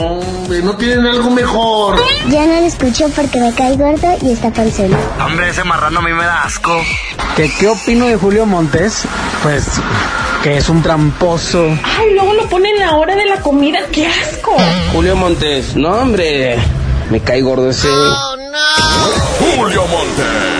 Hombre, 0.00 0.62
¿no 0.62 0.76
tienen 0.76 1.06
algo 1.06 1.30
mejor? 1.30 2.00
Ya 2.28 2.46
no 2.46 2.60
lo 2.60 2.66
escucho 2.66 3.08
porque 3.14 3.40
me 3.40 3.52
cae 3.54 3.76
gordo 3.76 4.16
y 4.22 4.32
está 4.32 4.50
panzón. 4.52 4.90
Hombre, 5.24 5.48
ese 5.50 5.64
marrano 5.64 6.00
a 6.00 6.02
mí 6.02 6.12
me 6.12 6.24
da 6.24 6.42
asco. 6.42 6.80
¿Qué, 7.36 7.50
¿Qué 7.58 7.68
opino 7.68 8.06
de 8.06 8.16
Julio 8.16 8.46
Montes? 8.46 9.04
Pues 9.42 9.64
que 10.42 10.56
es 10.56 10.68
un 10.68 10.82
tramposo. 10.82 11.66
Ay, 11.98 12.14
luego 12.14 12.32
lo 12.34 12.48
ponen 12.48 12.74
en 12.76 12.80
la 12.80 12.94
hora 12.96 13.14
de 13.14 13.26
la 13.26 13.40
comida. 13.40 13.80
¡Qué 13.92 14.06
asco! 14.06 14.56
Julio 14.92 15.16
Montes, 15.16 15.76
no 15.76 15.90
hombre, 15.90 16.56
me 17.10 17.20
cae 17.20 17.42
gordo 17.42 17.70
ese. 17.70 17.88
Julio 19.38 19.86
Montes. 19.86 20.59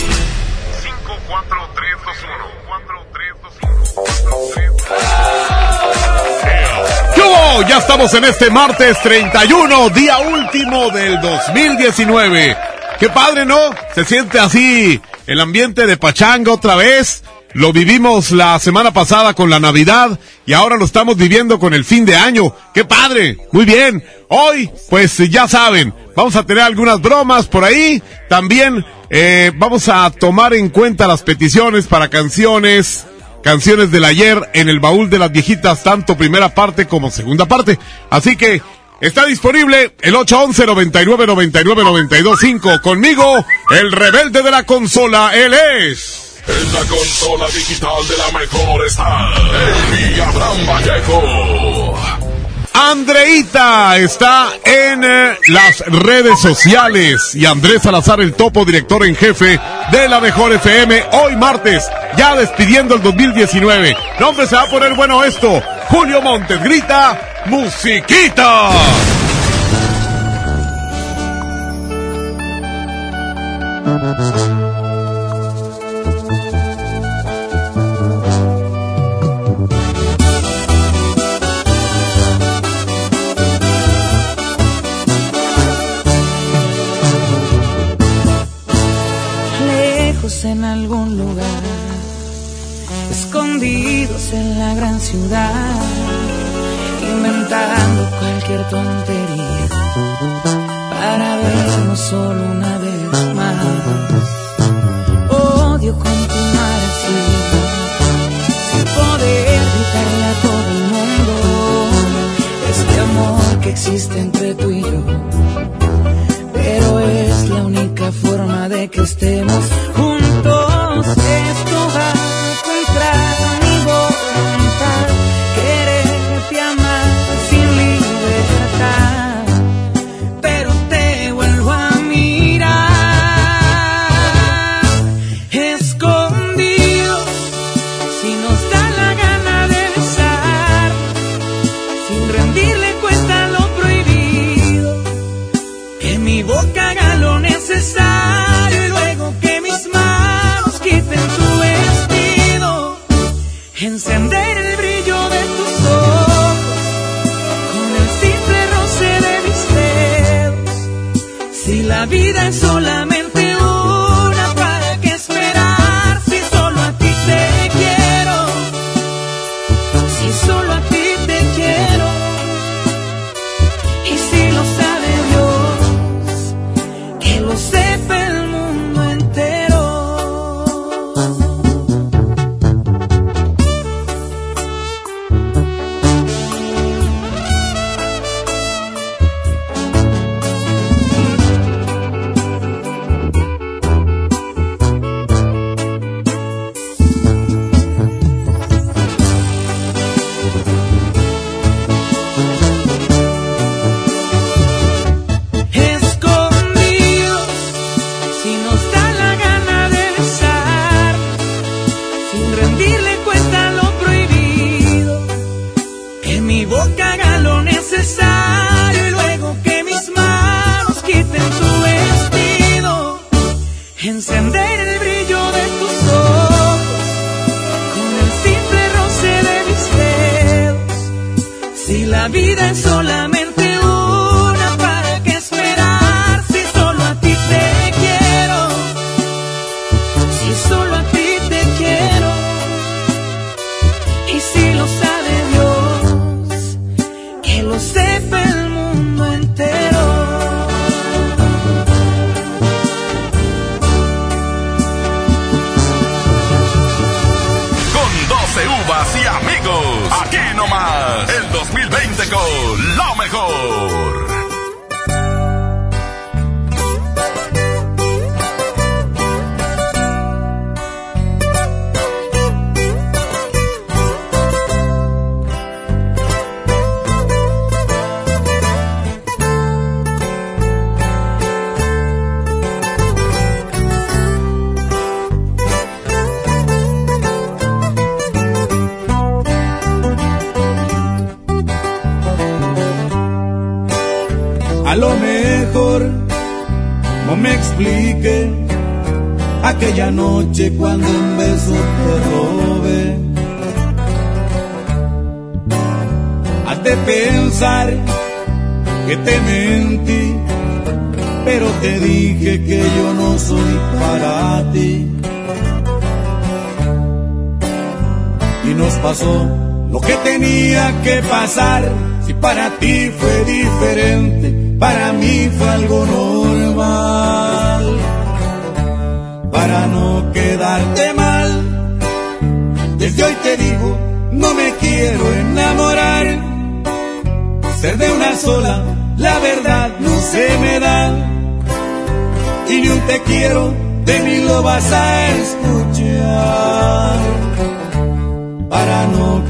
¿Qué 7.21 7.27
hubo? 7.27 7.67
Ya 7.67 7.77
estamos 7.77 8.11
en 8.15 8.23
este 8.23 8.49
martes 8.49 8.99
31, 9.03 9.89
día 9.89 10.17
último 10.17 10.89
del 10.89 11.21
2019. 11.21 12.57
Qué 12.99 13.09
padre, 13.09 13.45
¿no? 13.45 13.59
Se 13.93 14.05
siente 14.05 14.39
así 14.39 14.99
el 15.27 15.39
ambiente 15.39 15.85
de 15.85 15.97
pachanga 15.97 16.51
otra 16.51 16.75
vez. 16.75 17.23
Lo 17.53 17.73
vivimos 17.73 18.31
la 18.31 18.57
semana 18.57 18.91
pasada 18.91 19.35
con 19.35 19.51
la 19.51 19.59
Navidad 19.59 20.19
y 20.47 20.53
ahora 20.53 20.77
lo 20.77 20.85
estamos 20.85 21.15
viviendo 21.15 21.59
con 21.59 21.75
el 21.75 21.85
fin 21.85 22.05
de 22.05 22.15
año. 22.15 22.55
¡Qué 22.73 22.85
padre! 22.85 23.37
Muy 23.51 23.65
bien. 23.65 24.03
Hoy, 24.29 24.71
pues 24.89 25.17
ya 25.29 25.47
saben, 25.47 25.93
vamos 26.15 26.35
a 26.35 26.43
tener 26.43 26.63
algunas 26.63 27.01
bromas 27.01 27.45
por 27.45 27.63
ahí. 27.63 28.01
También 28.29 28.83
eh, 29.11 29.51
vamos 29.57 29.89
a 29.89 30.09
tomar 30.09 30.55
en 30.55 30.69
cuenta 30.69 31.05
las 31.05 31.21
peticiones 31.21 31.85
para 31.85 32.09
canciones, 32.09 33.05
canciones 33.43 33.91
del 33.91 34.05
ayer 34.05 34.49
en 34.53 34.69
el 34.69 34.79
baúl 34.79 35.09
de 35.09 35.19
las 35.19 35.31
viejitas, 35.31 35.83
tanto 35.83 36.17
primera 36.17 36.49
parte 36.49 36.87
como 36.87 37.11
segunda 37.11 37.45
parte. 37.45 37.79
Así 38.09 38.35
que 38.35 38.61
está 38.99 39.25
disponible 39.25 39.95
el 40.01 40.15
811 40.15 40.65
99 40.65 41.27
99 41.27 41.83
925 41.83 42.81
conmigo, 42.81 43.45
el 43.71 43.91
rebelde 43.91 44.41
de 44.41 44.51
la 44.51 44.63
consola, 44.63 45.31
él 45.35 45.53
es. 45.53 46.41
En 46.47 46.73
la 46.73 46.79
consola 46.81 47.47
digital 47.47 48.07
de 48.07 48.17
la 48.17 48.39
mejor 48.39 48.85
está 48.85 49.27
Amy 49.27 50.19
Abraham 50.19 50.65
Vallejo. 50.67 52.30
Andreita 52.73 53.97
está 53.97 54.49
en 54.63 55.03
eh, 55.03 55.37
las 55.47 55.79
redes 55.87 56.39
sociales 56.39 57.35
y 57.35 57.45
Andrés 57.45 57.83
Salazar, 57.83 58.21
el 58.21 58.33
topo 58.33 58.65
director 58.65 59.05
en 59.05 59.15
jefe 59.15 59.59
de 59.91 60.09
la 60.09 60.19
mejor 60.19 60.53
FM, 60.53 61.03
hoy 61.11 61.35
martes, 61.35 61.85
ya 62.17 62.35
despidiendo 62.35 62.95
el 62.95 63.03
2019. 63.03 63.95
Nombre 64.19 64.47
se 64.47 64.55
va 64.55 64.63
a 64.63 64.69
poner 64.69 64.93
bueno 64.93 65.23
esto. 65.23 65.61
Julio 65.89 66.21
Montes 66.21 66.61
grita, 66.63 67.19
musiquita. 67.45 68.71
En 90.43 90.63
algún 90.63 91.17
lugar, 91.17 91.63
escondidos 93.11 94.33
en 94.33 94.57
la 94.57 94.73
gran 94.73 94.99
ciudad, 94.99 95.75
inventando 97.01 98.09
cualquier 98.17 98.67
tontería 98.69 99.67
para 100.89 101.35
vernos 101.35 101.99
solo 101.99 102.43
una 102.51 102.77
vez 102.79 103.35
más. 103.35 103.65
Odio 105.29 105.93
continuar 105.93 106.79
así, 106.89 107.19
sin 108.71 108.85
poder 108.95 109.61
gritarle 109.73 110.25
a 110.25 110.35
todo 110.41 110.67
el 110.75 110.83
mundo 110.93 111.33
este 112.69 112.99
amor 112.99 113.59
que 113.61 113.69
existe 113.69 114.19
entre 114.19 114.55
tú 114.55 114.71
y 114.71 114.81
yo 114.81 115.61
pero 116.63 116.99
es 116.99 117.30
la 117.49 117.63
única 117.63 118.11
forma 118.11 118.69
de 118.69 118.89
que 118.89 119.01
estemos 119.01 119.63
juntos. 119.95 121.05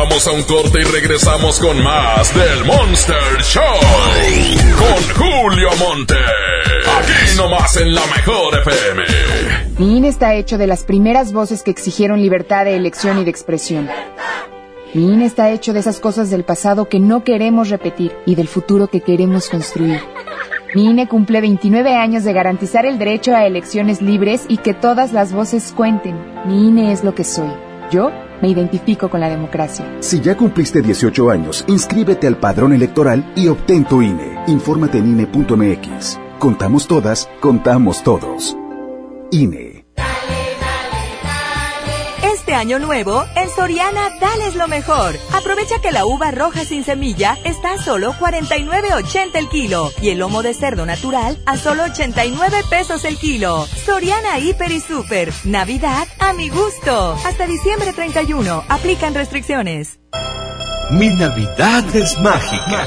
Vamos 0.00 0.28
a 0.28 0.30
un 0.30 0.44
corte 0.44 0.78
y 0.80 0.84
regresamos 0.84 1.58
con 1.58 1.82
más 1.82 2.32
del 2.32 2.64
Monster 2.64 3.42
Show. 3.42 3.64
Con 4.78 5.26
Julio 5.26 5.70
Monte. 5.76 6.14
Aquí 6.14 7.36
nomás 7.36 7.76
en 7.78 7.92
la 7.92 8.02
mejor 8.06 8.60
FM. 8.60 9.02
Mi 9.78 10.06
está 10.06 10.36
hecho 10.36 10.56
de 10.56 10.68
las 10.68 10.84
primeras 10.84 11.32
voces 11.32 11.64
que 11.64 11.72
exigieron 11.72 12.22
libertad 12.22 12.64
de 12.66 12.76
elección 12.76 13.18
y 13.18 13.24
de 13.24 13.30
expresión. 13.30 13.88
Mi 14.94 15.24
está 15.24 15.50
hecho 15.50 15.72
de 15.72 15.80
esas 15.80 15.98
cosas 15.98 16.30
del 16.30 16.44
pasado 16.44 16.88
que 16.88 17.00
no 17.00 17.24
queremos 17.24 17.68
repetir 17.68 18.12
y 18.24 18.36
del 18.36 18.46
futuro 18.46 18.86
que 18.86 19.00
queremos 19.00 19.48
construir. 19.48 20.00
Mi 20.76 20.84
INE 20.90 21.08
cumple 21.08 21.40
29 21.40 21.96
años 21.96 22.22
de 22.22 22.32
garantizar 22.32 22.86
el 22.86 23.00
derecho 23.00 23.34
a 23.34 23.46
elecciones 23.46 24.00
libres 24.00 24.44
y 24.46 24.58
que 24.58 24.74
todas 24.74 25.12
las 25.12 25.32
voces 25.32 25.72
cuenten. 25.76 26.16
Mi 26.46 26.68
INE 26.68 26.92
es 26.92 27.02
lo 27.02 27.16
que 27.16 27.24
soy. 27.24 27.50
Yo 27.90 28.12
me 28.40 28.48
identifico 28.48 29.08
con 29.10 29.20
la 29.20 29.28
democracia. 29.28 29.84
Si 30.00 30.20
ya 30.20 30.36
cumpliste 30.36 30.80
18 30.80 31.30
años, 31.30 31.64
inscríbete 31.66 32.26
al 32.26 32.38
padrón 32.38 32.72
electoral 32.72 33.32
y 33.36 33.48
obtén 33.48 33.84
tu 33.84 34.02
INE. 34.02 34.44
Infórmate 34.46 34.98
en 34.98 35.08
INE.mx. 35.08 36.18
Contamos 36.38 36.86
todas, 36.86 37.28
contamos 37.40 38.02
todos. 38.02 38.56
INE. 39.30 39.67
Este 42.48 42.56
año 42.56 42.78
nuevo, 42.78 43.26
en 43.36 43.50
Soriana 43.50 44.08
dales 44.22 44.54
lo 44.54 44.68
mejor. 44.68 45.14
Aprovecha 45.34 45.82
que 45.82 45.92
la 45.92 46.06
uva 46.06 46.30
roja 46.30 46.64
sin 46.64 46.82
semilla 46.82 47.36
está 47.44 47.74
a 47.74 47.78
solo 47.78 48.14
49.80 48.14 49.34
el 49.34 49.50
kilo 49.50 49.90
y 50.00 50.08
el 50.08 50.20
lomo 50.20 50.42
de 50.42 50.54
cerdo 50.54 50.86
natural 50.86 51.38
a 51.44 51.58
solo 51.58 51.82
89 51.82 52.56
pesos 52.70 53.04
el 53.04 53.18
kilo. 53.18 53.66
Soriana 53.84 54.38
Hiper 54.38 54.72
y 54.72 54.80
Super. 54.80 55.30
Navidad 55.44 56.08
a 56.20 56.32
mi 56.32 56.48
gusto. 56.48 57.18
Hasta 57.26 57.46
diciembre 57.46 57.92
31. 57.92 58.64
Aplican 58.66 59.12
restricciones. 59.12 59.98
Mi 60.90 61.10
Navidad 61.10 61.84
es 61.94 62.18
mágica. 62.18 62.86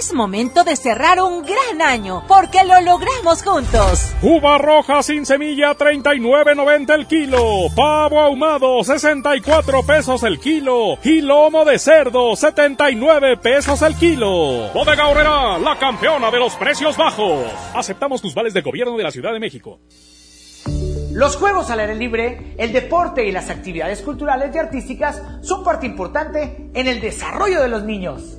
Es 0.00 0.14
momento 0.14 0.64
de 0.64 0.76
cerrar 0.76 1.20
un 1.20 1.42
gran 1.42 1.82
año, 1.82 2.24
porque 2.26 2.64
lo 2.64 2.80
logramos 2.80 3.42
juntos. 3.42 4.14
Uva 4.22 4.56
roja 4.56 5.02
sin 5.02 5.26
semilla, 5.26 5.76
39.90 5.76 6.94
el 6.94 7.06
kilo. 7.06 7.66
Pavo 7.76 8.18
ahumado, 8.18 8.82
64 8.82 9.82
pesos 9.82 10.22
el 10.22 10.40
kilo. 10.40 10.96
Y 11.04 11.20
lomo 11.20 11.66
de 11.66 11.78
cerdo, 11.78 12.34
79 12.34 13.36
pesos 13.36 13.82
el 13.82 13.94
kilo. 13.94 14.70
Bodega 14.72 15.06
Horrera, 15.06 15.58
la 15.58 15.78
campeona 15.78 16.30
de 16.30 16.38
los 16.38 16.54
precios 16.54 16.96
bajos. 16.96 17.44
Aceptamos 17.74 18.22
tus 18.22 18.34
vales 18.34 18.54
del 18.54 18.62
gobierno 18.62 18.96
de 18.96 19.04
la 19.04 19.10
Ciudad 19.10 19.34
de 19.34 19.40
México. 19.40 19.80
Los 21.12 21.36
juegos 21.36 21.68
al 21.68 21.80
aire 21.80 21.94
libre, 21.94 22.54
el 22.56 22.72
deporte 22.72 23.26
y 23.26 23.32
las 23.32 23.50
actividades 23.50 24.00
culturales 24.00 24.54
y 24.54 24.58
artísticas 24.58 25.20
son 25.42 25.62
parte 25.62 25.84
importante 25.84 26.70
en 26.72 26.86
el 26.86 27.02
desarrollo 27.02 27.60
de 27.60 27.68
los 27.68 27.84
niños. 27.84 28.38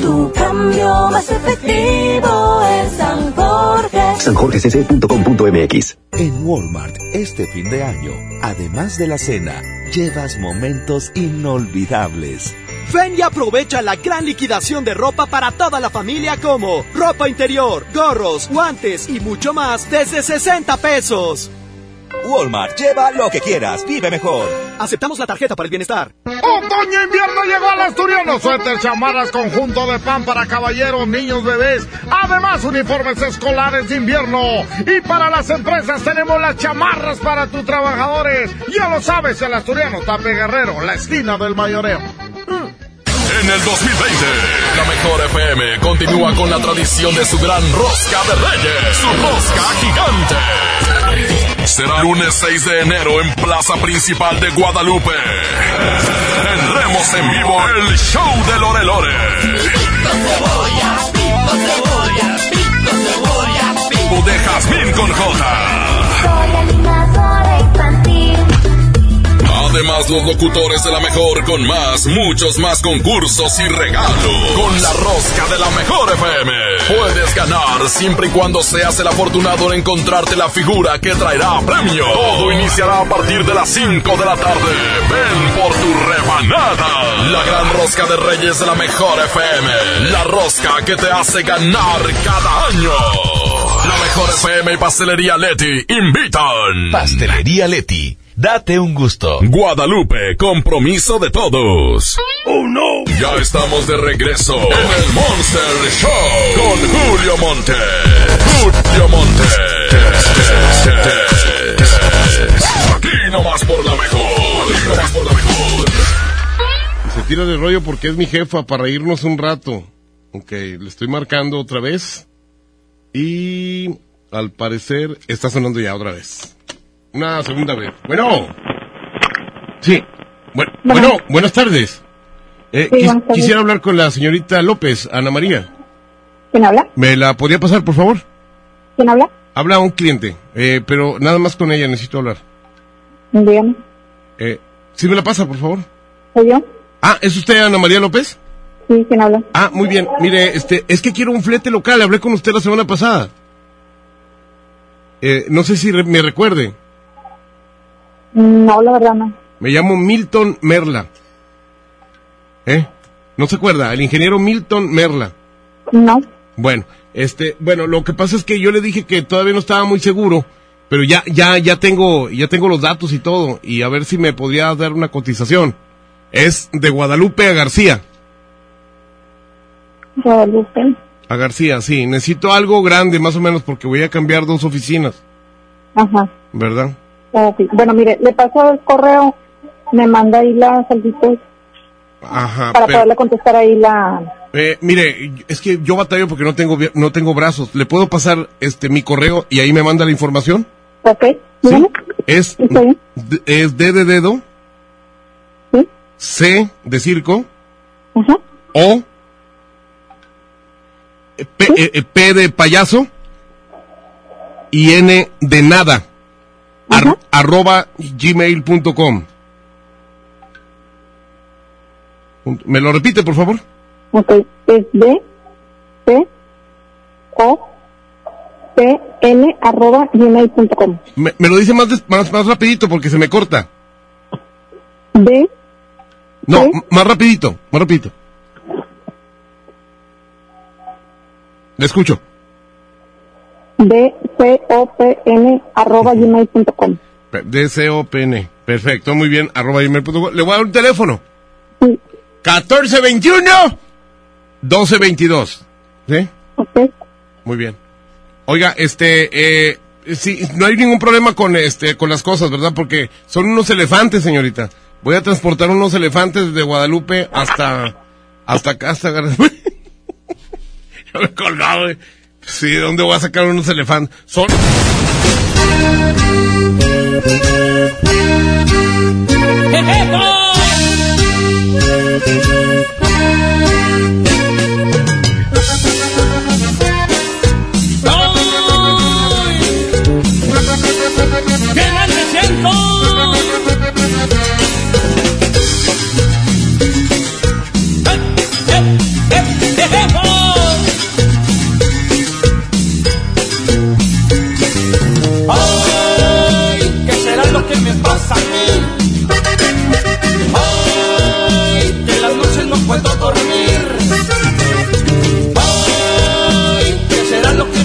Tu 0.00 0.32
cambio 0.32 1.08
más 1.10 1.30
efectivo 1.30 2.62
es 2.62 2.92
San 2.96 3.34
Jorge. 3.34 4.00
sanjorgecc.com.mx 4.18 5.98
En 6.12 6.46
Walmart, 6.46 6.96
este 7.12 7.46
fin 7.46 7.68
de 7.70 7.82
año, 7.82 8.12
además 8.42 8.96
de 8.98 9.06
la 9.06 9.18
cena, 9.18 9.60
llevas 9.92 10.38
momentos 10.38 11.12
inolvidables. 11.14 12.54
Ven 12.92 13.14
y 13.16 13.22
aprovecha 13.22 13.82
la 13.82 13.96
gran 13.96 14.24
liquidación 14.24 14.84
de 14.84 14.94
ropa 14.94 15.26
para 15.26 15.52
toda 15.52 15.78
la 15.80 15.90
familia 15.90 16.38
como 16.38 16.84
ropa 16.94 17.28
interior, 17.28 17.84
gorros, 17.94 18.48
guantes 18.48 19.08
y 19.08 19.20
mucho 19.20 19.52
más 19.52 19.90
desde 19.90 20.22
60 20.22 20.76
pesos. 20.78 21.50
Walmart, 22.24 22.76
lleva 22.78 23.10
lo 23.10 23.30
que 23.30 23.40
quieras, 23.40 23.84
vive 23.86 24.10
mejor. 24.10 24.48
Aceptamos 24.78 25.18
la 25.18 25.26
tarjeta 25.26 25.56
para 25.56 25.66
el 25.66 25.70
bienestar. 25.70 26.12
Otoño 26.24 27.02
invierno 27.04 27.44
llegó 27.44 27.68
al 27.68 27.80
asturiano. 27.82 28.38
Suéter, 28.38 28.78
chamarras, 28.80 29.30
conjunto 29.30 29.86
de 29.86 29.98
pan 29.98 30.24
para 30.24 30.46
caballeros, 30.46 31.06
niños, 31.06 31.44
bebés. 31.44 31.86
Además, 32.10 32.64
uniformes 32.64 33.20
escolares 33.20 33.88
de 33.88 33.96
invierno. 33.96 34.64
Y 34.86 35.00
para 35.00 35.30
las 35.30 35.50
empresas 35.50 36.02
tenemos 36.02 36.40
las 36.40 36.56
chamarras 36.56 37.18
para 37.18 37.46
tus 37.46 37.64
trabajadores. 37.64 38.50
Ya 38.74 38.88
lo 38.88 39.00
sabes, 39.02 39.40
el 39.42 39.52
asturiano 39.54 40.00
Tape 40.00 40.34
Guerrero, 40.34 40.80
la 40.80 40.94
esquina 40.94 41.36
del 41.36 41.54
mayoreo. 41.54 42.00
En 43.40 43.48
el 43.48 43.64
2020, 43.64 44.26
la 44.76 44.84
mejor 44.84 45.20
FM 45.26 45.80
continúa 45.80 46.34
con 46.34 46.50
la 46.50 46.58
tradición 46.58 47.14
de 47.14 47.24
su 47.24 47.38
gran 47.38 47.62
rosca 47.72 48.22
de 48.24 48.34
reyes, 48.34 48.96
su 48.96 49.06
rosca 49.06 49.62
gigante. 49.80 51.49
Será 51.70 52.02
lunes 52.02 52.34
6 52.34 52.64
de 52.64 52.80
enero 52.80 53.22
en 53.22 53.32
Plaza 53.34 53.74
Principal 53.76 54.40
de 54.40 54.50
Guadalupe. 54.50 55.12
Tendremos 56.42 57.14
en 57.14 57.30
vivo 57.30 57.68
el 57.68 57.96
show 57.96 58.44
de 58.44 58.58
Lore 58.58 58.84
Lore. 58.84 59.14
O 64.10 64.22
de 64.22 64.38
Jazmín 64.40 64.92
con 64.92 65.12
J. 65.12 66.79
Además, 69.70 70.10
los 70.10 70.24
locutores 70.24 70.82
de 70.82 70.90
la 70.90 70.98
mejor 70.98 71.44
con 71.44 71.64
más, 71.64 72.04
muchos 72.04 72.58
más 72.58 72.82
concursos 72.82 73.56
y 73.60 73.68
regalos. 73.68 74.50
Con 74.56 74.82
la 74.82 74.92
rosca 74.94 75.46
de 75.46 75.58
la 75.60 75.70
mejor 75.70 76.12
FM. 76.12 76.52
Puedes 76.88 77.32
ganar 77.36 77.88
siempre 77.88 78.26
y 78.26 78.30
cuando 78.30 78.64
seas 78.64 78.98
el 78.98 79.06
afortunado 79.06 79.72
en 79.72 79.78
encontrarte 79.78 80.34
la 80.34 80.48
figura 80.48 80.98
que 80.98 81.14
traerá 81.14 81.60
premio. 81.60 82.04
Todo 82.04 82.50
iniciará 82.50 83.02
a 83.02 83.04
partir 83.04 83.44
de 83.44 83.54
las 83.54 83.68
5 83.68 84.16
de 84.16 84.24
la 84.24 84.36
tarde. 84.36 84.72
Ven 85.08 85.62
por 85.62 85.72
tu 85.72 85.94
rebanada. 86.10 87.28
La 87.30 87.44
gran 87.44 87.72
rosca 87.72 88.06
de 88.06 88.16
Reyes 88.16 88.58
de 88.58 88.66
la 88.66 88.74
mejor 88.74 89.20
FM. 89.20 90.10
La 90.10 90.24
rosca 90.24 90.84
que 90.84 90.96
te 90.96 91.12
hace 91.12 91.44
ganar 91.44 92.00
cada 92.24 92.66
año. 92.66 92.90
La 93.88 93.96
mejor 93.98 94.30
FM 94.30 94.72
y 94.72 94.76
Pastelería 94.78 95.36
Leti 95.36 95.86
invitan. 95.88 96.90
Pastelería 96.90 97.68
Leti. 97.68 98.19
Date 98.40 98.78
un 98.78 98.94
gusto. 98.94 99.40
Guadalupe, 99.42 100.34
compromiso 100.38 101.18
de 101.18 101.28
todos. 101.30 102.16
¡Oh, 102.46 102.66
no! 102.66 103.04
Ya 103.20 103.34
estamos 103.34 103.86
de 103.86 103.98
regreso 103.98 104.56
en 104.56 105.02
el 105.02 105.12
Monster 105.12 105.90
Show 105.90 106.08
con 106.56 106.78
Julio 106.88 107.36
Monte. 107.36 107.74
Julio 108.62 109.08
Monte. 109.10 109.42
Aquí 112.96 113.30
nomás 113.30 113.62
por 113.66 113.84
la 113.84 113.94
mejor. 113.94 114.72
Aquí 114.72 114.88
nomás 114.88 115.10
por 115.10 115.26
la 115.26 115.32
mejor. 115.34 115.90
Se 117.14 117.22
tira 117.28 117.44
de 117.44 117.58
rollo 117.58 117.82
porque 117.82 118.08
es 118.08 118.16
mi 118.16 118.24
jefa 118.24 118.64
para 118.64 118.88
irnos 118.88 119.22
un 119.24 119.36
rato. 119.36 119.84
Ok, 120.32 120.50
le 120.52 120.88
estoy 120.88 121.08
marcando 121.08 121.58
otra 121.58 121.80
vez. 121.80 122.26
Y 123.12 123.96
al 124.32 124.50
parecer 124.50 125.18
está 125.28 125.50
sonando 125.50 125.78
ya 125.78 125.94
otra 125.94 126.12
vez. 126.12 126.56
Una 127.12 127.42
segunda 127.42 127.74
vez. 127.74 127.92
Bueno. 128.06 128.48
Sí. 129.80 130.02
Bueno, 130.54 130.72
bueno 130.84 131.16
buenas 131.28 131.52
tardes. 131.52 132.02
Eh, 132.72 132.88
Sí, 132.92 132.98
quis-. 133.06 133.34
Quisiera 133.34 133.60
hablar 133.60 133.80
con 133.80 133.96
la 133.96 134.10
señorita 134.10 134.62
López, 134.62 135.08
Ana 135.12 135.30
María. 135.30 135.68
¿Quién 136.52 136.64
habla? 136.64 136.88
¿Me 136.96 137.16
la 137.16 137.34
podría 137.36 137.58
pasar, 137.58 137.84
por 137.84 137.94
favor? 137.94 138.18
¿Quién 138.96 139.08
habla? 139.08 139.28
Habla 139.54 139.78
un 139.80 139.90
cliente, 139.90 140.36
eh, 140.54 140.80
pero 140.86 141.18
nada 141.18 141.38
más 141.38 141.56
con 141.56 141.72
ella 141.72 141.88
necesito 141.88 142.18
hablar. 142.18 142.36
Dígame. 143.32 143.74
Eh, 144.38 144.58
¿Sí 144.94 145.08
me 145.08 145.16
la 145.16 145.22
pasa, 145.22 145.46
por 145.46 145.56
favor? 145.56 145.78
¿Soy 146.34 146.48
yo? 146.48 146.64
Ah, 147.02 147.18
¿es 147.20 147.36
usted 147.36 147.60
Ana 147.60 147.78
María 147.78 148.00
López? 148.00 148.38
Sí, 148.88 149.04
¿quién 149.08 149.20
habla? 149.22 149.42
Ah, 149.52 149.70
muy 149.72 149.88
bien. 149.88 150.08
Mire, 150.20 150.56
este, 150.56 150.84
es 150.88 151.00
que 151.02 151.12
quiero 151.12 151.32
un 151.32 151.42
flete 151.42 151.70
local. 151.70 152.00
Hablé 152.02 152.18
con 152.20 152.32
usted 152.32 152.52
la 152.52 152.60
semana 152.60 152.86
pasada. 152.86 153.28
Eh, 155.22 155.46
no 155.48 155.62
sé 155.62 155.76
si 155.76 155.90
re- 155.92 156.04
me 156.04 156.22
recuerde. 156.22 156.72
No, 158.32 158.82
la 158.82 158.92
verdad 158.92 159.14
no. 159.14 159.32
Me 159.58 159.70
llamo 159.70 159.96
Milton 159.96 160.58
Merla. 160.62 161.06
¿Eh? 162.66 162.86
¿No 163.36 163.46
se 163.46 163.56
acuerda? 163.56 163.92
El 163.92 164.00
ingeniero 164.00 164.38
Milton 164.38 164.92
Merla. 164.92 165.32
No. 165.92 166.20
Bueno, 166.56 166.84
este, 167.14 167.56
bueno, 167.58 167.86
lo 167.86 168.04
que 168.04 168.14
pasa 168.14 168.36
es 168.36 168.44
que 168.44 168.60
yo 168.60 168.70
le 168.70 168.80
dije 168.80 169.04
que 169.04 169.22
todavía 169.22 169.52
no 169.52 169.58
estaba 169.58 169.84
muy 169.84 169.98
seguro, 169.98 170.44
pero 170.88 171.02
ya, 171.02 171.22
ya, 171.26 171.58
ya 171.58 171.76
tengo, 171.76 172.30
ya 172.30 172.48
tengo 172.48 172.68
los 172.68 172.80
datos 172.80 173.12
y 173.12 173.18
todo, 173.18 173.60
y 173.62 173.82
a 173.82 173.88
ver 173.88 174.04
si 174.04 174.18
me 174.18 174.32
podría 174.32 174.74
dar 174.74 174.92
una 174.92 175.08
cotización. 175.08 175.74
Es 176.32 176.68
de 176.72 176.90
Guadalupe 176.90 177.48
a 177.48 177.52
García. 177.52 178.02
Guadalupe. 180.16 180.96
A 181.28 181.36
García, 181.36 181.80
sí. 181.80 182.06
Necesito 182.06 182.52
algo 182.52 182.82
grande, 182.82 183.18
más 183.18 183.36
o 183.36 183.40
menos, 183.40 183.62
porque 183.62 183.86
voy 183.86 184.02
a 184.02 184.08
cambiar 184.08 184.46
dos 184.46 184.64
oficinas, 184.64 185.22
Ajá. 185.94 186.28
¿verdad? 186.52 186.96
Bueno, 187.32 187.94
mire, 187.94 188.18
le 188.20 188.32
paso 188.32 188.72
el 188.72 188.80
correo, 188.80 189.34
me 189.92 190.06
manda 190.06 190.40
ahí 190.40 190.52
la 190.54 190.84
solicitud 190.88 191.38
Ajá. 192.22 192.72
para 192.72 192.86
pero- 192.86 192.98
poderle 192.98 193.16
contestar 193.16 193.56
ahí 193.56 193.76
la... 193.76 194.48
eh, 194.52 194.78
mire, 194.80 195.32
es 195.48 195.60
que 195.60 195.78
yo 195.82 195.96
batallo 195.96 196.26
porque 196.28 196.44
no 196.44 196.54
tengo, 196.54 196.76
no 196.94 197.12
tengo 197.12 197.32
brazos. 197.34 197.74
¿Le 197.74 197.86
puedo 197.86 198.08
pasar 198.08 198.48
este 198.60 198.88
mi 198.88 199.02
correo 199.02 199.46
y 199.48 199.60
ahí 199.60 199.72
me 199.72 199.82
manda 199.82 200.04
la 200.04 200.10
información? 200.10 200.66
Ok. 201.02 201.24
dígame. 201.62 201.88
Es, 202.26 202.56
d- 202.58 203.42
es 203.46 203.76
D 203.76 203.92
de 203.92 204.04
dedo, 204.04 204.40
C 206.16 206.68
de 206.84 207.00
circo, 207.00 207.44
Ajá. 208.14 208.36
O, 208.74 209.02
P, 211.56 211.64
eh, 211.76 211.90
eh, 211.94 212.02
P 212.02 212.34
de 212.34 212.48
payaso 212.50 213.06
y 214.70 214.92
N 214.94 215.30
de 215.40 215.62
nada. 215.62 216.04
Ar- 216.90 217.18
arroba 217.30 217.86
gmail.com. 217.98 219.24
¿Me 222.64 222.80
lo 222.80 222.92
repite, 222.92 223.22
por 223.22 223.34
favor? 223.34 223.56
Ok. 224.12 224.30
Es 224.66 224.86
D, 224.92 225.22
C, 226.06 226.28
O, 227.36 227.68
P, 228.74 229.00
N, 229.22 229.56
arroba 229.60 230.08
gmail.com. 230.12 230.98
Me, 231.16 231.34
me 231.38 231.48
lo 231.48 231.56
dice 231.56 231.74
más, 231.74 231.88
más, 232.08 232.32
más 232.32 232.46
rapidito 232.46 232.88
porque 232.88 233.10
se 233.10 233.18
me 233.18 233.28
corta. 233.28 233.68
D, 235.12 235.50
No, 236.46 236.66
más 236.90 237.06
rapidito, 237.06 237.56
más 237.70 237.80
rapidito. 237.80 238.10
Le 241.76 241.86
escucho. 241.86 242.20
D, 243.80 244.14
C, 244.38 244.60
O, 244.68 244.86
P, 244.96 245.18
N, 245.26 245.62
arroba 245.74 246.14
gmail.com. 246.14 246.96
Pe- 247.30 247.42
DCOPN. 247.44 248.48
Perfecto, 248.64 249.14
muy 249.14 249.28
bien. 249.28 249.50
Arroba 249.54 249.82
gmail.com. 249.82 250.32
Le 250.34 250.42
voy 250.42 250.52
a 250.52 250.56
dar 250.56 250.64
un 250.66 250.72
teléfono. 250.72 251.20
1421 251.80 253.78
1222. 254.62 255.64
¿Sí? 256.08 256.28
Ok. 256.56 256.90
Muy 257.44 257.56
bien. 257.56 257.76
Oiga, 258.46 258.74
este, 258.76 259.70
eh, 259.70 259.78
sí, 260.14 260.40
no 260.56 260.66
hay 260.66 260.76
ningún 260.76 260.98
problema 260.98 261.34
con 261.34 261.56
este, 261.56 261.96
con 261.96 262.10
las 262.10 262.22
cosas, 262.22 262.50
¿verdad? 262.50 262.72
Porque 262.74 263.10
son 263.26 263.46
unos 263.46 263.70
elefantes, 263.70 264.22
señorita. 264.22 264.68
Voy 265.02 265.14
a 265.14 265.22
transportar 265.22 265.70
unos 265.70 265.94
elefantes 265.94 266.48
desde 266.48 266.62
Guadalupe 266.62 267.28
hasta, 267.32 267.96
hasta 268.44 268.70
acá, 268.70 268.90
hasta 268.90 269.10
Ya 271.12 271.20
me 271.20 271.24
he 271.24 271.34
colgado, 271.34 271.88
eh. 271.90 271.98
Sí, 272.46 272.70
¿de 272.70 272.80
dónde 272.80 273.02
voy 273.02 273.16
a 273.16 273.20
sacar 273.20 273.46
unos 273.46 273.68
elefantes? 273.68 274.16
Son... 274.26 274.46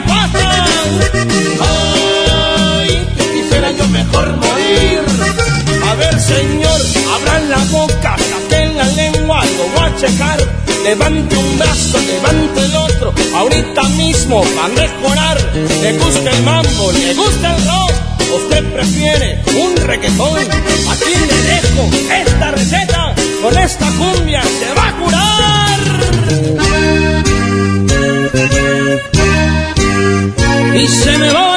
Me 0.00 0.06
pasa? 0.06 0.64
Ay, 1.60 2.88
que 3.16 3.24
quisiera 3.32 3.70
yo 3.72 3.86
mejor 3.88 4.36
morir. 4.36 5.00
A 5.90 5.94
ver, 5.94 6.20
señor, 6.20 6.80
abran 7.16 7.50
la 7.50 7.58
boca, 7.70 8.16
saquen 8.18 8.76
la 8.76 8.84
lengua, 8.84 9.44
lo 9.44 9.64
voy 9.74 9.86
a 9.90 9.96
checar. 9.96 10.38
Levante 10.84 11.36
un 11.36 11.58
brazo, 11.58 11.98
levante 11.98 12.64
el 12.64 12.76
otro, 12.76 13.14
ahorita 13.34 13.82
mismo 13.96 14.44
va 14.56 14.64
a 14.66 14.68
mejorar. 14.68 15.38
Le 15.82 15.92
gusta 15.98 16.30
el 16.30 16.42
mambo, 16.44 16.92
le 16.92 17.14
gusta 17.14 17.56
el 17.56 17.64
rock, 17.66 17.92
usted 18.36 18.64
prefiere 18.72 19.42
un 19.60 19.76
reggaetón. 19.76 20.38
Aquí 20.92 21.12
le 21.30 21.42
dejo 21.50 21.90
esta 22.14 22.50
receta, 22.52 23.14
con 23.42 23.58
esta 23.58 23.86
cumbia 23.98 24.42
se 24.42 24.72
va 24.74 24.88
a 24.88 24.92
curar. 24.98 25.78
Y 30.74 30.86
se 30.86 31.18
me 31.18 31.30
va 31.32 31.47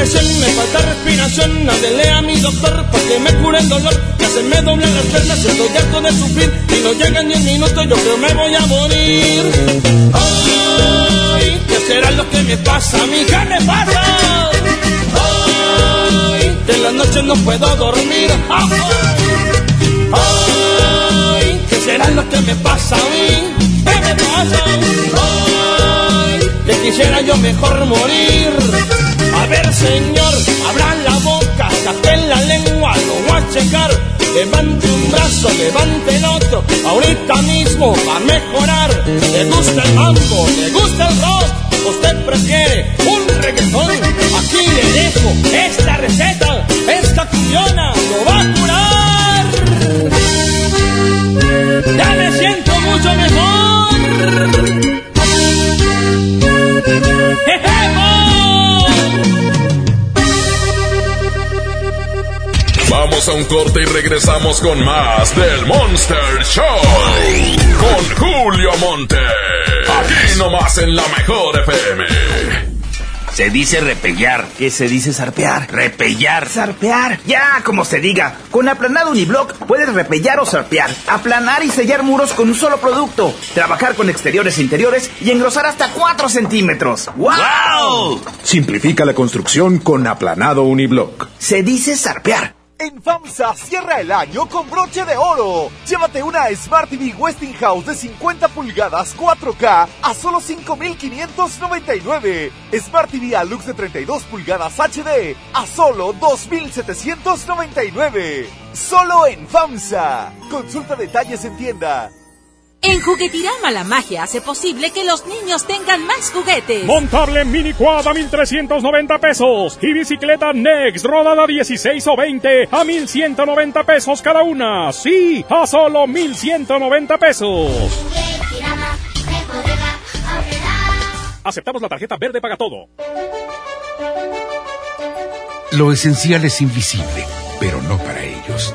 la 0.00 0.22
me 0.22 0.46
falta 0.54 0.78
respiración. 0.80 1.68
Háblele 1.68 2.08
a 2.08 2.22
mi 2.22 2.40
doctor 2.40 2.84
para 2.90 3.04
que 3.04 3.18
me 3.18 3.34
cure 3.42 3.58
el 3.58 3.68
dolor. 3.68 3.94
Que 4.16 4.26
se 4.26 4.42
me 4.44 4.62
doblan 4.62 4.94
las 4.94 5.04
piernas, 5.04 5.44
estoy 5.44 5.76
harto 5.76 6.00
de 6.00 6.12
sufrir. 6.12 6.50
Y 6.68 6.82
no 6.82 6.92
llegan 6.94 7.28
10 7.28 7.40
minutos, 7.40 7.86
yo 7.86 7.96
creo 7.96 8.16
me 8.16 8.32
voy 8.32 8.54
a 8.54 8.60
morir. 8.66 9.52
Ay, 10.14 11.60
¿qué 11.68 11.80
será 11.86 12.10
lo 12.12 12.30
que 12.30 12.42
me 12.42 12.56
pasa 12.58 13.02
a 13.02 13.06
mí? 13.06 13.24
¿Qué 13.28 13.38
me 13.46 13.60
pasa? 13.66 14.50
Ay, 15.22 16.58
que 16.66 16.72
en 16.72 16.82
las 16.82 16.92
noches 16.94 17.24
no 17.24 17.34
puedo 17.36 17.76
dormir. 17.76 18.30
Ay, 18.48 18.70
¿qué 21.68 21.76
será 21.76 22.08
lo 22.10 22.26
que 22.26 22.40
me 22.40 22.54
pasa 22.56 22.96
a 22.96 22.98
mí? 22.98 23.54
¿Qué 23.84 24.00
me 24.00 24.14
pasa? 24.14 24.64
Ay, 25.20 26.40
que 26.66 26.72
quisiera 26.88 27.20
yo 27.20 27.36
mejor 27.36 27.84
morir. 27.84 29.09
A 29.40 29.46
ver, 29.46 29.74
señor, 29.74 30.34
abran 30.68 31.04
la 31.04 31.16
boca, 31.18 31.68
saquen 31.84 32.28
la 32.28 32.40
lengua, 32.42 32.92
a 32.92 33.52
checar. 33.52 33.90
Levante 34.34 34.86
un 34.86 35.10
brazo, 35.10 35.48
levante 35.58 36.16
el 36.16 36.24
otro, 36.24 36.64
ahorita 36.86 37.34
mismo 37.42 37.94
va 38.06 38.16
a 38.16 38.20
mejorar. 38.20 38.90
¿Le 39.06 39.44
gusta 39.46 39.82
el 39.82 39.94
mambo? 39.94 40.46
¿Le 40.56 40.70
gusta 40.70 41.08
el 41.08 41.20
rock? 41.20 41.46
¿Usted 41.88 42.24
prefiere 42.24 42.96
un 43.06 43.42
reggaetón? 43.42 43.90
Aquí 43.90 44.66
le 44.76 44.84
dejo 45.02 45.32
esta 45.52 45.96
receta, 45.96 46.66
esta 47.02 47.26
cuyona 47.26 47.92
lo 48.10 48.24
va 48.24 48.40
a 48.40 48.54
curar. 48.54 49.46
Ya 51.96 52.14
me 52.14 52.38
siento 52.38 52.80
mucho 52.80 53.14
mejor. 53.14 54.59
Vamos 62.90 63.28
a 63.28 63.34
un 63.34 63.44
corte 63.44 63.82
y 63.82 63.84
regresamos 63.84 64.60
con 64.60 64.84
más 64.84 65.36
del 65.36 65.64
Monster 65.64 66.42
Show. 66.42 66.64
Con 67.78 68.16
Julio 68.16 68.70
Monte. 68.78 69.16
Aquí 69.16 70.38
nomás 70.38 70.76
en 70.78 70.96
la 70.96 71.04
mejor 71.16 71.60
FM. 71.60 72.04
Se 73.32 73.48
dice 73.48 73.80
repellar. 73.80 74.44
¿Qué 74.58 74.72
se 74.72 74.88
dice 74.88 75.12
zarpear? 75.12 75.72
Repellar. 75.72 76.48
Zarpear. 76.48 77.20
Ya, 77.26 77.62
como 77.64 77.84
se 77.84 78.00
diga. 78.00 78.36
Con 78.50 78.68
aplanado 78.68 79.12
uniblock 79.12 79.54
puedes 79.66 79.92
repellar 79.94 80.40
o 80.40 80.44
zarpear. 80.44 80.90
Aplanar 81.06 81.62
y 81.62 81.70
sellar 81.70 82.02
muros 82.02 82.32
con 82.32 82.48
un 82.48 82.56
solo 82.56 82.78
producto. 82.78 83.32
Trabajar 83.54 83.94
con 83.94 84.10
exteriores 84.10 84.58
e 84.58 84.62
interiores 84.62 85.12
y 85.20 85.30
engrosar 85.30 85.64
hasta 85.64 85.92
4 85.92 86.28
centímetros. 86.28 87.08
¡Wow! 87.14 88.20
Simplifica 88.42 89.04
la 89.04 89.14
construcción 89.14 89.78
con 89.78 90.08
aplanado 90.08 90.64
uniblock. 90.64 91.28
Se 91.38 91.62
dice 91.62 91.96
zarpear. 91.96 92.59
En 92.80 93.00
FAMSA 93.02 93.54
cierra 93.56 94.00
el 94.00 94.10
año 94.10 94.48
con 94.48 94.70
broche 94.70 95.04
de 95.04 95.14
oro. 95.14 95.70
Llévate 95.86 96.22
una 96.22 96.46
Smart 96.56 96.88
TV 96.88 97.14
Westinghouse 97.14 97.84
de 97.84 97.94
50 97.94 98.48
pulgadas 98.48 99.14
4K 99.14 99.86
a 100.00 100.14
solo 100.14 100.40
5.599. 100.40 102.50
Smart 102.80 103.10
TV 103.10 103.36
Alux 103.36 103.66
de 103.66 103.74
32 103.74 104.24
pulgadas 104.24 104.78
HD 104.78 105.36
a 105.52 105.66
solo 105.66 106.14
2.799. 106.14 108.46
Solo 108.72 109.26
en 109.26 109.46
FAMSA. 109.46 110.32
Consulta 110.50 110.96
detalles 110.96 111.44
en 111.44 111.58
tienda. 111.58 112.10
En 112.82 113.00
Juguetirama 113.02 113.70
la 113.70 113.84
magia 113.84 114.22
hace 114.22 114.40
posible 114.40 114.90
que 114.90 115.04
los 115.04 115.26
niños 115.26 115.66
tengan 115.66 116.04
más 116.06 116.30
juguetes. 116.30 116.84
Montable 116.84 117.44
Mini 117.44 117.74
Quad 117.74 118.06
a 118.08 118.14
1390 118.14 119.18
pesos 119.18 119.78
y 119.82 119.92
bicicleta 119.92 120.52
Next 120.54 121.04
rodada 121.04 121.46
16 121.46 122.06
o 122.06 122.16
20 122.16 122.68
a 122.70 122.84
1190 122.84 123.84
pesos 123.84 124.22
cada 124.22 124.42
una. 124.42 124.92
Sí, 124.92 125.44
a 125.48 125.66
solo 125.66 126.06
1190 126.06 127.18
pesos. 127.18 127.70
Aceptamos 131.44 131.82
la 131.82 131.88
tarjeta 131.88 132.16
verde 132.16 132.40
paga 132.40 132.56
todo. 132.56 132.88
Lo 135.72 135.92
esencial 135.92 136.44
es 136.44 136.60
invisible, 136.60 137.26
pero 137.60 137.80
no 137.82 137.98
para 137.98 138.24
ellos. 138.24 138.74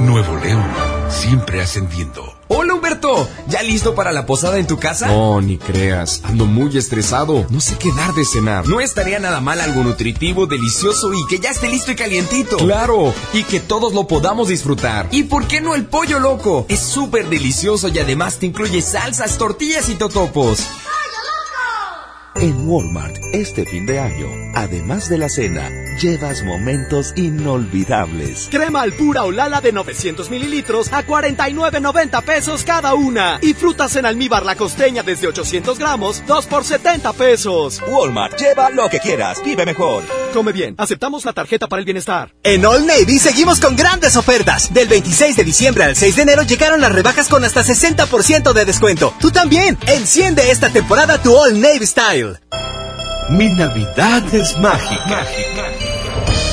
Nuevo 0.00 0.36
León, 0.36 0.64
siempre 1.08 1.60
ascendiendo. 1.60 2.34
Hola 2.48 2.74
Humberto, 2.74 3.28
¿ya 3.48 3.62
listo 3.62 3.94
para 3.94 4.12
la 4.12 4.26
posada 4.26 4.58
en 4.58 4.66
tu 4.66 4.78
casa? 4.78 5.06
No, 5.06 5.40
ni 5.40 5.58
creas, 5.58 6.20
ando 6.24 6.46
muy 6.46 6.76
estresado, 6.76 7.46
no 7.50 7.60
sé 7.60 7.76
qué 7.78 7.90
dar 7.92 8.12
de 8.12 8.24
cenar. 8.24 8.66
No 8.66 8.80
estaría 8.80 9.18
nada 9.18 9.40
mal 9.40 9.60
algo 9.60 9.82
nutritivo, 9.84 10.46
delicioso 10.46 11.12
y 11.14 11.26
que 11.26 11.38
ya 11.38 11.50
esté 11.50 11.68
listo 11.68 11.92
y 11.92 11.96
calientito. 11.96 12.56
Claro, 12.56 13.14
y 13.32 13.44
que 13.44 13.60
todos 13.60 13.94
lo 13.94 14.06
podamos 14.06 14.48
disfrutar. 14.48 15.08
¿Y 15.10 15.24
por 15.24 15.46
qué 15.46 15.60
no 15.60 15.74
el 15.74 15.86
pollo 15.86 16.18
loco? 16.18 16.66
Es 16.68 16.80
súper 16.80 17.28
delicioso 17.28 17.88
y 17.88 17.98
además 17.98 18.38
te 18.38 18.46
incluye 18.46 18.82
salsas, 18.82 19.38
tortillas 19.38 19.88
y 19.88 19.94
totopos. 19.94 20.66
En 22.34 22.68
Walmart, 22.68 23.16
este 23.32 23.66
fin 23.66 23.86
de 23.86 24.00
año, 24.00 24.26
además 24.54 25.08
de 25.08 25.18
la 25.18 25.28
cena, 25.28 25.70
llevas 26.00 26.42
momentos 26.42 27.12
inolvidables. 27.16 28.48
Crema 28.50 28.82
al 28.82 28.92
pura 28.92 29.24
o 29.24 29.30
lala 29.30 29.60
de 29.60 29.72
900 29.72 30.30
mililitros 30.30 30.92
a 30.92 31.06
49.90 31.06 32.22
pesos 32.22 32.64
cada 32.64 32.94
una. 32.94 33.38
Y 33.42 33.54
frutas 33.54 33.96
en 33.96 34.06
almíbar 34.06 34.44
la 34.44 34.56
costeña 34.56 35.02
desde 35.02 35.28
800 35.28 35.78
gramos, 35.78 36.22
2 36.26 36.46
por 36.46 36.64
70 36.64 37.12
pesos. 37.12 37.80
Walmart, 37.86 38.38
lleva 38.38 38.70
lo 38.70 38.88
que 38.88 39.00
quieras, 39.00 39.42
vive 39.44 39.64
mejor. 39.64 40.04
Come 40.32 40.52
bien, 40.52 40.74
aceptamos 40.78 41.24
la 41.24 41.32
tarjeta 41.32 41.68
para 41.68 41.80
el 41.80 41.84
bienestar. 41.84 42.34
En 42.42 42.64
All 42.64 42.86
Navy 42.86 43.18
seguimos 43.18 43.60
con 43.60 43.76
grandes 43.76 44.16
ofertas. 44.16 44.72
Del 44.72 44.88
26 44.88 45.36
de 45.36 45.44
diciembre 45.44 45.84
al 45.84 45.96
6 45.96 46.16
de 46.16 46.22
enero 46.22 46.42
llegaron 46.42 46.80
las 46.80 46.92
rebajas 46.92 47.28
con 47.28 47.44
hasta 47.44 47.62
60% 47.62 48.52
de 48.52 48.64
descuento. 48.64 49.14
Tú 49.20 49.30
también, 49.30 49.78
enciende 49.86 50.50
esta 50.50 50.70
temporada 50.70 51.20
tu 51.20 51.36
All 51.36 51.60
Navy 51.60 51.86
Style. 51.86 52.38
Mi 53.30 53.48
Navidad 53.48 54.22
es 54.34 54.58
mágica. 54.58 55.24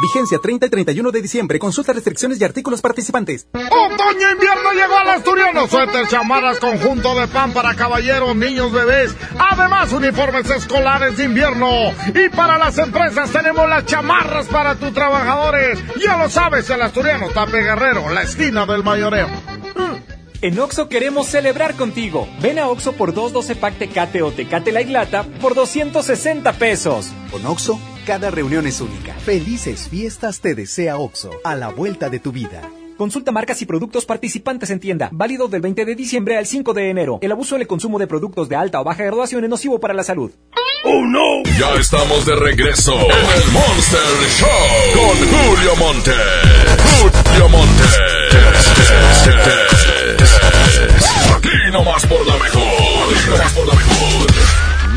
Vigencia 0.00 0.38
30 0.38 0.66
y 0.66 0.70
31 0.70 1.10
de 1.10 1.22
diciembre. 1.22 1.58
Consulta 1.58 1.92
restricciones 1.92 2.40
y 2.40 2.44
artículos 2.44 2.80
participantes. 2.80 3.48
Otoño 3.52 4.30
invierno 4.30 4.72
llegó 4.72 4.96
al 4.96 5.08
asturiano. 5.10 5.66
Suéter, 5.66 6.06
chamarras, 6.06 6.58
conjunto 6.58 7.18
de 7.18 7.26
pan 7.26 7.52
para 7.52 7.74
caballeros, 7.74 8.36
niños, 8.36 8.72
bebés. 8.72 9.16
Además, 9.38 9.92
uniformes 9.92 10.48
escolares 10.50 11.16
de 11.16 11.24
invierno. 11.24 11.68
Y 12.14 12.28
para 12.28 12.58
las 12.58 12.78
empresas 12.78 13.30
tenemos 13.32 13.68
las 13.68 13.86
chamarras 13.86 14.46
para 14.46 14.76
tus 14.76 14.92
trabajadores. 14.92 15.78
Ya 16.00 16.16
lo 16.16 16.28
sabes, 16.28 16.70
el 16.70 16.82
asturiano 16.82 17.28
Tape 17.30 17.62
Guerrero, 17.62 18.08
la 18.10 18.22
esquina 18.22 18.66
del 18.66 18.84
mayoreo. 18.84 19.28
En 20.40 20.56
Oxo 20.60 20.88
queremos 20.88 21.26
celebrar 21.26 21.74
contigo. 21.74 22.28
Ven 22.40 22.60
a 22.60 22.68
Oxo 22.68 22.92
por 22.92 23.12
212 23.12 23.56
pack 23.56 23.78
Tecate 23.78 24.22
o 24.22 24.30
Tecate 24.30 24.70
Light 24.70 24.88
Lata 24.88 25.24
por 25.40 25.56
260 25.56 26.52
pesos. 26.52 27.10
Con 27.32 27.44
Oxo, 27.44 27.80
cada 28.08 28.30
reunión 28.30 28.66
es 28.66 28.80
única. 28.80 29.12
Felices 29.12 29.86
fiestas 29.90 30.40
te 30.40 30.54
desea 30.54 30.96
Oxo, 30.96 31.30
a 31.44 31.54
la 31.54 31.68
vuelta 31.68 32.08
de 32.08 32.18
tu 32.18 32.32
vida. 32.32 32.62
Consulta 32.96 33.32
marcas 33.32 33.60
y 33.60 33.66
productos 33.66 34.06
participantes 34.06 34.70
en 34.70 34.80
tienda. 34.80 35.10
Válido 35.12 35.46
del 35.46 35.60
20 35.60 35.84
de 35.84 35.94
diciembre 35.94 36.38
al 36.38 36.46
5 36.46 36.72
de 36.72 36.88
enero. 36.88 37.18
El 37.20 37.32
abuso 37.32 37.56
en 37.56 37.60
el 37.60 37.66
consumo 37.66 37.98
de 37.98 38.06
productos 38.06 38.48
de 38.48 38.56
alta 38.56 38.80
o 38.80 38.84
baja 38.84 39.04
graduación 39.04 39.44
es 39.44 39.50
nocivo 39.50 39.78
para 39.78 39.92
la 39.92 40.04
salud. 40.04 40.30
¡Oh, 40.84 41.04
no! 41.04 41.42
Ya 41.58 41.74
estamos 41.78 42.24
de 42.24 42.34
regreso 42.34 42.94
en 42.94 43.10
el 43.10 43.52
Monster 43.52 44.00
Show 44.38 44.48
con 44.94 45.16
Julio 45.28 45.76
Monte. 45.76 46.12
Julio 47.02 47.48
Monte. 47.50 47.84
Aquí 51.36 51.72
nomás 51.72 52.06
por 52.06 52.26
la 52.26 52.38
mejor. 52.38 52.62
Aquí 52.62 53.30
nomás 53.30 53.52
por 53.52 53.66
la 53.66 53.74
mejor. 53.74 54.57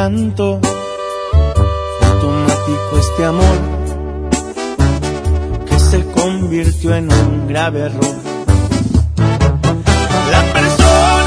Encanto. 0.00 0.60
Automático 2.02 2.98
este 2.98 3.24
amor 3.26 3.58
que 5.68 5.78
se 5.78 6.04
convirtió 6.12 6.94
en 6.94 7.12
un 7.12 7.46
grave 7.46 7.80
error. 7.80 8.14
La 10.30 10.42
persona 10.54 11.19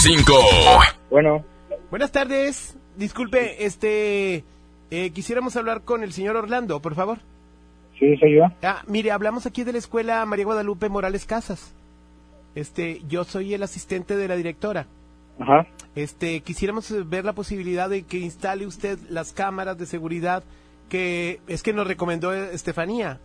92.5. 0.00 0.94
Bueno. 1.10 1.44
Buenas 1.90 2.10
tardes. 2.10 2.78
Disculpe, 2.96 3.66
este. 3.66 4.44
eh, 4.90 5.10
quisiéramos 5.10 5.56
hablar 5.56 5.82
con 5.82 6.02
el 6.02 6.12
señor 6.12 6.36
Orlando, 6.36 6.80
por 6.80 6.94
favor. 6.94 7.18
Sí, 7.98 8.16
soy 8.16 8.36
yo. 8.36 8.44
Ah, 8.62 8.82
mire, 8.86 9.10
hablamos 9.10 9.44
aquí 9.44 9.62
de 9.62 9.72
la 9.72 9.78
escuela 9.78 10.24
María 10.24 10.46
Guadalupe 10.46 10.88
Morales 10.88 11.26
Casas. 11.26 11.74
Este, 12.54 13.02
yo 13.08 13.24
soy 13.24 13.52
el 13.52 13.62
asistente 13.62 14.16
de 14.16 14.26
la 14.26 14.36
directora. 14.36 14.86
Ajá. 15.38 15.66
Este, 15.94 16.40
quisiéramos 16.40 16.90
ver 17.08 17.26
la 17.26 17.34
posibilidad 17.34 17.90
de 17.90 18.04
que 18.04 18.18
instale 18.18 18.66
usted 18.66 18.98
las 19.10 19.32
cámaras 19.32 19.76
de 19.76 19.84
seguridad 19.84 20.42
que 20.88 21.40
es 21.46 21.62
que 21.62 21.74
nos 21.74 21.86
recomendó 21.86 22.32
eh, 22.34 22.54
Estefanía. 22.54 23.20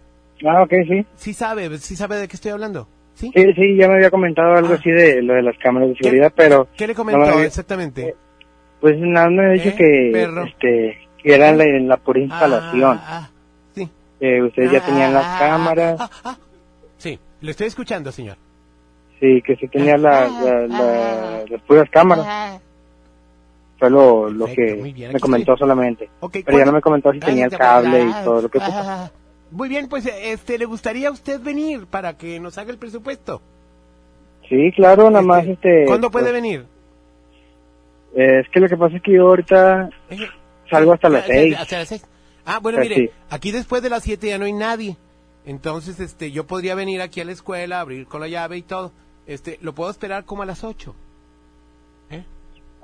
Ah, 0.46 0.62
ok, 0.64 0.74
sí. 0.90 1.06
Sí 1.16 1.34
sabe, 1.34 1.78
sí 1.78 1.96
sabe 1.96 2.18
de 2.18 2.28
qué 2.28 2.36
estoy 2.36 2.52
hablando. 2.52 2.90
¿Sí? 3.16 3.32
Sí, 3.34 3.54
sí, 3.54 3.76
ya 3.78 3.88
me 3.88 3.96
había 3.96 4.12
comentado 4.12 4.54
algo 4.56 4.74
así 4.76 4.92
de 4.92 5.22
lo 5.24 5.34
de 5.34 5.42
las 5.42 5.58
cámaras 5.58 5.90
de 5.90 5.96
seguridad, 5.96 6.32
pero... 6.36 6.68
¿Qué 6.78 6.86
le 6.88 6.94
comentó 6.96 7.24
había- 7.24 7.46
exactamente? 7.46 8.16
Pues 8.82 8.98
nada, 9.00 9.30
me 9.30 9.46
ha 9.46 9.50
dicho 9.52 9.70
¿Eh, 9.70 9.76
que, 9.76 10.10
perro? 10.14 10.44
este, 10.44 10.98
que 11.24 11.34
era 11.34 11.52
la, 11.54 11.66
la 11.66 11.98
pura 11.98 12.20
instalación. 12.20 13.00
Ah, 13.02 13.30
sí. 13.74 13.90
Que 14.20 14.44
ustedes 14.44 14.72
ya 14.72 14.86
tenían 14.86 15.14
las 15.14 15.40
cámaras. 15.40 16.00
Sí, 16.98 17.18
le 17.42 17.52
estoy 17.52 17.68
escuchando, 17.68 18.12
señor. 18.12 18.38
Sí, 19.20 19.42
que 19.44 19.56
sí 19.56 19.68
tenía 19.70 19.98
la, 19.98 20.28
la- 20.28 20.68
la- 20.68 21.44
las 21.50 21.62
puras 21.62 21.90
cámaras. 21.90 22.60
Fue 23.80 23.90
lo, 23.90 24.30
lo 24.30 24.46
que 24.46 24.74
bien, 24.94 25.14
me 25.14 25.20
comentó 25.20 25.54
estoy. 25.54 25.64
solamente. 25.68 26.10
Ok, 26.20 26.32
Pero 26.34 26.44
ya 26.46 26.52
¿cuándo- 26.52 26.66
no 26.66 26.72
me 26.74 26.82
comentó 26.82 27.12
si 27.14 27.20
tenía 27.22 27.46
el 27.46 27.52
cable 27.58 28.04
y 28.04 28.12
ah, 28.14 28.22
todo 28.26 28.42
lo 28.44 28.50
que... 28.50 28.60
Muy 29.52 29.70
bien, 29.70 29.88
pues 29.88 30.06
este, 30.06 30.58
¿le 30.58 30.66
gustaría 30.66 31.10
a 31.10 31.12
usted 31.12 31.40
venir 31.42 31.86
para 31.88 32.18
que 32.18 32.40
nos 32.40 32.58
haga 32.58 32.72
el 32.72 32.78
presupuesto? 32.78 33.42
Sí, 34.50 34.72
claro, 34.76 35.10
nada 35.10 35.24
más 35.24 35.46
este... 35.46 35.86
¿Cuándo 35.86 36.12
puede 36.12 36.26
pues, 36.26 36.34
venir? 36.42 36.66
eh, 38.16 38.40
es 38.42 38.50
que 38.50 38.60
lo 38.60 38.68
que 38.70 38.78
pasa 38.78 38.98
es 38.98 39.02
que 39.02 39.14
yo 39.14 39.28
ahorita 39.28 39.90
salgo 40.70 40.94
hasta 40.94 41.10
las 41.10 41.24
Ah, 41.24 41.28
seis. 41.28 41.56
hasta 41.58 41.78
las 41.80 41.88
seis. 41.88 42.06
Ah, 42.46 42.60
bueno, 42.60 42.78
Ah, 42.80 42.82
mire, 42.82 42.96
sí. 42.96 43.10
aquí 43.30 43.52
después 43.52 43.82
de 43.82 43.90
las 43.90 44.04
siete 44.04 44.28
ya 44.28 44.38
no 44.38 44.46
hay 44.46 44.54
nadie. 44.54 44.98
Entonces, 45.46 46.00
este, 46.00 46.32
yo 46.32 46.46
podría 46.48 46.76
venir 46.76 47.02
aquí 47.02 47.22
a 47.22 47.26
la 47.26 47.32
escuela, 47.32 47.80
abrir 47.80 48.08
con 48.08 48.20
la 48.22 48.28
llave 48.28 48.58
y 48.58 48.62
todo. 48.62 48.92
Este, 49.28 49.58
lo 49.62 49.74
puedo 49.74 49.90
esperar 49.92 50.26
como 50.26 50.44
a 50.44 50.46
las 50.46 50.64
ocho. 50.64 50.96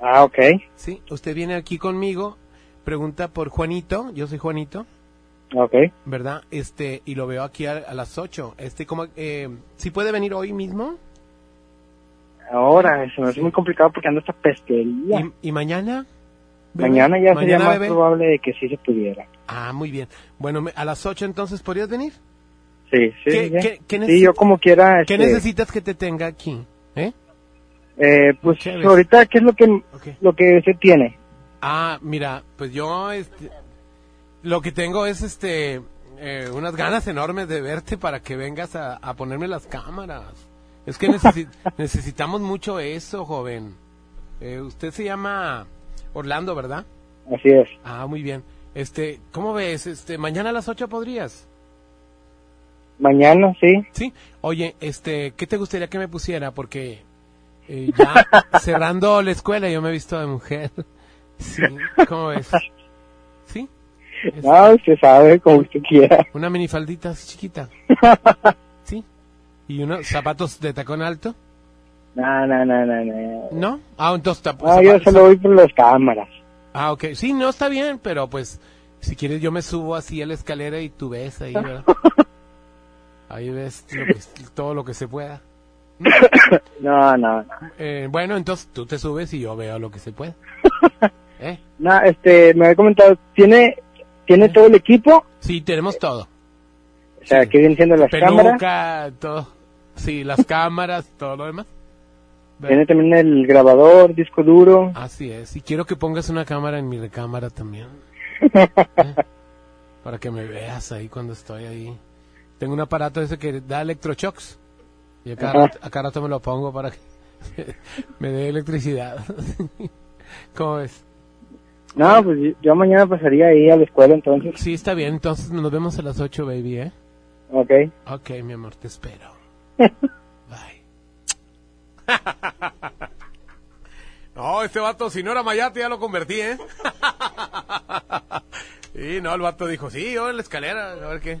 Ah, 0.04 0.24
ok. 0.24 0.36
Sí, 0.74 1.00
usted 1.10 1.32
viene 1.32 1.54
aquí 1.54 1.78
conmigo, 1.78 2.36
pregunta 2.84 3.28
por 3.28 3.50
Juanito, 3.50 4.10
yo 4.12 4.26
soy 4.26 4.38
Juanito, 4.38 4.84
Ok. 5.54 5.74
¿verdad? 6.06 6.42
Este, 6.50 7.02
y 7.04 7.14
lo 7.14 7.26
veo 7.26 7.42
aquí 7.42 7.66
a, 7.66 7.72
a 7.78 7.94
las 7.94 8.16
ocho. 8.18 8.54
Este, 8.58 8.86
como, 8.86 9.06
eh, 9.16 9.48
¿sí 9.76 9.90
puede 9.90 10.12
venir 10.12 10.32
hoy 10.34 10.52
mismo? 10.52 10.96
Ahora, 12.50 13.10
se 13.14 13.20
me 13.20 13.28
hace 13.28 13.40
muy 13.40 13.50
complicado 13.52 13.90
porque 13.92 14.08
ando 14.08 14.20
esta 14.20 14.32
pesquería. 14.32 15.20
¿Y, 15.42 15.48
y 15.48 15.52
mañana? 15.52 16.06
bebé? 16.74 16.88
Mañana 16.90 17.18
ya 17.18 17.34
sería 17.34 17.34
¿Mañana, 17.58 17.64
más 17.64 17.74
bebé? 17.78 17.86
probable 17.88 18.26
de 18.26 18.38
que 18.38 18.52
sí 18.54 18.68
se 18.68 18.76
pudiera. 18.78 19.26
Ah, 19.46 19.72
muy 19.72 19.90
bien. 19.90 20.08
Bueno, 20.38 20.64
a 20.74 20.84
las 20.84 21.04
ocho 21.06 21.24
entonces, 21.24 21.62
¿podrías 21.62 21.88
venir? 21.88 22.12
Sí, 22.90 23.10
sí. 23.24 23.30
¿Qué- 23.30 23.58
qué- 23.60 23.80
qué 23.86 24.06
sí, 24.06 24.20
yo 24.20 24.34
como 24.34 24.58
quiera. 24.58 25.02
¿Qué 25.06 25.14
este, 25.14 25.26
necesitas 25.26 25.70
que 25.72 25.80
te 25.80 25.94
tenga 25.94 26.26
aquí? 26.26 26.62
¿Eh? 26.94 27.12
Eh, 27.96 28.32
pues 28.42 28.58
ahorita, 28.66 29.26
¿qué 29.26 29.38
es 29.38 29.44
lo 29.44 29.52
que, 29.54 29.82
lo 30.20 30.34
que 30.34 30.60
se 30.62 30.74
tiene? 30.74 31.16
Ah, 31.62 31.98
mira, 32.02 32.42
pues 32.56 32.72
yo, 32.72 33.12
este, 33.12 33.50
lo 34.42 34.60
que 34.60 34.72
tengo 34.72 35.06
es, 35.06 35.22
este, 35.22 35.80
eh, 36.18 36.50
unas 36.52 36.76
ganas 36.76 37.06
enormes 37.06 37.48
de 37.48 37.60
verte 37.60 37.96
para 37.98 38.20
que 38.20 38.36
vengas 38.36 38.74
a, 38.76 38.96
a 38.96 39.14
ponerme 39.14 39.48
las 39.48 39.66
cámaras. 39.66 40.24
Es 40.86 40.98
que 40.98 41.08
necesi- 41.08 41.48
necesitamos 41.78 42.40
mucho 42.40 42.78
eso, 42.80 43.24
joven. 43.24 43.74
Eh, 44.40 44.60
usted 44.60 44.90
se 44.92 45.04
llama 45.04 45.66
Orlando, 46.14 46.54
¿verdad? 46.54 46.84
Así 47.32 47.48
es. 47.50 47.68
Ah, 47.84 48.06
muy 48.06 48.22
bien. 48.22 48.42
Este, 48.74 49.20
¿cómo 49.32 49.52
ves? 49.54 49.86
Este, 49.86 50.18
mañana 50.18 50.50
a 50.50 50.52
las 50.52 50.68
8 50.68 50.88
podrías. 50.88 51.46
Mañana, 52.98 53.52
sí. 53.60 53.84
Sí. 53.92 54.12
Oye, 54.40 54.76
este, 54.80 55.32
¿qué 55.36 55.46
te 55.46 55.56
gustaría 55.56 55.88
que 55.88 55.98
me 55.98 56.08
pusiera? 56.08 56.52
Porque 56.52 57.02
eh, 57.68 57.90
ya 57.96 58.26
cerrando 58.60 59.22
la 59.22 59.30
escuela 59.30 59.68
yo 59.68 59.82
me 59.82 59.88
he 59.88 59.92
visto 59.92 60.18
de 60.18 60.26
mujer. 60.26 60.70
Sí, 61.38 61.62
¿cómo 62.08 62.28
ves? 62.28 62.48
¿Sí? 64.22 64.30
No, 64.42 64.70
usted 64.74 64.98
sabe, 65.00 65.40
como 65.40 65.58
usted 65.58 65.80
quiera. 65.88 66.26
Una 66.34 66.48
minifaldita 66.50 67.10
así 67.10 67.28
chiquita. 67.32 67.68
¿Sí? 68.84 69.04
¿Y 69.68 69.82
unos 69.82 70.06
zapatos 70.06 70.60
de 70.60 70.72
tacón 70.72 71.02
alto? 71.02 71.34
No, 72.14 72.46
no, 72.46 72.64
no, 72.64 72.84
no, 72.86 73.04
no. 73.04 73.48
¿No? 73.52 73.80
Ah, 73.96 74.12
entonces 74.14 74.44
No, 74.62 74.82
yo 74.82 74.98
solo 75.00 75.22
voy 75.22 75.36
por 75.36 75.54
las 75.54 75.72
cámaras. 75.72 76.28
Ah, 76.72 76.92
ok. 76.92 77.04
Sí, 77.14 77.32
no, 77.32 77.48
está 77.48 77.68
bien, 77.68 77.98
pero 78.02 78.28
pues, 78.28 78.60
si 79.00 79.16
quieres 79.16 79.40
yo 79.40 79.50
me 79.50 79.62
subo 79.62 79.94
así 79.96 80.20
a 80.22 80.26
la 80.26 80.34
escalera 80.34 80.80
y 80.80 80.88
tú 80.90 81.08
ves 81.08 81.40
ahí, 81.42 81.54
¿verdad? 81.54 81.84
Ahí 83.28 83.48
ves 83.48 83.86
lo 83.92 84.04
que- 84.04 84.20
todo 84.54 84.74
lo 84.74 84.84
que 84.84 84.92
se 84.94 85.08
pueda. 85.08 85.40
No, 86.80 87.16
no, 87.16 87.42
no. 87.42 87.46
Eh, 87.78 88.08
bueno, 88.10 88.36
entonces 88.36 88.68
tú 88.72 88.84
te 88.86 88.98
subes 88.98 89.32
y 89.34 89.40
yo 89.40 89.54
veo 89.56 89.78
lo 89.78 89.90
que 89.90 90.00
se 90.00 90.12
pueda. 90.12 90.34
¿Eh? 91.40 91.58
No, 91.78 92.00
este, 92.02 92.52
me 92.54 92.66
había 92.66 92.76
comentado, 92.76 93.16
¿tiene, 93.34 93.76
¿tiene 94.26 94.48
todo 94.48 94.66
el 94.66 94.74
equipo? 94.74 95.24
Sí, 95.40 95.60
tenemos 95.60 95.98
todo. 95.98 96.28
O 97.22 97.26
sea, 97.26 97.46
que 97.46 97.58
vienen 97.58 97.76
siendo 97.76 97.96
las 97.96 98.10
cámaras. 98.10 98.52
Peluca, 98.52 99.12
todo. 99.18 99.48
Sí, 99.94 100.24
las 100.24 100.44
cámaras, 100.46 101.06
todo 101.18 101.36
lo 101.36 101.46
demás. 101.46 101.66
Tiene 102.66 102.86
también 102.86 103.12
el 103.14 103.46
grabador, 103.46 104.14
disco 104.14 104.42
duro. 104.42 104.92
Así 104.94 105.30
es. 105.30 105.56
Y 105.56 105.60
quiero 105.62 105.84
que 105.84 105.96
pongas 105.96 106.28
una 106.28 106.44
cámara 106.44 106.78
en 106.78 106.88
mi 106.88 106.98
recámara 106.98 107.50
también. 107.50 107.88
¿Eh? 108.40 108.68
Para 110.04 110.18
que 110.18 110.30
me 110.30 110.44
veas 110.46 110.92
ahí 110.92 111.08
cuando 111.08 111.32
estoy 111.32 111.64
ahí. 111.64 111.96
Tengo 112.58 112.74
un 112.74 112.80
aparato 112.80 113.20
ese 113.20 113.38
que 113.38 113.60
da 113.60 113.82
electroshocks. 113.82 114.58
Y 115.24 115.32
a 115.32 115.36
cada, 115.36 115.50
Ajá. 115.50 115.58
rato, 115.66 115.78
a 115.82 115.90
cada 115.90 116.02
rato 116.08 116.22
me 116.22 116.28
lo 116.28 116.40
pongo 116.40 116.72
para 116.72 116.90
que 116.90 116.98
me 118.18 118.28
dé 118.30 118.48
electricidad. 118.48 119.18
¿Cómo 120.56 120.76
ves? 120.76 121.04
No, 121.94 122.22
pues 122.24 122.38
yo- 122.62 122.74
mañana 122.74 123.06
pasaría 123.06 123.48
ahí 123.48 123.68
a 123.70 123.76
la 123.76 123.84
escuela 123.84 124.14
entonces. 124.14 124.54
Sí, 124.56 124.74
está 124.74 124.94
bien. 124.94 125.14
Entonces 125.14 125.50
nos 125.50 125.70
vemos 125.70 125.98
a 125.98 126.02
las 126.02 126.20
8, 126.20 126.46
baby, 126.46 126.78
¿eh? 126.78 126.92
Ok. 127.50 127.70
Ok, 128.06 128.30
mi 128.42 128.54
amor, 128.54 128.74
te 128.76 128.86
espero. 128.88 129.30
No, 134.34 134.62
este 134.62 134.80
vato, 134.80 135.10
si 135.10 135.22
no 135.22 135.30
era 135.30 135.42
Mayate, 135.42 135.80
ya 135.80 135.90
lo 135.90 135.98
convertí, 135.98 136.40
¿eh? 136.40 136.56
Y 138.94 139.20
no, 139.20 139.34
el 139.34 139.40
vato 139.42 139.66
dijo, 139.66 139.90
sí, 139.90 140.12
yo 140.12 140.30
en 140.30 140.36
la 140.36 140.42
escalera, 140.42 140.92
a 140.92 140.96
ver. 140.96 141.20
Qué 141.20 141.40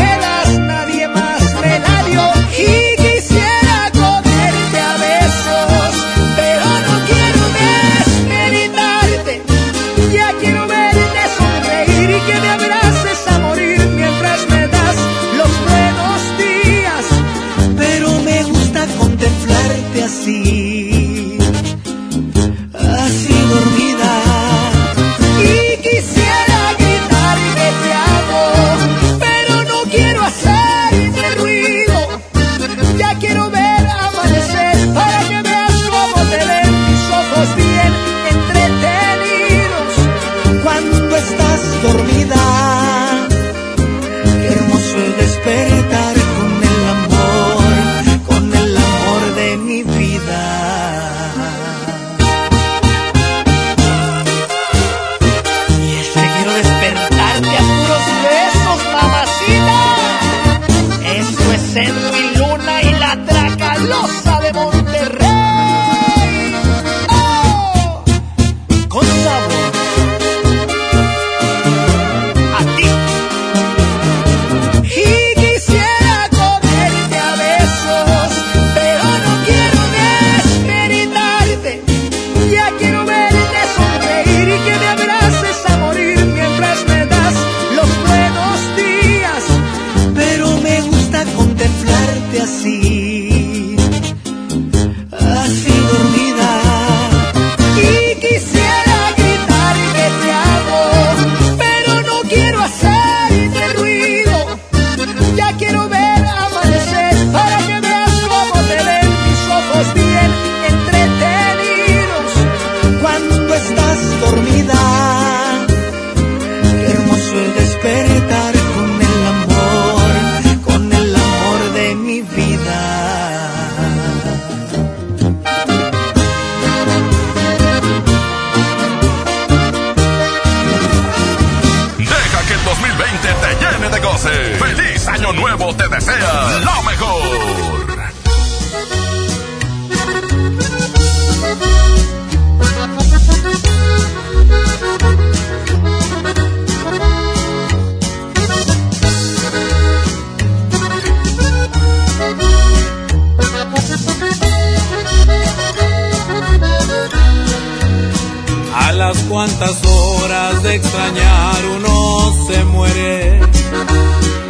Cuantas 159.31 159.81
horas 159.85 160.61
de 160.61 160.75
extrañar 160.75 161.65
uno 161.77 162.33
se 162.47 162.65
muere. 162.65 163.39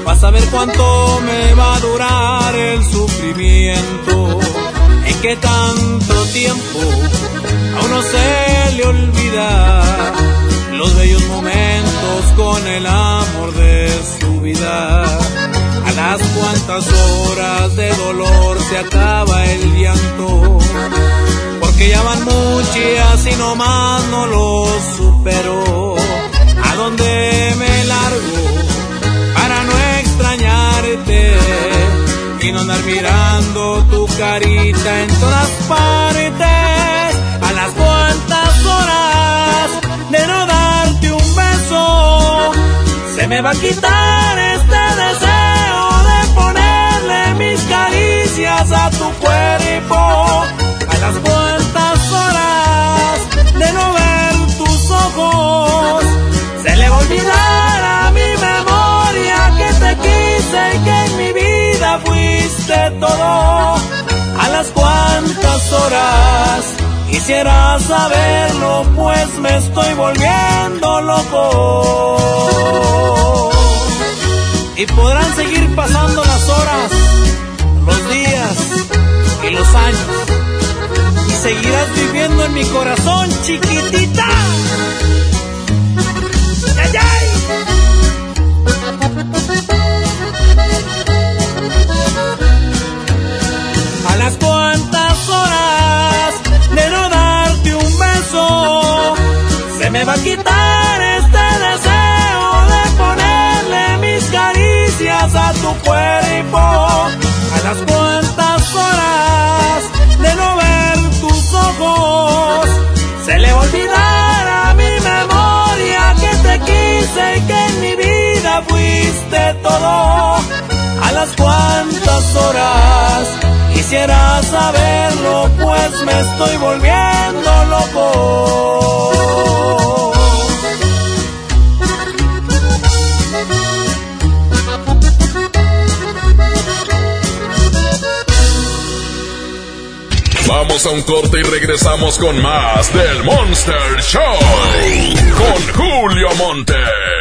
Vas 0.03 0.23
a 0.23 0.31
ver 0.31 0.43
cuánto 0.45 1.21
me 1.23 1.53
va 1.53 1.75
a 1.75 1.79
durar 1.81 2.55
el 2.55 2.83
sufrimiento. 2.83 4.39
En 5.05 5.21
qué 5.21 5.35
tanto 5.35 6.25
tiempo 6.33 6.79
a 7.79 7.85
uno 7.85 8.01
se 8.01 8.75
le 8.77 8.83
olvida 8.85 9.83
los 10.71 10.95
bellos 10.95 11.27
momentos 11.27 12.25
con 12.35 12.67
el 12.67 12.87
amor 12.87 13.53
de 13.53 13.87
su 14.19 14.41
vida. 14.41 15.03
A 15.85 15.91
las 15.91 16.21
cuantas 16.23 16.87
horas 16.91 17.75
de 17.75 17.95
dolor 17.97 18.57
se 18.67 18.79
acaba 18.79 19.45
el 19.45 19.75
llanto 19.79 20.57
porque 21.81 21.89
ya 21.89 22.03
van 22.03 22.23
muchas 22.25 23.25
y 23.25 23.35
nomás 23.37 24.03
no 24.11 24.27
lo 24.27 24.67
supero. 24.97 25.95
¿A 26.63 26.75
dónde 26.75 27.55
me 27.57 27.85
largo 27.85 28.43
para 29.33 29.63
no 29.63 29.73
extrañarte 29.99 31.37
y 32.41 32.51
no 32.51 32.59
andar 32.59 32.83
mirando 32.83 33.83
tu 33.89 34.05
carita 34.17 35.01
en 35.01 35.09
todas 35.19 35.49
partes? 35.67 37.15
A 37.41 37.51
las 37.53 37.71
cuantas 37.71 38.65
horas 38.65 39.69
de 40.11 40.27
no 40.27 40.45
darte 40.45 41.11
un 41.11 41.35
beso, 41.35 42.51
se 43.15 43.27
me 43.27 43.41
va 43.41 43.51
a 43.51 43.55
quitar 43.55 44.37
este 44.37 44.81
deseo 45.03 45.83
de 46.09 46.19
ponerle 46.35 47.33
mis 47.39 47.61
caricias 47.61 48.71
a 48.71 48.89
tu 48.91 49.09
cuerpo 49.19 50.60
las 51.01 51.15
cuantas 51.15 52.11
horas 52.11 53.19
de 53.57 53.73
no 53.73 53.93
ver 53.93 54.33
tus 54.59 54.91
ojos, 54.91 56.03
se 56.63 56.75
le 56.77 56.89
va 56.89 56.95
a 56.95 56.99
olvidar 56.99 57.83
a 57.83 58.11
mi 58.11 58.29
memoria 58.47 59.37
que 59.57 59.69
te 59.83 59.91
quise 60.05 60.61
y 60.75 60.77
que 60.85 60.97
en 61.05 61.11
mi 61.17 61.29
vida 61.33 61.99
fuiste 62.05 62.79
todo. 62.99 63.31
A 64.43 64.49
las 64.51 64.67
cuantas 64.67 65.73
horas. 65.73 66.65
Quisiera 67.09 67.79
saberlo, 67.79 68.85
pues 68.95 69.27
me 69.39 69.57
estoy 69.57 69.93
volviendo 69.95 71.01
loco. 71.01 72.71
Y 74.77 74.85
podrán 74.85 75.35
seguir 75.35 75.75
pasando 75.75 76.23
las 76.23 76.49
horas, 76.49 76.91
los 77.85 78.09
días 78.09 78.57
y 79.43 79.49
los 79.49 79.75
años. 79.75 80.40
Seguirás 81.41 81.95
viviendo 81.95 82.45
en 82.45 82.53
mi 82.53 82.63
corazón, 82.65 83.27
chiquitita. 83.41 84.27
¡Ay, 86.77 86.91
ay! 86.99 87.27
A 94.07 94.15
las 94.17 94.33
cuantas 94.37 95.29
horas 95.29 96.35
de 96.75 96.89
no 96.91 97.09
darte 97.09 97.75
un 97.75 97.99
beso, 97.99 99.15
se 99.79 99.89
me 99.89 100.03
va 100.03 100.13
a 100.13 100.17
quitar 100.17 101.01
este 101.01 101.43
deseo 101.65 102.65
de 102.71 102.81
ponerle 103.01 103.97
mis 103.97 104.23
caricias 104.25 105.35
a 105.35 105.53
tu 105.53 105.73
cuerpo. 105.85 106.59
A 106.59 107.59
las 107.63 107.77
todo. 119.71 120.37
A 121.01 121.11
las 121.13 121.29
cuantas 121.35 122.35
horas 122.35 123.27
quisiera 123.73 124.41
saberlo, 124.43 125.49
pues 125.59 125.91
me 126.05 126.19
estoy 126.19 126.57
volviendo 126.57 127.65
loco. 127.65 129.11
Vamos 140.47 140.85
a 140.85 140.89
un 140.89 141.01
corte 141.03 141.39
y 141.39 141.43
regresamos 141.43 142.17
con 142.17 142.41
más 142.41 142.93
del 142.93 143.23
Monster 143.23 144.01
Show. 144.01 144.37
Con 145.37 145.73
Julio 145.73 146.27
Monte. 146.35 147.20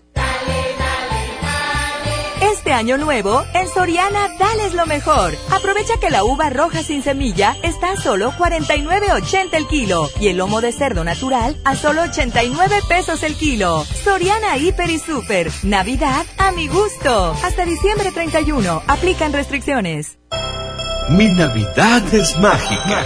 Año 2.71 2.97
nuevo, 2.97 3.43
en 3.53 3.67
Soriana, 3.67 4.29
dales 4.39 4.73
lo 4.73 4.85
mejor. 4.85 5.33
Aprovecha 5.51 5.99
que 5.99 6.09
la 6.09 6.23
uva 6.23 6.49
roja 6.49 6.83
sin 6.83 7.03
semilla 7.03 7.55
está 7.63 7.91
a 7.91 7.97
solo 7.97 8.31
49.80 8.31 9.49
el 9.53 9.67
kilo 9.67 10.09
y 10.19 10.29
el 10.29 10.37
lomo 10.37 10.61
de 10.61 10.71
cerdo 10.71 11.03
natural 11.03 11.57
a 11.65 11.75
solo 11.75 12.03
89 12.03 12.79
pesos 12.87 13.23
el 13.23 13.35
kilo. 13.35 13.83
Soriana 14.03 14.57
Hiper 14.57 14.89
y 14.89 14.99
Super. 14.99 15.51
Navidad 15.63 16.25
a 16.37 16.51
mi 16.51 16.67
gusto. 16.67 17.35
Hasta 17.43 17.65
diciembre 17.65 18.11
31. 18.11 18.83
Aplican 18.87 19.33
restricciones. 19.33 20.17
Mi 21.09 21.27
Navidad 21.33 22.01
es 22.13 22.37
mágica. 22.39 23.05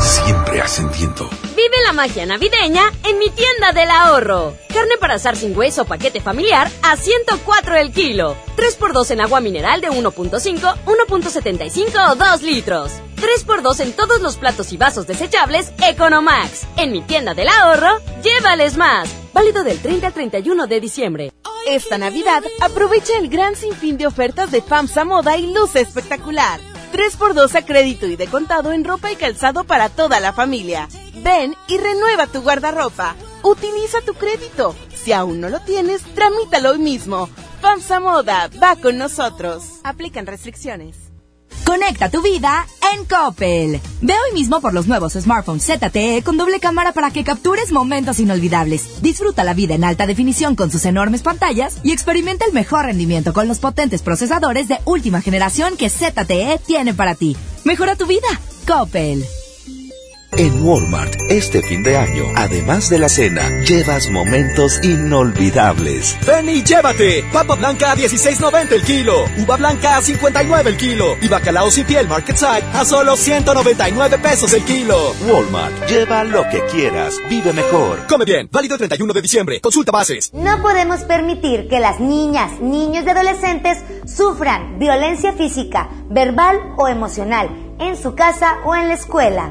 Siempre 0.00 0.60
ascendiendo. 0.60 1.28
Vive 1.56 1.76
la 1.84 1.92
magia 1.92 2.24
navideña 2.24 2.92
en 3.04 3.18
mi 3.18 3.30
tienda 3.30 3.72
del 3.72 3.90
ahorro. 3.90 4.54
Carne 4.68 4.96
para 5.00 5.14
asar 5.14 5.34
sin 5.34 5.56
hueso 5.56 5.86
paquete 5.86 6.20
familiar 6.20 6.70
a 6.82 6.96
104 6.96 7.76
el 7.76 7.92
kilo. 7.92 8.36
3x2 8.56 9.10
en 9.10 9.20
agua 9.22 9.40
mineral 9.40 9.80
de 9.80 9.88
1.5, 9.88 10.84
1.75 10.84 12.12
o 12.12 12.14
2 12.14 12.42
litros. 12.42 12.92
3x2 13.16 13.80
en 13.80 13.92
todos 13.92 14.20
los 14.20 14.36
platos 14.36 14.72
y 14.72 14.76
vasos 14.76 15.08
desechables 15.08 15.72
Economax. 15.82 16.66
En 16.76 16.92
mi 16.92 17.02
tienda 17.02 17.34
del 17.34 17.48
ahorro, 17.48 17.98
llévales 18.22 18.76
más. 18.76 19.08
Válido 19.32 19.64
del 19.64 19.80
30 19.80 20.06
al 20.06 20.12
31 20.12 20.66
de 20.68 20.80
diciembre. 20.80 21.32
Esta 21.66 21.98
Navidad, 21.98 22.44
aprovecha 22.60 23.18
el 23.18 23.28
gran 23.28 23.56
sinfín 23.56 23.98
de 23.98 24.06
ofertas 24.06 24.50
de 24.52 24.62
FAMSA 24.62 25.04
Moda 25.04 25.36
y 25.36 25.52
luce 25.52 25.80
espectacular. 25.80 26.60
3x2 26.98 27.54
a 27.54 27.64
crédito 27.64 28.06
y 28.08 28.16
de 28.16 28.26
contado 28.26 28.72
en 28.72 28.82
ropa 28.84 29.12
y 29.12 29.14
calzado 29.14 29.62
para 29.62 29.88
toda 29.88 30.18
la 30.18 30.32
familia. 30.32 30.88
Ven 31.22 31.54
y 31.68 31.78
renueva 31.78 32.26
tu 32.26 32.42
guardarropa. 32.42 33.14
Utiliza 33.44 34.00
tu 34.04 34.14
crédito. 34.14 34.74
Si 34.96 35.12
aún 35.12 35.40
no 35.40 35.48
lo 35.48 35.60
tienes, 35.60 36.02
tramítalo 36.16 36.70
hoy 36.70 36.78
mismo. 36.78 37.28
FAMSA 37.60 38.00
Moda 38.00 38.50
va 38.60 38.74
con 38.74 38.98
nosotros. 38.98 39.78
Aplican 39.84 40.26
restricciones. 40.26 41.07
Conecta 41.68 42.08
tu 42.08 42.22
vida 42.22 42.66
en 42.94 43.04
Coppel. 43.04 43.78
Ve 44.00 44.14
hoy 44.14 44.32
mismo 44.32 44.62
por 44.62 44.72
los 44.72 44.86
nuevos 44.86 45.12
smartphones 45.12 45.66
ZTE 45.66 46.22
con 46.24 46.38
doble 46.38 46.60
cámara 46.60 46.92
para 46.92 47.10
que 47.10 47.24
captures 47.24 47.72
momentos 47.72 48.20
inolvidables. 48.20 49.02
Disfruta 49.02 49.44
la 49.44 49.52
vida 49.52 49.74
en 49.74 49.84
alta 49.84 50.06
definición 50.06 50.56
con 50.56 50.70
sus 50.70 50.86
enormes 50.86 51.20
pantallas 51.20 51.76
y 51.82 51.92
experimenta 51.92 52.46
el 52.46 52.54
mejor 52.54 52.86
rendimiento 52.86 53.34
con 53.34 53.48
los 53.48 53.58
potentes 53.58 54.00
procesadores 54.00 54.66
de 54.68 54.78
última 54.86 55.20
generación 55.20 55.76
que 55.76 55.90
ZTE 55.90 56.58
tiene 56.66 56.94
para 56.94 57.14
ti. 57.14 57.36
Mejora 57.64 57.96
tu 57.96 58.06
vida. 58.06 58.28
Coppel. 58.66 59.26
En 60.36 60.62
Walmart, 60.62 61.14
este 61.30 61.62
fin 61.62 61.82
de 61.82 61.96
año, 61.96 62.24
además 62.36 62.90
de 62.90 62.98
la 62.98 63.08
cena, 63.08 63.48
llevas 63.62 64.10
momentos 64.10 64.78
inolvidables. 64.84 66.16
Ven 66.26 66.48
y 66.50 66.62
llévate. 66.62 67.24
Papa 67.32 67.54
blanca 67.54 67.92
a 67.92 67.96
16.90 67.96 68.72
el 68.72 68.82
kilo. 68.82 69.24
Uva 69.38 69.56
blanca 69.56 69.96
a 69.96 70.02
59 70.02 70.70
el 70.70 70.76
kilo. 70.76 71.16
Y 71.22 71.28
bacalao 71.28 71.70
sin 71.70 71.86
piel 71.86 72.06
Market 72.06 72.36
Side 72.36 72.64
a 72.74 72.84
solo 72.84 73.16
199 73.16 74.18
pesos 74.18 74.52
el 74.52 74.62
kilo. 74.64 75.14
Walmart, 75.26 75.88
lleva 75.88 76.22
lo 76.24 76.48
que 76.50 76.62
quieras. 76.66 77.16
Vive 77.30 77.52
mejor. 77.54 78.06
Come 78.06 78.26
bien. 78.26 78.48
Válido 78.52 78.74
el 78.74 78.78
31 78.80 79.12
de 79.14 79.22
diciembre. 79.22 79.60
Consulta 79.62 79.92
bases. 79.92 80.32
No 80.34 80.60
podemos 80.60 81.00
permitir 81.04 81.68
que 81.68 81.80
las 81.80 82.00
niñas, 82.00 82.60
niños 82.60 83.04
y 83.06 83.08
adolescentes 83.08 83.78
sufran 84.06 84.78
violencia 84.78 85.32
física, 85.32 85.88
verbal 86.10 86.74
o 86.76 86.86
emocional 86.86 87.48
en 87.80 87.96
su 87.96 88.14
casa 88.14 88.58
o 88.64 88.76
en 88.76 88.88
la 88.88 88.94
escuela. 88.94 89.50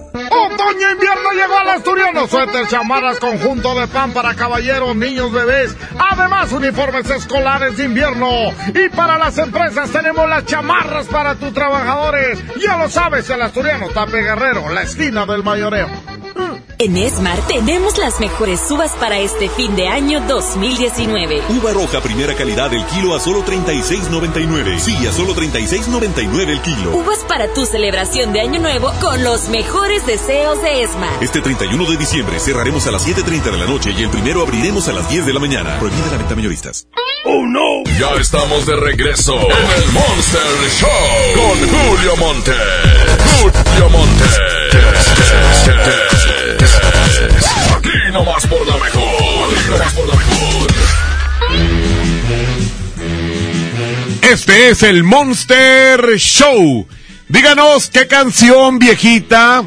Otoño 0.13 0.91
invierno 0.91 1.31
llegó 1.33 1.57
al 1.57 1.69
asturiano. 1.69 2.27
Suéter, 2.27 2.67
chamarras, 2.67 3.19
conjunto 3.19 3.79
de 3.79 3.87
pan 3.87 4.11
para 4.11 4.35
caballeros, 4.35 4.95
niños, 4.95 5.31
bebés. 5.31 5.75
Además, 5.97 6.51
uniformes 6.51 7.09
escolares 7.09 7.77
de 7.77 7.85
invierno. 7.85 8.29
Y 8.73 8.89
para 8.89 9.17
las 9.17 9.37
empresas 9.37 9.89
tenemos 9.91 10.27
las 10.27 10.45
chamarras 10.45 11.07
para 11.07 11.35
tus 11.35 11.53
trabajadores. 11.53 12.43
Ya 12.59 12.77
lo 12.77 12.89
sabes, 12.89 13.29
el 13.29 13.41
asturiano 13.41 13.87
Tape 13.89 14.21
Guerrero, 14.21 14.69
la 14.69 14.83
esquina 14.83 15.25
del 15.25 15.43
mayoreo. 15.43 15.87
En 16.81 16.97
Esmar 16.97 17.39
tenemos 17.47 17.99
las 17.99 18.19
mejores 18.19 18.59
uvas 18.71 18.93
para 18.93 19.19
este 19.19 19.49
fin 19.49 19.75
de 19.75 19.87
año 19.87 20.19
2019. 20.21 21.43
Uva 21.49 21.73
roja 21.73 22.01
primera 22.01 22.33
calidad 22.33 22.73
el 22.73 22.83
kilo 22.87 23.13
a 23.13 23.19
solo 23.19 23.45
36.99. 23.45 24.79
Sí, 24.79 24.95
a 25.05 25.11
solo 25.11 25.35
36.99 25.35 26.49
el 26.49 26.59
kilo. 26.63 26.95
Uvas 26.95 27.19
para 27.27 27.53
tu 27.53 27.67
celebración 27.67 28.33
de 28.33 28.41
año 28.41 28.59
nuevo 28.59 28.91
con 28.99 29.23
los 29.23 29.49
mejores 29.49 30.07
deseos 30.07 30.59
de 30.63 30.81
Esmar. 30.81 31.23
Este 31.23 31.39
31 31.41 31.85
de 31.85 31.97
diciembre 31.97 32.39
cerraremos 32.39 32.87
a 32.87 32.91
las 32.91 33.07
7.30 33.07 33.51
de 33.51 33.57
la 33.59 33.67
noche 33.67 33.93
y 33.95 34.01
el 34.01 34.09
primero 34.09 34.41
abriremos 34.41 34.87
a 34.87 34.93
las 34.93 35.07
10 35.07 35.27
de 35.27 35.33
la 35.33 35.39
mañana. 35.39 35.77
Prohibida 35.77 36.07
la 36.09 36.17
venta 36.17 36.35
mayoristas. 36.35 36.87
Oh 37.25 37.45
no. 37.45 37.83
Ya 37.99 38.19
estamos 38.19 38.65
de 38.65 38.75
regreso 38.75 39.35
en 39.35 39.83
el 39.83 39.91
Monster 39.91 40.41
Show 40.79 40.89
con 41.35 41.59
Julio 41.59 42.17
Monte. 42.17 42.53
Julio 43.39 43.89
Monte. 43.91 44.60
Este 54.21 54.69
es 54.69 54.83
el 54.83 55.03
Monster 55.03 56.17
Show. 56.17 56.87
Díganos 57.27 57.89
qué 57.89 58.07
canción 58.07 58.79
viejita 58.79 59.63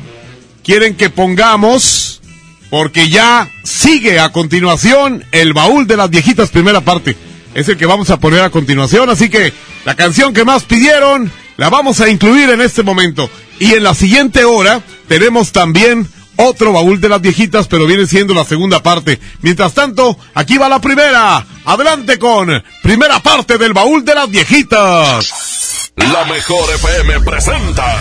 quieren 0.65 0.97
que 0.97 1.11
pongamos, 1.11 2.23
porque 2.71 3.11
ya 3.11 3.49
sigue 3.63 4.19
a 4.19 4.33
continuación 4.33 5.25
el 5.33 5.53
baúl 5.53 5.87
de 5.87 5.97
las 5.97 6.09
viejitas 6.09 6.51
primera 6.51 6.81
parte. 6.81 7.17
Es 7.55 7.69
el 7.69 7.77
que 7.77 7.87
vamos 7.87 8.11
a 8.11 8.19
poner 8.19 8.41
a 8.41 8.51
continuación, 8.51 9.11
así 9.11 9.29
que 9.29 9.53
la 9.85 9.95
canción 9.95 10.33
que 10.33 10.45
más 10.45 10.65
pidieron 10.65 11.31
la 11.57 11.71
vamos 11.71 12.01
a 12.01 12.09
incluir 12.09 12.51
en 12.51 12.61
este 12.61 12.83
momento. 12.83 13.31
Y 13.59 13.75
en 13.75 13.83
la 13.83 13.95
siguiente 13.95 14.45
hora 14.45 14.83
tenemos 15.09 15.53
también 15.53 16.09
otro 16.37 16.73
baúl 16.73 17.01
de 17.01 17.09
las 17.09 17.21
viejitas, 17.21 17.69
pero 17.69 17.87
viene 17.87 18.07
siendo 18.07 18.35
la 18.35 18.45
segunda 18.45 18.83
parte. 18.83 19.21
Mientras 19.43 19.75
tanto, 19.75 20.19
aquí 20.35 20.59
va 20.59 20.69
la 20.69 20.81
primera. 20.81 21.45
Adelante 21.65 22.19
con 22.19 22.63
primera 22.83 23.21
parte 23.21 23.59
del 23.59 23.73
baúl 23.73 24.05
de 24.05 24.15
las 24.15 24.31
viejitas. 24.31 25.93
La 25.97 26.25
mejor 26.25 26.75
FM 26.75 27.21
presenta 27.21 27.97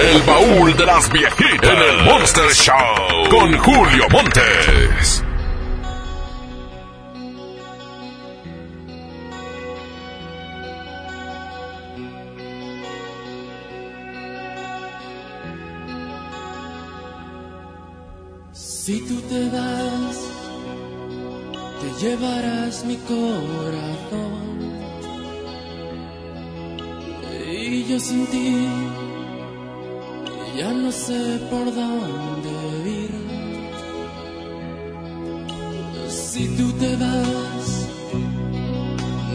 El 0.00 0.22
baúl 0.22 0.76
de 0.76 0.86
las 0.86 1.10
viejitas 1.10 1.70
en 1.70 1.78
el 1.78 2.04
Monster 2.04 2.54
Show 2.54 3.28
con 3.28 3.58
Julio 3.58 4.06
Montes. 4.10 5.24
Te 19.40 19.48
vas, 19.56 20.16
te 21.80 21.88
llevarás 22.04 22.84
mi 22.84 22.96
corazón. 22.96 24.50
Y 27.52 27.84
yo 27.84 27.98
sin 27.98 28.26
ti, 28.26 28.66
ya 30.58 30.72
no 30.72 30.90
sé 30.92 31.40
por 31.50 31.66
dónde 31.80 32.52
ir. 33.00 33.14
Si 36.08 36.42
tú 36.56 36.72
te 36.82 36.96
vas, 36.96 37.66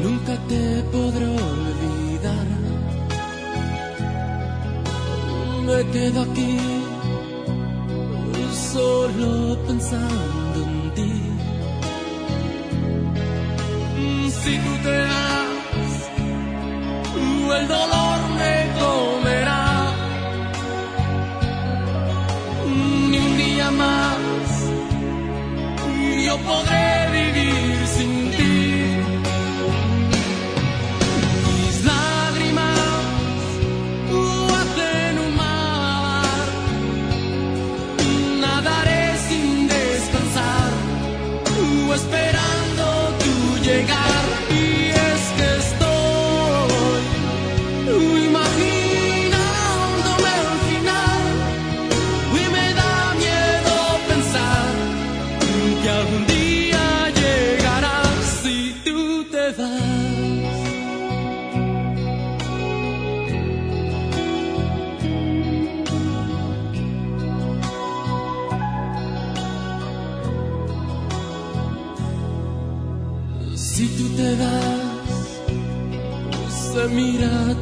nunca 0.03 0.33
te 0.51 0.83
podré 0.93 1.27
olvidar. 1.27 2.47
Me 5.67 5.79
quedo 5.91 6.21
aquí 6.21 6.84
solo 8.75 9.57
pensando 9.67 10.57
en 10.67 10.93
ti. 10.95 11.13
Si 14.39 14.53
tú 14.63 14.71
te 14.85 14.97
vas, 15.11 15.95
el 17.59 17.67
dolor 17.77 18.19
me 18.39 18.55
comerá. 18.81 19.65
Ni 23.09 23.17
un 23.27 23.37
día 23.37 23.71
más 23.71 24.45
yo 26.25 26.35
podré 26.49 27.04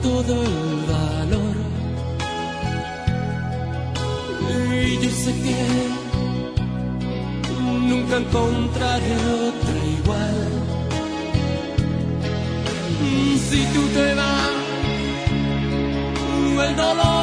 todo 0.03 0.33
el 0.43 0.85
valor. 0.93 1.55
Y 4.85 4.99
yo 5.03 5.11
sé 5.23 5.31
que 5.43 5.59
nunca 7.89 8.15
encontraré 8.17 9.15
otra 9.49 9.73
igual. 9.97 10.41
Si 13.49 13.61
tú 13.73 13.81
te 13.95 14.07
vas, 14.19 14.51
el 16.67 16.75
dolor 16.75 17.22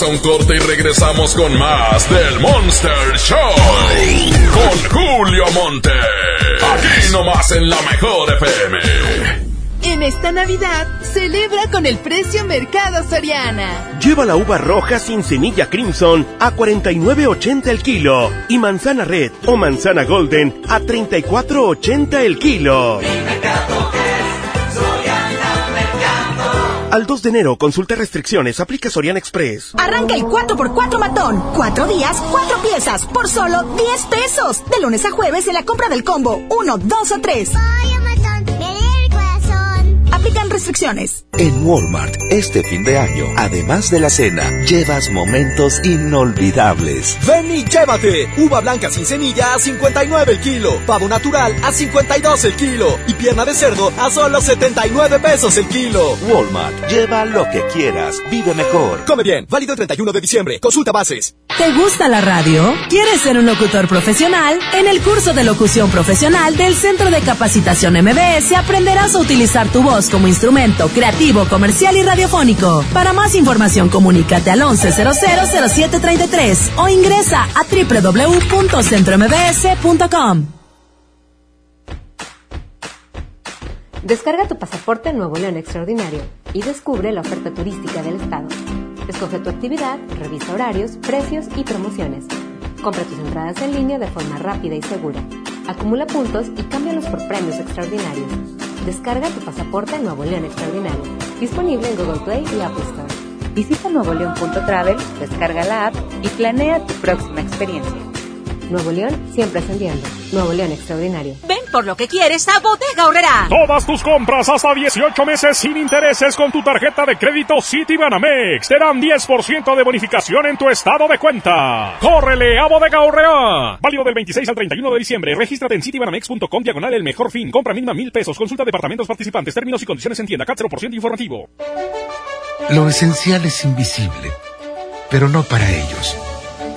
Vamos 0.00 0.22
a 0.22 0.28
un 0.28 0.32
corte 0.32 0.54
y 0.56 0.58
regresamos 0.58 1.34
con 1.34 1.58
más 1.58 2.08
del 2.08 2.40
Monster 2.40 3.18
Show. 3.18 3.36
Con 4.54 4.90
Julio 4.90 5.44
Monte. 5.52 5.90
Aquí 5.90 7.12
nomás 7.12 7.50
en 7.52 7.68
la 7.68 7.76
mejor 7.82 8.32
FM. 8.32 8.78
En 9.82 10.02
esta 10.02 10.32
Navidad, 10.32 10.86
celebra 11.02 11.70
con 11.70 11.84
el 11.84 11.98
precio 11.98 12.44
Mercado 12.46 13.06
Soriana. 13.08 13.98
Lleva 14.00 14.24
la 14.24 14.36
uva 14.36 14.56
roja 14.56 14.98
sin 14.98 15.22
semilla 15.22 15.68
Crimson 15.68 16.26
a 16.38 16.54
49.80 16.54 17.66
el 17.66 17.82
kilo 17.82 18.30
y 18.48 18.58
manzana 18.58 19.04
red 19.04 19.32
o 19.46 19.56
manzana 19.56 20.04
golden 20.04 20.62
a 20.68 20.80
34.80 20.80 22.14
el 22.20 22.38
kilo. 22.38 23.00
Al 26.90 27.06
2 27.06 27.22
de 27.22 27.28
enero, 27.28 27.56
consulta 27.56 27.94
restricciones, 27.94 28.58
aplica 28.58 28.90
Soriana 28.90 29.20
Express. 29.20 29.74
Arranca 29.78 30.16
el 30.16 30.22
4x4 30.22 30.98
matón. 30.98 31.40
Cuatro 31.54 31.86
días, 31.86 32.16
cuatro 32.32 32.60
piezas, 32.62 33.06
por 33.06 33.28
solo 33.28 33.62
10 33.62 34.06
pesos. 34.06 34.64
De 34.68 34.80
lunes 34.80 35.04
a 35.04 35.10
jueves 35.12 35.46
en 35.46 35.54
la 35.54 35.64
compra 35.64 35.88
del 35.88 36.02
combo 36.02 36.42
1, 36.50 36.78
2 36.78 37.12
o 37.12 37.20
3. 37.20 37.52
Aplican 40.10 40.50
restricciones. 40.50 41.24
En 41.40 41.66
Walmart, 41.66 42.16
este 42.28 42.62
fin 42.62 42.84
de 42.84 42.98
año, 42.98 43.24
además 43.34 43.90
de 43.90 43.98
la 43.98 44.10
cena, 44.10 44.62
llevas 44.66 45.08
momentos 45.08 45.80
inolvidables. 45.84 47.16
Ven 47.26 47.50
y 47.50 47.64
llévate. 47.64 48.28
Uva 48.36 48.60
blanca 48.60 48.90
sin 48.90 49.06
semilla 49.06 49.54
a 49.54 49.58
59 49.58 50.32
el 50.32 50.40
kilo. 50.40 50.78
Pavo 50.84 51.08
natural 51.08 51.56
a 51.62 51.72
52 51.72 52.44
el 52.44 52.56
kilo. 52.56 52.98
Y 53.06 53.14
pierna 53.14 53.46
de 53.46 53.54
cerdo 53.54 53.90
a 53.96 54.10
solo 54.10 54.38
79 54.38 55.18
pesos 55.18 55.56
el 55.56 55.66
kilo. 55.68 56.18
Walmart, 56.28 56.90
lleva 56.90 57.24
lo 57.24 57.48
que 57.48 57.64
quieras, 57.72 58.18
vive 58.30 58.52
mejor. 58.52 59.06
Come 59.06 59.22
bien, 59.22 59.46
válido 59.48 59.72
el 59.72 59.78
31 59.78 60.12
de 60.12 60.20
diciembre. 60.20 60.60
Consulta 60.60 60.92
bases. 60.92 61.36
¿Te 61.60 61.72
gusta 61.74 62.08
la 62.08 62.22
radio? 62.22 62.72
¿Quieres 62.88 63.20
ser 63.20 63.36
un 63.36 63.44
locutor 63.44 63.86
profesional? 63.86 64.58
En 64.72 64.86
el 64.86 65.02
curso 65.02 65.34
de 65.34 65.44
locución 65.44 65.90
profesional 65.90 66.56
del 66.56 66.74
Centro 66.74 67.10
de 67.10 67.20
Capacitación 67.20 68.02
MBS 68.02 68.52
aprenderás 68.56 69.14
a 69.14 69.18
utilizar 69.18 69.68
tu 69.68 69.82
voz 69.82 70.08
como 70.08 70.26
instrumento 70.26 70.88
creativo, 70.88 71.29
comercial 71.48 71.96
y 71.96 72.02
radiofónico. 72.02 72.84
Para 72.92 73.12
más 73.12 73.34
información, 73.34 73.88
comunícate 73.88 74.50
al 74.50 74.62
11000733 74.62 76.72
o 76.76 76.88
ingresa 76.88 77.44
a 77.44 77.64
www.centrombs.com. 77.64 80.46
Descarga 84.02 84.48
tu 84.48 84.58
pasaporte 84.58 85.12
Nuevo 85.12 85.36
León 85.36 85.56
Extraordinario 85.56 86.22
y 86.52 86.62
descubre 86.62 87.12
la 87.12 87.20
oferta 87.20 87.52
turística 87.52 88.02
del 88.02 88.20
estado. 88.20 88.48
Escoge 89.08 89.38
tu 89.38 89.50
actividad, 89.50 89.98
revisa 90.18 90.52
horarios, 90.52 90.98
precios 91.02 91.46
y 91.54 91.62
promociones. 91.64 92.24
Compra 92.82 93.04
tus 93.04 93.18
entradas 93.18 93.60
en 93.62 93.74
línea 93.74 93.98
de 93.98 94.08
forma 94.08 94.38
rápida 94.38 94.74
y 94.74 94.82
segura. 94.82 95.22
Acumula 95.68 96.06
puntos 96.06 96.46
y 96.56 96.62
cámbialos 96.64 97.06
por 97.06 97.26
premios 97.28 97.56
extraordinarios. 97.56 98.69
Descarga 98.84 99.28
tu 99.28 99.40
pasaporte 99.40 99.98
Nuevo 99.98 100.24
León 100.24 100.46
Extraordinario. 100.46 101.02
Disponible 101.38 101.90
en 101.90 101.96
Google 101.96 102.20
Play 102.20 102.44
y 102.44 102.60
Apple 102.62 102.82
Store. 102.84 103.14
Visita 103.54 103.90
nuevoleón.travel, 103.90 104.96
descarga 105.18 105.64
la 105.64 105.88
app 105.88 105.94
y 106.22 106.28
planea 106.28 106.86
tu 106.86 106.94
próxima 106.94 107.42
experiencia. 107.42 108.09
Nuevo 108.70 108.92
León 108.92 109.30
siempre 109.34 109.58
ascendiendo. 109.60 110.06
Nuevo 110.32 110.52
León 110.52 110.72
Extraordinario. 110.72 111.34
Ven 111.46 111.58
por 111.72 111.84
lo 111.84 111.96
que 111.96 112.06
quieres 112.08 112.46
a 112.48 112.60
Bodega 112.60 113.06
Horrera. 113.06 113.46
Todas 113.48 113.84
tus 113.86 114.02
compras 114.02 114.48
hasta 114.48 114.72
18 114.74 115.24
meses 115.24 115.56
sin 115.58 115.76
intereses 115.76 116.36
con 116.36 116.52
tu 116.52 116.62
tarjeta 116.62 117.04
de 117.04 117.16
crédito 117.16 117.60
Citibanamex 117.60 118.68
te 118.68 118.78
dan 118.78 119.00
10% 119.00 119.76
de 119.76 119.82
bonificación 119.82 120.46
en 120.46 120.56
tu 120.56 120.68
estado 120.68 121.08
de 121.08 121.18
cuenta. 121.18 121.96
¡Córrele 122.00 122.58
a 122.58 122.66
Bodega 122.66 123.00
Horrera! 123.00 123.78
Válido 123.80 124.04
del 124.04 124.14
26 124.14 124.48
al 124.48 124.54
31 124.54 124.92
de 124.92 124.98
diciembre. 124.98 125.34
Regístrate 125.34 125.74
en 125.74 125.82
citibanamex.com 125.82 126.62
diagonal 126.62 126.94
el 126.94 127.02
mejor 127.02 127.30
fin. 127.30 127.50
Compra 127.50 127.74
mínima 127.74 127.94
mil 127.94 128.12
pesos. 128.12 128.38
Consulta 128.38 128.64
departamentos 128.64 129.06
participantes. 129.06 129.54
Términos 129.54 129.82
y 129.82 129.86
condiciones 129.86 130.18
en 130.20 130.26
tienda. 130.26 130.44
CAT 130.46 130.60
0% 130.60 130.94
informativo. 130.94 131.48
Lo 132.70 132.88
esencial 132.88 133.44
es 133.44 133.64
invisible, 133.64 134.30
pero 135.10 135.28
no 135.28 135.42
para 135.42 135.68
ellos. 135.68 136.16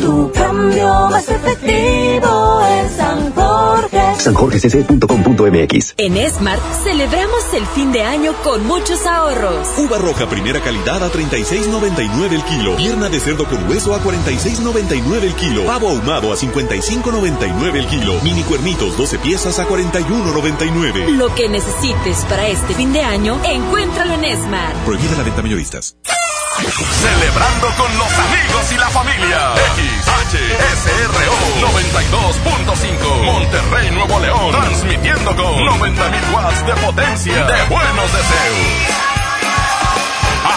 Tu 0.00 0.32
cambio 0.32 0.88
más 1.10 1.28
efectivo 1.28 2.62
en 2.68 2.90
San 2.96 3.32
Jorge. 3.34 4.02
sanjorgecc.com.mx 4.18 5.94
En 5.96 6.30
Smart 6.30 6.60
celebramos 6.82 7.54
el 7.54 7.66
fin 7.66 7.92
de 7.92 8.02
año 8.02 8.32
con 8.42 8.66
muchos 8.66 9.06
ahorros. 9.06 9.68
Uva 9.78 9.98
roja 9.98 10.26
primera 10.28 10.60
calidad 10.60 11.02
a 11.02 11.10
36.99 11.10 12.32
el 12.32 12.42
kilo. 12.44 12.76
Pierna 12.76 13.08
de 13.08 13.20
cerdo 13.20 13.44
con 13.46 13.68
hueso 13.68 13.94
a 13.94 14.00
46.99 14.02 15.22
el 15.22 15.34
kilo. 15.34 15.64
Pavo 15.64 15.88
ahumado 15.88 16.32
a 16.32 16.36
55.99 16.36 17.74
el 17.76 17.86
kilo. 17.86 18.20
Mini 18.22 18.42
cuernitos 18.42 18.96
12 18.96 19.18
piezas 19.18 19.58
a 19.58 19.68
41.99. 19.68 21.16
Lo 21.16 21.34
que 21.34 21.48
necesites 21.48 22.24
para 22.28 22.48
este 22.48 22.74
fin 22.74 22.92
de 22.92 23.02
año, 23.02 23.38
encuéntralo 23.44 24.14
en 24.14 24.36
Smart. 24.36 24.74
Prohibida 24.84 25.16
la 25.16 25.22
venta 25.22 25.42
mayoristas. 25.42 25.96
Celebrando 26.56 27.68
con 27.76 27.98
los 27.98 28.12
amigos 28.12 28.72
y 28.72 28.76
la 28.76 28.88
familia. 28.90 29.54
XHSRO 29.74 31.34
92.5 31.60 33.24
Monterrey, 33.24 33.90
Nuevo 33.90 34.20
León. 34.20 34.52
Transmitiendo 34.52 35.34
con 35.34 35.66
90.000 35.66 36.32
watts 36.32 36.66
de 36.66 36.72
potencia 36.74 37.44
de 37.44 37.64
buenos 37.64 38.12
deseos. 38.12 39.04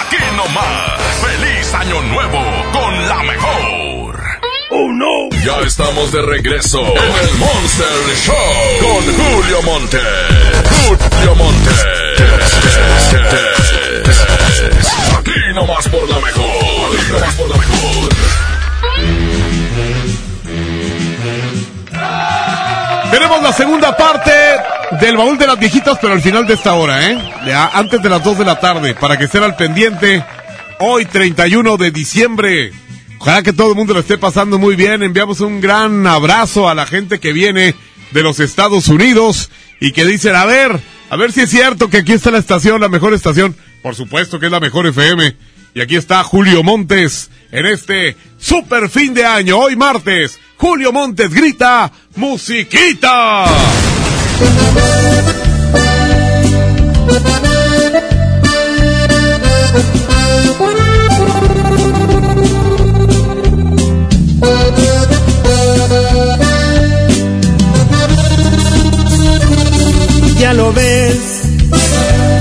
Aquí 0.02 0.18
nomás. 0.36 1.02
Feliz 1.22 1.74
año 1.74 2.02
nuevo 2.04 2.44
con 2.72 3.08
la 3.08 3.24
mejor. 3.24 4.22
¡Oh, 4.70 4.92
no! 4.92 5.30
Ya 5.44 5.60
estamos 5.66 6.12
de 6.12 6.22
regreso 6.22 6.80
en 6.80 7.28
el 7.28 7.38
Monster 7.38 8.16
Show 8.18 8.36
con 8.82 9.04
Julio 9.16 9.62
Monte. 9.64 10.00
Julio 10.70 11.36
Monte. 11.36 11.72
Aquí 15.18 15.32
nomás 15.54 15.88
por 15.90 16.10
la 16.10 16.20
mejor. 16.20 16.96
Aquí 17.00 17.12
nomás 17.12 17.36
por 17.36 17.50
la 17.50 17.58
mejor. 17.58 18.10
Tenemos 23.12 23.42
la 23.42 23.54
segunda 23.54 23.96
parte 23.96 24.32
del 25.00 25.18
baúl 25.18 25.38
de 25.38 25.48
las 25.48 25.60
viejitas, 25.60 25.98
pero 26.02 26.14
al 26.14 26.22
final 26.22 26.46
de 26.46 26.56
esta 26.56 26.74
hora, 26.74 27.10
¿eh? 27.10 27.18
Antes 27.74 28.02
de 28.02 28.10
las 28.10 28.24
2 28.24 28.40
de 28.40 28.46
la 28.46 28.60
tarde, 28.60 28.96
para 28.96 29.18
que 29.18 29.26
estén 29.26 29.44
al 29.44 29.56
pendiente. 29.56 30.24
Hoy, 30.80 31.06
31 31.06 31.78
de 31.78 31.92
diciembre. 31.92 32.72
Ojalá 33.20 33.42
que 33.42 33.54
todo 33.54 33.70
el 33.70 33.76
mundo 33.76 33.94
lo 33.94 34.02
esté 34.02 34.18
pasando 34.18 34.60
muy 34.60 34.76
bien. 34.76 35.02
Enviamos 35.04 35.40
un 35.40 35.60
gran 35.62 36.06
abrazo 36.06 36.70
a 36.70 36.76
la 36.76 36.86
gente 36.86 37.20
que 37.20 37.34
viene 37.34 37.76
de 38.12 38.24
los 38.24 38.40
Estados 38.40 38.88
Unidos 38.90 39.50
y 39.80 39.92
que 39.92 40.06
dicen, 40.06 40.36
a 40.36 40.46
ver, 40.46 40.80
a 41.10 41.16
ver 41.16 41.32
si 41.32 41.42
es 41.42 41.50
cierto 41.50 41.90
que 41.90 41.98
aquí 41.98 42.14
está 42.14 42.30
la 42.32 42.38
estación, 42.38 42.82
la 42.82 42.90
mejor 42.90 43.14
estación. 43.14 43.56
Por 43.88 43.96
supuesto 43.96 44.38
que 44.38 44.48
es 44.48 44.52
la 44.52 44.60
mejor 44.60 44.86
FM. 44.86 45.34
Y 45.74 45.80
aquí 45.80 45.96
está 45.96 46.22
Julio 46.22 46.62
Montes 46.62 47.30
en 47.54 47.66
este 47.66 48.18
super 48.38 48.90
fin 48.90 49.14
de 49.14 49.24
año, 49.24 49.58
hoy 49.58 49.78
martes. 49.78 50.38
Julio 50.58 50.92
Montes 50.92 51.34
grita, 51.34 51.90
musiquita. 52.18 53.46
Ya 70.38 70.54
lo 70.54 70.74
ves, 70.74 71.37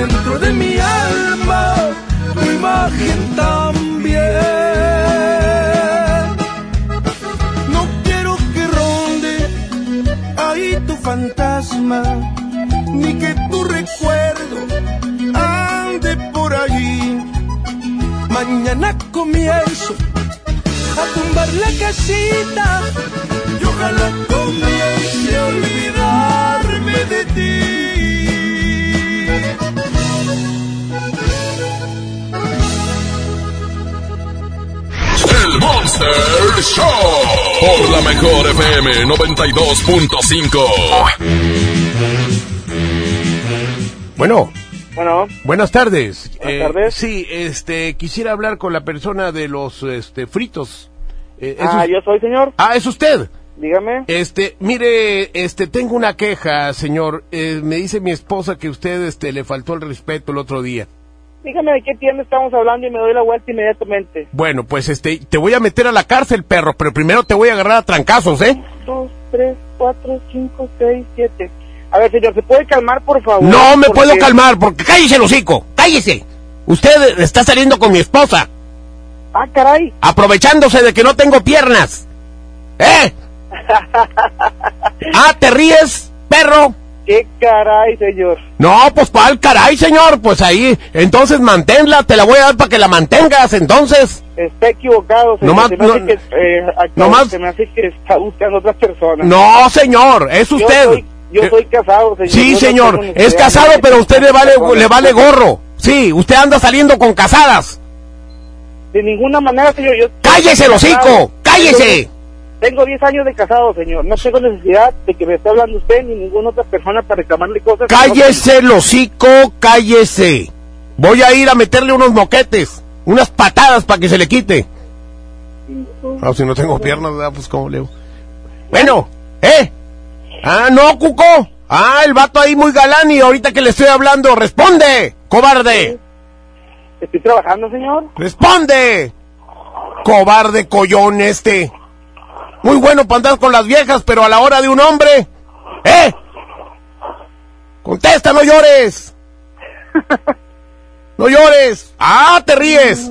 dentro 0.00 0.38
de 0.38 0.50
mi 0.52 0.78
alma 0.78 1.74
tu 2.34 2.50
imagen 2.58 3.18
también. 3.36 4.22
No 7.74 7.82
quiero 8.04 8.36
que 8.54 8.64
ronde 8.78 9.34
ahí 10.46 10.68
tu 10.86 10.96
fantasma, 10.96 12.02
ni 13.00 13.10
que 13.22 13.34
tu 13.50 13.58
recuerdo 13.64 14.58
ande 15.34 16.16
por 16.32 16.54
allí. 16.54 17.22
Mañana 18.36 18.96
comienzo 19.10 19.94
a 21.02 21.04
tumbar 21.14 21.48
la 21.64 21.70
casita 21.84 22.66
y 23.60 23.64
ojalá 23.70 24.08
comience 24.34 25.30
a 25.36 25.46
olvidarme 25.52 26.98
de 27.12 27.24
ti. 27.34 27.79
Monster 36.00 36.62
Show. 36.62 36.84
Por 37.60 37.90
la 37.90 38.00
mejor 38.00 38.46
FM 38.48 39.04
92.5. 39.06 40.66
Bueno. 44.16 44.50
Bueno. 44.94 45.26
Buenas 45.44 45.70
tardes. 45.70 46.30
Buenas 46.38 46.54
Eh, 46.54 46.58
tardes. 46.60 46.94
Sí, 46.94 47.26
este, 47.30 47.94
quisiera 47.94 48.32
hablar 48.32 48.56
con 48.58 48.72
la 48.72 48.84
persona 48.84 49.30
de 49.32 49.48
los 49.48 49.82
este, 49.82 50.26
fritos. 50.26 50.90
Eh, 51.38 51.56
¿es 51.58 51.66
Ah, 51.66 51.82
us- 51.84 51.90
yo 51.90 52.00
soy, 52.02 52.18
señor. 52.20 52.52
Ah, 52.56 52.76
es 52.76 52.86
usted. 52.86 53.28
Dígame. 53.56 54.04
Este, 54.06 54.56
mire, 54.58 55.30
este, 55.34 55.66
tengo 55.66 55.94
una 55.96 56.16
queja, 56.16 56.72
señor. 56.72 57.24
Eh, 57.30 57.60
me 57.62 57.76
dice 57.76 58.00
mi 58.00 58.10
esposa 58.10 58.56
que 58.56 58.70
usted, 58.70 59.02
este, 59.02 59.32
le 59.32 59.44
faltó 59.44 59.74
el 59.74 59.82
respeto 59.82 60.32
el 60.32 60.38
otro 60.38 60.62
día. 60.62 60.88
Dígame 61.42 61.72
de 61.72 61.82
qué 61.82 61.94
tienda 61.98 62.22
estamos 62.22 62.52
hablando 62.52 62.86
y 62.86 62.90
me 62.90 62.98
doy 62.98 63.14
la 63.14 63.22
vuelta 63.22 63.50
inmediatamente. 63.50 64.28
Bueno, 64.32 64.64
pues, 64.64 64.88
este, 64.90 65.18
te 65.18 65.38
voy 65.38 65.54
a 65.54 65.60
meter 65.60 65.86
a 65.86 65.92
la 65.92 66.04
cárcel, 66.04 66.44
perro, 66.44 66.74
pero 66.74 66.92
primero 66.92 67.22
te 67.24 67.32
voy 67.34 67.48
a 67.48 67.54
agarrar 67.54 67.78
a 67.78 67.82
trancazos, 67.82 68.42
¿eh? 68.42 68.62
Dos, 68.84 69.10
tres, 69.30 69.56
cuatro, 69.78 70.20
cinco, 70.30 70.68
seis, 70.78 71.04
siete. 71.14 71.50
A 71.90 71.98
ver, 71.98 72.10
señor, 72.10 72.34
¿se 72.34 72.42
puede 72.42 72.66
calmar, 72.66 73.00
por 73.02 73.22
favor? 73.22 73.42
No 73.42 73.76
me 73.76 73.86
Porque- 73.86 74.00
puedo 74.02 74.18
calmar, 74.18 74.58
porque 74.58 74.84
cállese 74.84 75.16
el 75.16 75.22
hocico, 75.22 75.64
cállese. 75.74 76.24
Usted 76.66 77.18
está 77.20 77.42
saliendo 77.42 77.78
con 77.78 77.90
mi 77.90 77.98
esposa, 78.00 78.48
Ah, 79.32 79.46
caray. 79.52 79.92
aprovechándose 80.02 80.82
de 80.82 80.92
que 80.92 81.02
no 81.02 81.16
tengo 81.16 81.40
piernas. 81.42 82.06
¿Eh? 82.78 83.12
Ah, 85.14 85.34
¿te 85.38 85.50
ríes, 85.50 86.10
perro? 86.28 86.74
¿Qué 87.10 87.26
caray, 87.40 87.96
señor? 87.96 88.38
No, 88.58 88.78
pues 88.94 89.10
cuál 89.10 89.40
caray, 89.40 89.76
señor, 89.76 90.20
pues 90.20 90.40
ahí, 90.42 90.78
entonces 90.94 91.40
manténla, 91.40 92.04
te 92.04 92.14
la 92.14 92.22
voy 92.22 92.36
a 92.36 92.42
dar 92.42 92.56
para 92.56 92.68
que 92.68 92.78
la 92.78 92.86
mantengas, 92.86 93.52
entonces. 93.52 94.22
Está 94.36 94.68
equivocado, 94.68 95.36
señor. 95.38 95.56
Nomás- 95.56 95.68
se 95.70 95.76
me 95.76 95.84
hace 95.86 95.98
no- 96.00 96.06
que, 96.06 96.12
eh, 96.12 96.66
nomás- 96.94 97.28
se 97.28 97.38
me 97.40 97.48
hace 97.48 97.68
que 97.74 97.88
está 97.88 98.16
buscando 98.16 98.58
otras 98.58 98.76
personas. 98.76 99.26
No, 99.26 99.68
señor, 99.70 100.28
es 100.30 100.50
Yo 100.50 100.56
usted. 100.58 100.84
soy- 100.84 101.04
Yo 101.32 101.42
soy, 101.50 101.64
casado, 101.64 102.14
señor. 102.14 102.30
Sí, 102.30 102.52
no 102.52 102.58
señor, 102.60 103.04
es 103.16 103.34
casado, 103.34 103.72
pero 103.82 103.96
a 103.96 104.00
usted 104.00 104.22
le 104.22 104.30
vale, 104.30 104.52
le 104.76 104.86
vale 104.86 105.10
gorro. 105.10 105.58
Sí, 105.78 106.12
usted 106.12 106.36
anda 106.36 106.60
saliendo 106.60 106.96
con 106.96 107.12
casadas. 107.14 107.80
De 108.92 109.02
ninguna 109.02 109.40
manera, 109.40 109.72
señor. 109.72 109.96
Yo 109.96 110.06
¡Cállese 110.22 110.66
el 110.66 110.72
hocico! 110.74 111.32
¡Cállese! 111.42 112.08
Tengo 112.60 112.84
10 112.84 113.02
años 113.02 113.24
de 113.24 113.34
casado, 113.34 113.72
señor. 113.74 114.04
No 114.04 114.14
tengo 114.16 114.38
necesidad 114.40 114.92
de 115.06 115.14
que 115.14 115.24
me 115.26 115.34
esté 115.36 115.48
hablando 115.48 115.78
usted 115.78 116.02
ni 116.04 116.14
ninguna 116.14 116.50
otra 116.50 116.64
persona 116.64 117.02
para 117.02 117.22
reclamarle 117.22 117.60
cosas. 117.60 117.80
no- 117.80 117.86
Cállese 117.88 118.58
hocico, 118.58 119.26
cállese. 119.58 120.50
Voy 120.98 121.22
a 121.22 121.32
ir 121.32 121.48
a 121.48 121.54
meterle 121.54 121.92
unos 121.94 122.12
moquetes, 122.12 122.82
unas 123.06 123.30
patadas 123.30 123.84
para 123.84 123.98
que 124.00 124.08
se 124.10 124.18
le 124.18 124.28
quite. 124.28 124.66
Ah, 126.20 126.32
si 126.34 126.44
no 126.44 126.54
tengo 126.54 126.78
piernas, 126.78 127.12
¿verdad? 127.14 127.32
pues 127.32 127.48
cómo 127.48 127.68
leo. 127.70 127.88
Bueno, 128.70 129.08
¿eh? 129.40 129.70
Ah, 130.44 130.68
no, 130.70 130.98
Cuco. 130.98 131.24
Ah, 131.68 132.02
el 132.04 132.12
vato 132.12 132.40
ahí 132.40 132.56
muy 132.56 132.72
galán 132.72 133.10
y 133.10 133.20
ahorita 133.20 133.52
que 133.52 133.60
le 133.60 133.70
estoy 133.70 133.86
hablando, 133.86 134.34
responde, 134.34 135.14
cobarde. 135.28 135.98
Estoy 137.00 137.20
trabajando, 137.20 137.70
señor. 137.70 138.04
Responde. 138.16 139.12
Cobarde 140.04 140.68
collón 140.68 141.20
este. 141.20 141.72
Muy 142.62 142.76
bueno 142.76 143.06
para 143.06 143.16
andar 143.16 143.38
con 143.38 143.52
las 143.52 143.66
viejas, 143.66 144.02
pero 144.02 144.24
a 144.24 144.28
la 144.28 144.40
hora 144.40 144.60
de 144.60 144.68
un 144.68 144.80
hombre, 144.80 145.26
¿eh? 145.84 146.12
Contesta, 147.82 148.32
no 148.32 148.42
llores. 148.42 149.14
No 151.20 151.28
llores. 151.28 151.92
Ah, 151.98 152.42
te 152.46 152.56
ríes. 152.56 153.10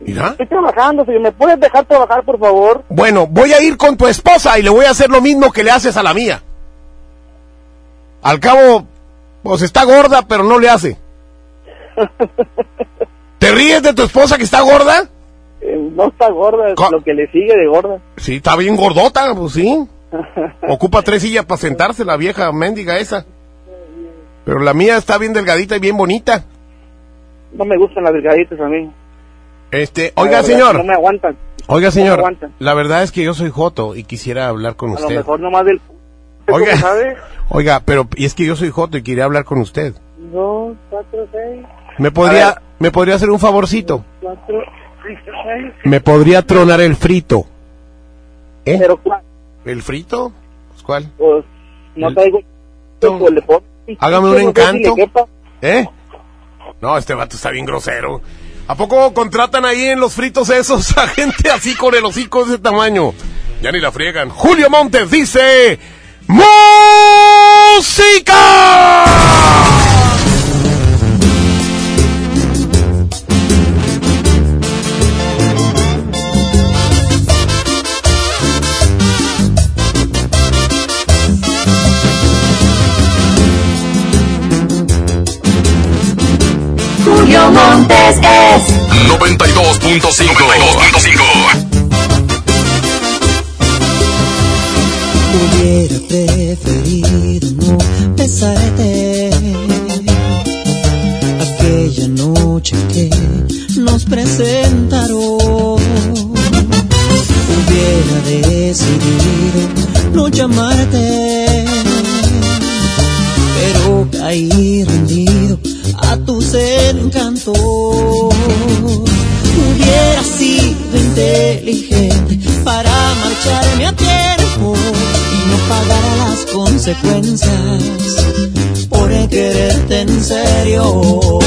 Mira. 0.00 0.28
Estoy 0.28 0.46
trabajando, 0.46 1.06
señor. 1.06 1.22
¿Me 1.22 1.32
puedes 1.32 1.58
dejar 1.58 1.86
trabajar, 1.86 2.22
por 2.22 2.38
favor? 2.38 2.84
Bueno, 2.90 3.26
voy 3.26 3.54
a 3.54 3.62
ir 3.62 3.78
con 3.78 3.96
tu 3.96 4.06
esposa 4.06 4.58
y 4.58 4.62
le 4.62 4.68
voy 4.68 4.84
a 4.84 4.90
hacer 4.90 5.08
lo 5.08 5.22
mismo 5.22 5.50
que 5.50 5.64
le 5.64 5.70
haces 5.70 5.96
a 5.96 6.02
la 6.02 6.12
mía. 6.12 6.42
Al 8.20 8.40
cabo, 8.40 8.86
pues 9.42 9.62
está 9.62 9.84
gorda, 9.84 10.20
pero 10.28 10.44
no 10.44 10.58
le 10.58 10.68
hace. 10.68 10.98
¿Te 13.38 13.52
ríes 13.52 13.82
de 13.82 13.94
tu 13.94 14.02
esposa 14.02 14.36
que 14.36 14.44
está 14.44 14.60
gorda? 14.60 15.08
Eh, 15.68 15.90
no 15.94 16.08
está 16.08 16.30
gorda, 16.30 16.74
lo 16.90 17.02
que 17.02 17.12
le 17.14 17.26
sigue 17.32 17.56
de 17.56 17.66
gorda. 17.66 17.98
Sí, 18.16 18.36
está 18.36 18.54
bien 18.56 18.76
gordota, 18.76 19.34
pues 19.34 19.52
sí. 19.54 19.86
Ocupa 20.68 21.02
tres 21.02 21.22
sillas 21.22 21.44
para 21.44 21.58
sentarse 21.58 22.04
la 22.04 22.16
vieja 22.16 22.52
mendiga 22.52 22.98
esa. 22.98 23.26
Pero 24.44 24.60
la 24.60 24.72
mía 24.74 24.96
está 24.96 25.18
bien 25.18 25.32
delgadita 25.32 25.76
y 25.76 25.80
bien 25.80 25.96
bonita. 25.96 26.44
No 27.52 27.64
me 27.64 27.76
gustan 27.76 28.04
las 28.04 28.12
delgaditas 28.12 28.60
a 28.60 28.66
mí. 28.68 28.90
Este, 29.72 30.12
oiga 30.14 30.36
verdad, 30.42 30.44
señor, 30.44 30.76
No 30.76 30.84
me 30.84 30.92
aguantan. 30.94 31.36
oiga 31.66 31.88
no 31.88 31.92
señor, 31.92 32.18
aguantan. 32.20 32.52
la 32.60 32.74
verdad 32.74 33.02
es 33.02 33.10
que 33.10 33.24
yo 33.24 33.34
soy 33.34 33.50
Joto 33.50 33.96
y 33.96 34.04
quisiera 34.04 34.46
hablar 34.46 34.76
con 34.76 34.90
A 34.90 34.94
lo 34.94 35.00
usted. 35.00 35.16
mejor 35.16 35.40
nomás 35.40 35.64
del... 35.64 35.80
Oiga. 36.48 36.70
¿Cómo 36.72 36.80
sabe? 36.82 37.16
Oiga, 37.48 37.82
pero 37.84 38.06
y 38.14 38.24
es 38.24 38.34
que 38.34 38.46
yo 38.46 38.54
soy 38.54 38.70
Joto 38.70 38.96
y 38.98 39.02
quería 39.02 39.24
hablar 39.24 39.44
con 39.44 39.58
usted. 39.58 39.94
Dos, 40.32 40.76
cuatro, 40.90 41.26
seis, 41.32 41.66
¿Me 41.98 42.12
podría, 42.12 42.62
me 42.78 42.92
podría 42.92 43.16
hacer 43.16 43.30
un 43.30 43.40
favorcito? 43.40 44.04
cuatro. 44.20 44.62
¿Me 45.84 46.00
podría 46.00 46.42
tronar 46.42 46.80
el 46.80 46.96
frito? 46.96 47.46
¿Eh? 48.64 48.76
Pero 48.78 48.96
¿cuál? 48.98 49.20
¿El 49.64 49.82
frito? 49.82 50.32
Pues, 50.70 50.82
¿Cuál? 50.82 51.10
Pues 51.16 51.44
no 51.94 52.08
El- 52.08 52.14
traigo... 52.14 52.40
Pues, 53.00 53.62
Hágame 54.00 54.30
un 54.30 54.40
encanto. 54.40 54.94
¿Eh? 55.62 55.86
No, 56.80 56.98
este 56.98 57.14
vato 57.14 57.36
está 57.36 57.50
bien 57.50 57.64
grosero. 57.66 58.20
¿A 58.68 58.74
poco 58.74 59.14
contratan 59.14 59.64
ahí 59.64 59.86
en 59.86 60.00
los 60.00 60.14
fritos 60.14 60.50
esos 60.50 60.96
a 60.98 61.06
gente 61.06 61.50
así 61.50 61.76
con 61.76 61.94
el 61.94 62.04
hocico 62.04 62.44
de 62.44 62.54
ese 62.54 62.62
tamaño? 62.62 63.12
Ya 63.62 63.70
ni 63.72 63.78
la 63.80 63.92
friegan. 63.92 64.28
Julio 64.30 64.68
Montes 64.70 65.10
dice... 65.10 65.78
¡Música! 67.76 68.34
Es 88.22 88.62
92.5. 89.08 89.96
92.5. 90.06 91.76
Hubiera 95.36 95.98
preferido 96.08 97.48
no 97.60 97.78
besarte 98.16 99.30
aquella 101.40 102.08
noche 102.08 102.76
que 102.92 103.10
nos 103.78 104.04
presentaron. 104.04 105.78
Hubiera 107.56 108.16
decidido 108.24 109.60
no 110.12 110.28
llamarte, 110.28 111.46
pero 113.60 114.08
caí 114.10 114.84
rendido 114.84 115.58
a 115.98 116.16
tus 116.18 116.54
encantos. 116.54 118.05
Inteligente 121.16 122.38
para 122.62 122.90
marcharme 122.90 123.86
a 123.86 123.92
tiempo 123.92 124.74
y 125.32 125.50
no 125.50 125.56
pagar 125.68 126.18
las 126.18 126.44
consecuencias 126.52 127.82
por 128.90 129.28
quererte 129.28 130.00
en 130.00 130.22
serio. 130.22 131.38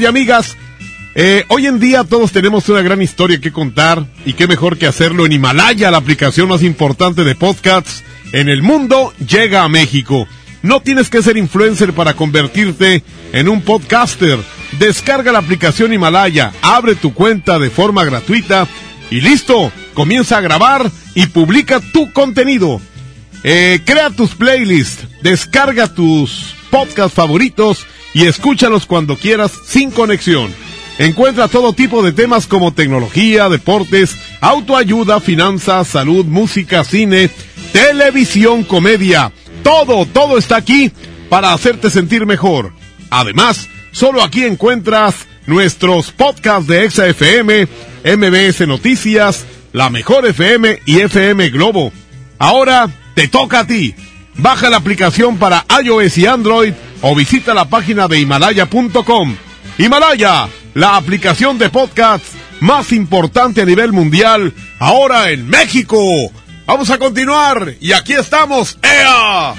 Y 0.00 0.06
amigas, 0.06 0.56
eh, 1.14 1.44
hoy 1.48 1.66
en 1.66 1.80
día 1.80 2.04
todos 2.04 2.32
tenemos 2.32 2.68
una 2.68 2.82
gran 2.82 3.02
historia 3.02 3.40
que 3.40 3.52
contar 3.52 4.06
y 4.24 4.34
qué 4.34 4.46
mejor 4.46 4.78
que 4.78 4.86
hacerlo 4.86 5.26
en 5.26 5.32
Himalaya, 5.32 5.90
la 5.90 5.98
aplicación 5.98 6.48
más 6.48 6.62
importante 6.62 7.24
de 7.24 7.34
podcasts 7.34 8.04
en 8.32 8.48
el 8.48 8.62
mundo, 8.62 9.12
llega 9.26 9.62
a 9.62 9.68
México. 9.68 10.28
No 10.62 10.80
tienes 10.80 11.08
que 11.08 11.22
ser 11.22 11.36
influencer 11.36 11.92
para 11.92 12.14
convertirte 12.14 13.02
en 13.32 13.48
un 13.48 13.62
podcaster. 13.62 14.38
Descarga 14.78 15.32
la 15.32 15.38
aplicación 15.38 15.92
Himalaya, 15.92 16.52
abre 16.62 16.94
tu 16.94 17.14
cuenta 17.14 17.58
de 17.58 17.70
forma 17.70 18.04
gratuita 18.04 18.68
y 19.10 19.20
listo, 19.20 19.72
comienza 19.94 20.38
a 20.38 20.42
grabar 20.42 20.90
y 21.14 21.26
publica 21.26 21.80
tu 21.80 22.12
contenido. 22.12 22.80
Eh, 23.42 23.80
crea 23.84 24.10
tus 24.10 24.34
playlists, 24.34 25.06
descarga 25.22 25.92
tus 25.92 26.54
podcasts 26.70 27.14
favoritos 27.14 27.86
y 28.14 28.26
escúchalos 28.26 28.86
cuando 28.86 29.16
quieras 29.16 29.52
sin 29.66 29.90
conexión. 29.90 30.52
Encuentra 30.98 31.46
todo 31.46 31.72
tipo 31.72 32.02
de 32.02 32.12
temas 32.12 32.48
como 32.48 32.72
tecnología, 32.72 33.48
deportes, 33.48 34.16
autoayuda, 34.40 35.20
finanzas, 35.20 35.86
salud, 35.86 36.24
música, 36.24 36.82
cine, 36.82 37.30
televisión, 37.72 38.64
comedia. 38.64 39.32
Todo, 39.62 40.06
todo 40.06 40.38
está 40.38 40.56
aquí 40.56 40.90
para 41.28 41.52
hacerte 41.52 41.90
sentir 41.90 42.26
mejor. 42.26 42.72
Además, 43.10 43.68
solo 43.92 44.22
aquí 44.22 44.44
encuentras 44.44 45.26
nuestros 45.46 46.10
podcasts 46.10 46.66
de 46.66 46.84
ExaFM, 46.84 47.68
MBS 48.04 48.66
Noticias, 48.66 49.46
La 49.72 49.90
Mejor 49.90 50.26
FM 50.26 50.80
y 50.84 51.00
FM 51.00 51.50
Globo. 51.50 51.92
Ahora 52.38 52.90
te 53.14 53.28
toca 53.28 53.60
a 53.60 53.66
ti. 53.66 53.94
Baja 54.34 54.68
la 54.68 54.76
aplicación 54.76 55.36
para 55.36 55.64
iOS 55.82 56.18
y 56.18 56.26
Android 56.26 56.72
o 57.02 57.14
visita 57.14 57.54
la 57.54 57.66
página 57.66 58.08
de 58.08 58.20
himalaya.com. 58.20 59.36
Himalaya, 59.78 60.48
la 60.74 60.96
aplicación 60.96 61.58
de 61.58 61.70
podcasts 61.70 62.32
más 62.60 62.92
importante 62.92 63.62
a 63.62 63.64
nivel 63.64 63.92
mundial, 63.92 64.52
ahora 64.78 65.30
en 65.30 65.48
México. 65.48 65.98
Vamos 66.66 66.90
a 66.90 66.98
continuar 66.98 67.74
y 67.80 67.92
aquí 67.92 68.14
estamos, 68.14 68.78
¡Ea! 68.82 69.54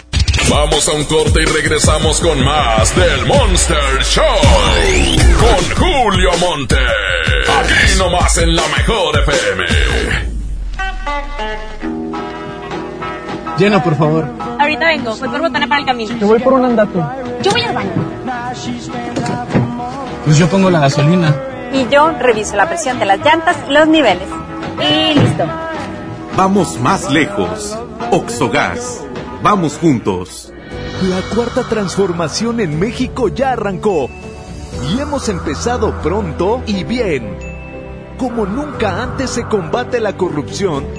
Vamos 0.49 0.87
a 0.87 0.93
un 0.93 1.03
corte 1.05 1.43
y 1.43 1.45
regresamos 1.45 2.19
con 2.19 2.43
más 2.43 2.95
del 2.95 3.25
Monster 3.25 4.03
Show. 4.03 4.23
Con 5.37 5.75
Julio 5.75 6.31
Monte. 6.39 6.75
Aquí 6.75 7.97
nomás 7.97 8.37
en 8.37 8.55
la 8.55 8.67
mejor 8.67 9.19
FM. 9.19 9.65
Llena, 13.59 13.83
por 13.83 13.95
favor. 13.97 14.25
Ahorita 14.57 14.85
vengo, 14.85 15.17
voy 15.17 15.27
por 15.27 15.41
botana 15.41 15.67
para 15.67 15.81
el 15.81 15.85
camino. 15.85 16.15
Yo 16.17 16.27
voy 16.27 16.39
por 16.39 16.53
un 16.53 16.63
andato. 16.63 17.11
Yo 17.41 17.51
voy 17.51 17.61
al 17.61 17.75
baño. 17.75 17.91
Pues 20.23 20.37
yo 20.37 20.47
pongo 20.47 20.69
la 20.69 20.79
gasolina. 20.79 21.35
Y 21.73 21.85
yo 21.89 22.09
reviso 22.11 22.55
la 22.55 22.69
presión 22.69 22.99
de 22.99 23.05
las 23.05 23.19
llantas 23.19 23.57
y 23.67 23.73
los 23.73 23.85
niveles. 23.85 24.29
Y 24.79 25.19
listo. 25.19 25.43
Vamos 26.37 26.79
más 26.79 27.11
lejos. 27.11 27.77
Oxogas. 28.11 29.03
Vamos 29.43 29.77
juntos. 29.77 30.53
La 31.01 31.21
cuarta 31.35 31.63
transformación 31.63 32.61
en 32.61 32.79
México 32.79 33.27
ya 33.27 33.51
arrancó. 33.51 34.09
Y 34.89 35.01
hemos 35.01 35.27
empezado 35.27 35.99
pronto 36.01 36.61
y 36.65 36.85
bien. 36.85 37.37
Como 38.17 38.45
nunca 38.45 39.03
antes 39.03 39.31
se 39.31 39.43
combate 39.43 39.99
la 39.99 40.15
corrupción 40.15 40.98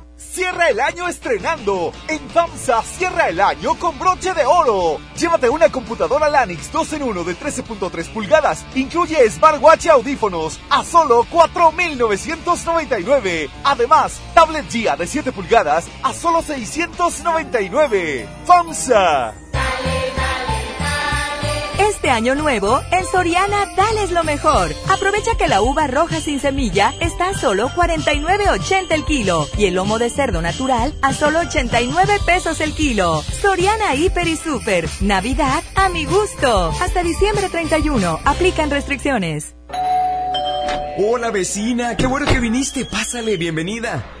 Cierra 0.31 0.69
el 0.69 0.79
año 0.79 1.09
estrenando. 1.09 1.91
En 2.07 2.29
FAMSA 2.29 2.81
cierra 2.83 3.27
el 3.27 3.41
año 3.41 3.75
con 3.75 3.99
broche 3.99 4.33
de 4.33 4.45
oro. 4.45 4.97
Llévate 5.17 5.49
una 5.49 5.69
computadora 5.69 6.29
Lanix 6.29 6.71
2 6.71 6.93
en 6.93 7.03
1 7.03 7.25
de 7.25 7.35
13.3 7.35 8.13
pulgadas. 8.13 8.65
Incluye 8.75 9.29
smartwatch 9.29 9.87
y 9.87 9.89
audífonos 9.89 10.61
a 10.69 10.85
solo 10.85 11.25
4.999. 11.25 13.49
Además, 13.65 14.21
tablet 14.33 14.71
Gia 14.71 14.95
de 14.95 15.05
7 15.05 15.33
pulgadas 15.33 15.87
a 16.01 16.13
solo 16.13 16.41
699. 16.41 18.25
FAMSA. 18.45 19.33
Este 21.89 22.11
año 22.11 22.35
nuevo, 22.35 22.79
en 22.91 23.05
Soriana, 23.05 23.65
dales 23.75 24.11
lo 24.11 24.23
mejor. 24.23 24.71
Aprovecha 24.87 25.35
que 25.35 25.47
la 25.47 25.63
uva 25.63 25.87
roja 25.87 26.21
sin 26.21 26.39
semilla 26.39 26.93
está 26.99 27.29
a 27.29 27.33
solo 27.33 27.69
49.80 27.69 28.91
el 28.91 29.03
kilo 29.03 29.47
y 29.57 29.65
el 29.65 29.73
lomo 29.73 29.97
de 29.97 30.11
cerdo 30.11 30.43
natural 30.43 30.93
a 31.01 31.11
solo 31.13 31.39
89 31.39 32.17
pesos 32.23 32.61
el 32.61 32.73
kilo. 32.73 33.23
Soriana 33.23 33.95
Hiper 33.95 34.27
y 34.27 34.35
Super. 34.35 34.87
Navidad 35.01 35.63
a 35.75 35.89
mi 35.89 36.05
gusto. 36.05 36.71
Hasta 36.79 37.01
diciembre 37.01 37.49
31. 37.49 38.19
Aplican 38.25 38.69
restricciones. 38.69 39.55
Hola 40.99 41.31
vecina, 41.31 41.97
qué 41.97 42.05
bueno 42.05 42.27
que 42.27 42.39
viniste. 42.39 42.85
Pásale, 42.85 43.37
bienvenida. 43.37 44.20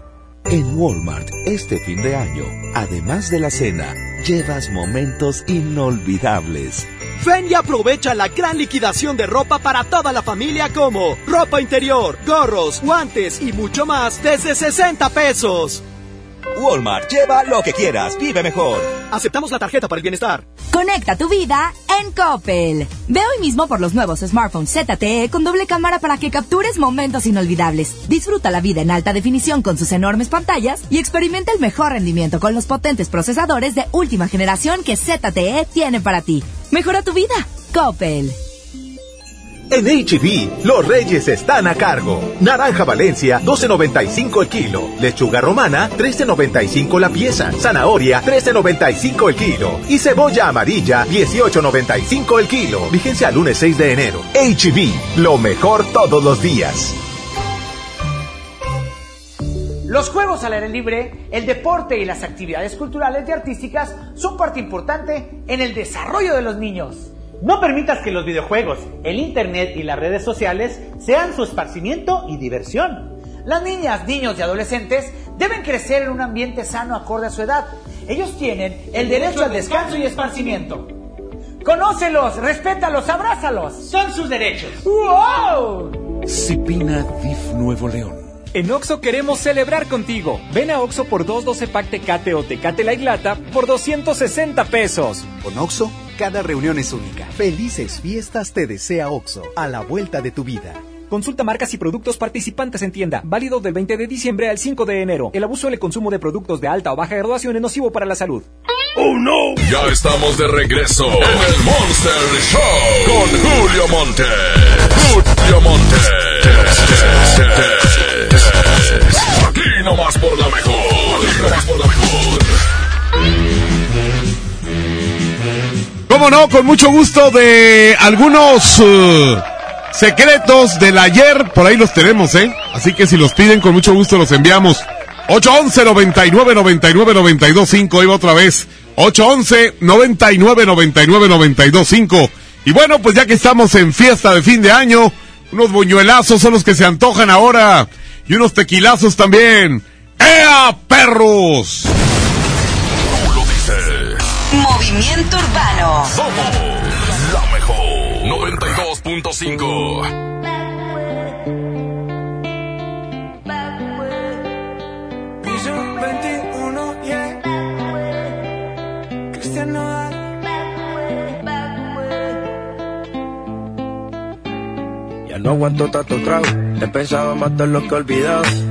En 0.45 0.77
Walmart, 0.77 1.29
este 1.45 1.79
fin 1.79 2.01
de 2.01 2.15
año, 2.15 2.43
además 2.73 3.29
de 3.29 3.39
la 3.39 3.49
cena, 3.49 3.95
llevas 4.25 4.69
momentos 4.69 5.43
inolvidables. 5.47 6.87
Ven 7.25 7.47
y 7.49 7.53
aprovecha 7.53 8.15
la 8.15 8.27
gran 8.27 8.57
liquidación 8.57 9.15
de 9.15 9.27
ropa 9.27 9.59
para 9.59 9.83
toda 9.83 10.11
la 10.11 10.23
familia 10.23 10.69
como 10.73 11.15
ropa 11.27 11.61
interior, 11.61 12.17
gorros, 12.25 12.81
guantes 12.81 13.41
y 13.41 13.53
mucho 13.53 13.85
más 13.85 14.21
desde 14.23 14.55
60 14.55 15.09
pesos. 15.09 15.83
Walmart, 16.57 17.09
lleva 17.09 17.43
lo 17.43 17.61
que 17.61 17.73
quieras, 17.73 18.17
vive 18.17 18.43
mejor. 18.43 18.79
Aceptamos 19.11 19.51
la 19.51 19.59
tarjeta 19.59 19.87
para 19.87 19.97
el 19.99 20.03
bienestar. 20.03 20.45
Conecta 20.71 21.15
tu 21.15 21.27
vida 21.27 21.73
en 21.99 22.11
Coppel. 22.11 22.87
Ve 23.07 23.19
hoy 23.19 23.41
mismo 23.41 23.67
por 23.67 23.79
los 23.79 23.93
nuevos 23.93 24.19
smartphones 24.19 24.71
ZTE 24.71 25.29
con 25.29 25.43
doble 25.43 25.67
cámara 25.67 25.99
para 25.99 26.17
que 26.17 26.31
captures 26.31 26.77
momentos 26.77 27.25
inolvidables. 27.25 28.07
Disfruta 28.07 28.51
la 28.51 28.61
vida 28.61 28.81
en 28.81 28.91
alta 28.91 29.13
definición 29.13 29.61
con 29.61 29.77
sus 29.77 29.91
enormes 29.91 30.29
pantallas 30.29 30.81
y 30.89 30.97
experimenta 30.97 31.51
el 31.51 31.59
mejor 31.59 31.91
rendimiento 31.91 32.39
con 32.39 32.53
los 32.53 32.65
potentes 32.65 33.09
procesadores 33.09 33.75
de 33.75 33.85
última 33.91 34.27
generación 34.27 34.83
que 34.83 34.95
ZTE 34.95 35.67
tiene 35.73 35.99
para 36.01 36.21
ti. 36.21 36.43
Mejora 36.71 37.01
tu 37.01 37.13
vida. 37.13 37.35
Coppel. 37.73 38.31
En 39.73 39.85
HB, 39.85 40.65
los 40.65 40.85
reyes 40.85 41.29
están 41.29 41.65
a 41.65 41.75
cargo. 41.75 42.21
Naranja 42.41 42.83
Valencia, 42.83 43.39
12.95 43.39 44.41
el 44.41 44.49
kilo. 44.49 44.89
Lechuga 44.99 45.39
romana, 45.39 45.89
13.95 45.89 46.99
la 46.99 47.07
pieza. 47.07 47.53
Zanahoria, 47.53 48.21
13.95 48.21 49.29
el 49.29 49.35
kilo. 49.35 49.79
Y 49.87 49.97
cebolla 49.97 50.49
amarilla, 50.49 51.05
18.95 51.05 52.39
el 52.39 52.47
kilo. 52.49 52.89
Vigencia 52.91 53.29
al 53.29 53.35
lunes 53.35 53.57
6 53.59 53.77
de 53.77 53.93
enero. 53.93 54.21
HB, 54.33 55.19
lo 55.21 55.37
mejor 55.37 55.85
todos 55.93 56.21
los 56.21 56.41
días. 56.41 56.93
Los 59.85 60.09
juegos 60.09 60.43
al 60.43 60.51
aire 60.51 60.67
libre, 60.67 61.27
el 61.31 61.45
deporte 61.45 61.97
y 61.97 62.03
las 62.03 62.23
actividades 62.23 62.75
culturales 62.75 63.23
y 63.25 63.31
artísticas 63.31 63.95
son 64.15 64.35
parte 64.35 64.59
importante 64.59 65.43
en 65.47 65.61
el 65.61 65.73
desarrollo 65.73 66.35
de 66.35 66.41
los 66.41 66.57
niños. 66.57 67.11
No 67.41 67.59
permitas 67.59 67.99
que 67.99 68.11
los 68.11 68.23
videojuegos, 68.23 68.77
el 69.03 69.19
internet 69.19 69.73
y 69.75 69.81
las 69.81 69.97
redes 69.97 70.23
sociales 70.23 70.79
sean 70.99 71.35
su 71.35 71.43
esparcimiento 71.43 72.25
y 72.29 72.37
diversión. 72.37 73.19
Las 73.45 73.63
niñas, 73.63 74.05
niños 74.07 74.37
y 74.37 74.43
adolescentes 74.43 75.11
deben 75.39 75.63
crecer 75.63 76.03
en 76.03 76.09
un 76.09 76.21
ambiente 76.21 76.63
sano 76.63 76.95
acorde 76.95 77.27
a 77.27 77.31
su 77.31 77.41
edad. 77.41 77.65
Ellos 78.07 78.37
tienen 78.37 78.79
el 78.93 79.09
derecho 79.09 79.43
al 79.43 79.53
descanso 79.53 79.97
y 79.97 80.03
esparcimiento. 80.03 80.87
Conócelos, 81.65 82.35
respétalos, 82.37 83.09
abrázalos. 83.09 83.73
Son 83.73 84.11
sus 84.11 84.29
derechos. 84.29 84.69
¡Wow! 84.83 86.21
Cipina 86.27 87.03
DIF 87.23 87.53
Nuevo 87.53 87.87
León. 87.87 88.15
En 88.53 88.69
Oxo 88.69 88.99
queremos 88.99 89.39
celebrar 89.39 89.87
contigo. 89.87 90.39
Ven 90.53 90.69
a 90.69 90.81
Oxo 90.81 91.05
por 91.05 91.25
212 91.25 91.67
pack 91.67 91.89
Tecate 91.89 92.33
o 92.33 92.43
Tecate 92.43 92.83
Light 92.83 93.01
Lata 93.01 93.35
por 93.53 93.65
260 93.65 94.65
pesos. 94.65 95.23
Con 95.43 95.57
Oxo, 95.57 95.89
cada 96.21 96.43
reunión 96.43 96.77
es 96.77 96.93
única. 96.93 97.25
Felices 97.31 97.99
fiestas 97.99 98.53
te 98.53 98.67
desea 98.67 99.09
Oxo, 99.09 99.41
a 99.55 99.67
la 99.67 99.79
vuelta 99.79 100.21
de 100.21 100.29
tu 100.29 100.43
vida. 100.43 100.75
Consulta 101.09 101.43
marcas 101.43 101.73
y 101.73 101.79
productos 101.79 102.17
participantes 102.17 102.83
en 102.83 102.91
tienda. 102.91 103.23
Válido 103.25 103.59
del 103.59 103.73
20 103.73 103.97
de 103.97 104.05
diciembre 104.05 104.47
al 104.47 104.59
5 104.59 104.85
de 104.85 105.01
enero. 105.01 105.31
El 105.33 105.43
abuso 105.43 105.65
en 105.65 105.73
el 105.73 105.79
consumo 105.79 106.11
de 106.11 106.19
productos 106.19 106.61
de 106.61 106.67
alta 106.67 106.93
o 106.93 106.95
baja 106.95 107.15
graduación 107.15 107.55
es 107.55 107.61
nocivo 107.63 107.91
para 107.91 108.05
la 108.05 108.13
salud. 108.13 108.43
¡Oh, 108.97 109.17
no! 109.17 109.55
Ya 109.71 109.87
estamos 109.91 110.37
de 110.37 110.47
regreso 110.47 111.07
en 111.07 111.23
el 111.23 111.63
Monster 111.63 112.13
Show 112.51 112.61
con 113.07 113.27
Julio 113.39 113.87
Monte. 113.87 114.23
Julio 115.09 115.61
Monte. 115.61 115.95
Aquí 119.49 119.83
nomás 119.83 120.15
por 120.19 120.37
la 120.37 120.49
mejor. 120.49 120.75
Aquí 120.75 121.41
nomás 121.41 121.65
por 121.65 121.79
la 121.79 121.87
mejor. 121.87 122.40
¿Cómo 126.11 126.29
no? 126.29 126.49
Con 126.49 126.65
mucho 126.65 126.91
gusto 126.91 127.31
de 127.31 127.95
algunos 127.97 128.79
uh, 128.79 129.41
secretos 129.93 130.77
del 130.77 130.97
ayer. 130.97 131.53
Por 131.55 131.65
ahí 131.65 131.77
los 131.77 131.93
tenemos, 131.93 132.35
¿eh? 132.35 132.53
Así 132.73 132.93
que 132.93 133.07
si 133.07 133.15
los 133.15 133.33
piden, 133.33 133.61
con 133.61 133.71
mucho 133.71 133.93
gusto 133.93 134.17
los 134.17 134.29
enviamos. 134.33 134.81
811 135.29 135.85
99 135.85 136.53
99 136.53 137.13
92 137.13 137.69
5. 137.69 138.01
Ahí 138.01 138.07
va 138.07 138.15
otra 138.15 138.33
vez. 138.33 138.67
811 138.97 139.75
99 139.79 140.65
99 140.65 141.29
92 141.29 141.87
5. 141.87 142.29
Y 142.65 142.71
bueno, 142.73 142.99
pues 142.99 143.15
ya 143.15 143.25
que 143.25 143.35
estamos 143.35 143.73
en 143.75 143.93
fiesta 143.93 144.35
de 144.35 144.43
fin 144.43 144.61
de 144.61 144.69
año, 144.69 145.13
unos 145.53 145.71
buñuelazos 145.71 146.41
son 146.41 146.51
los 146.51 146.65
que 146.65 146.75
se 146.75 146.83
antojan 146.83 147.29
ahora. 147.29 147.87
Y 148.27 148.33
unos 148.33 148.53
tequilazos 148.53 149.15
también. 149.15 149.81
¡Ea, 150.19 150.75
perros! 150.89 151.87
Movimiento 154.81 155.37
Urbano. 155.37 156.05
Somos 156.07 156.49
la 157.31 157.41
mejor. 157.53 157.77
92.5. 158.25 160.01
Piso 165.43 165.73
21, 166.01 167.03
yeah. 167.03 167.41
Cristian 169.33 169.71
Nodal. 169.71 170.13
Ya 175.29 175.37
no 175.37 175.51
aguanto 175.51 175.91
tanto 175.91 176.17
trago, 176.23 176.45
he 176.81 176.87
pensado 176.87 177.35
matar 177.35 177.67
lo 177.67 177.81
que 177.83 177.87
he 177.87 177.93
olvidado. 177.93 178.70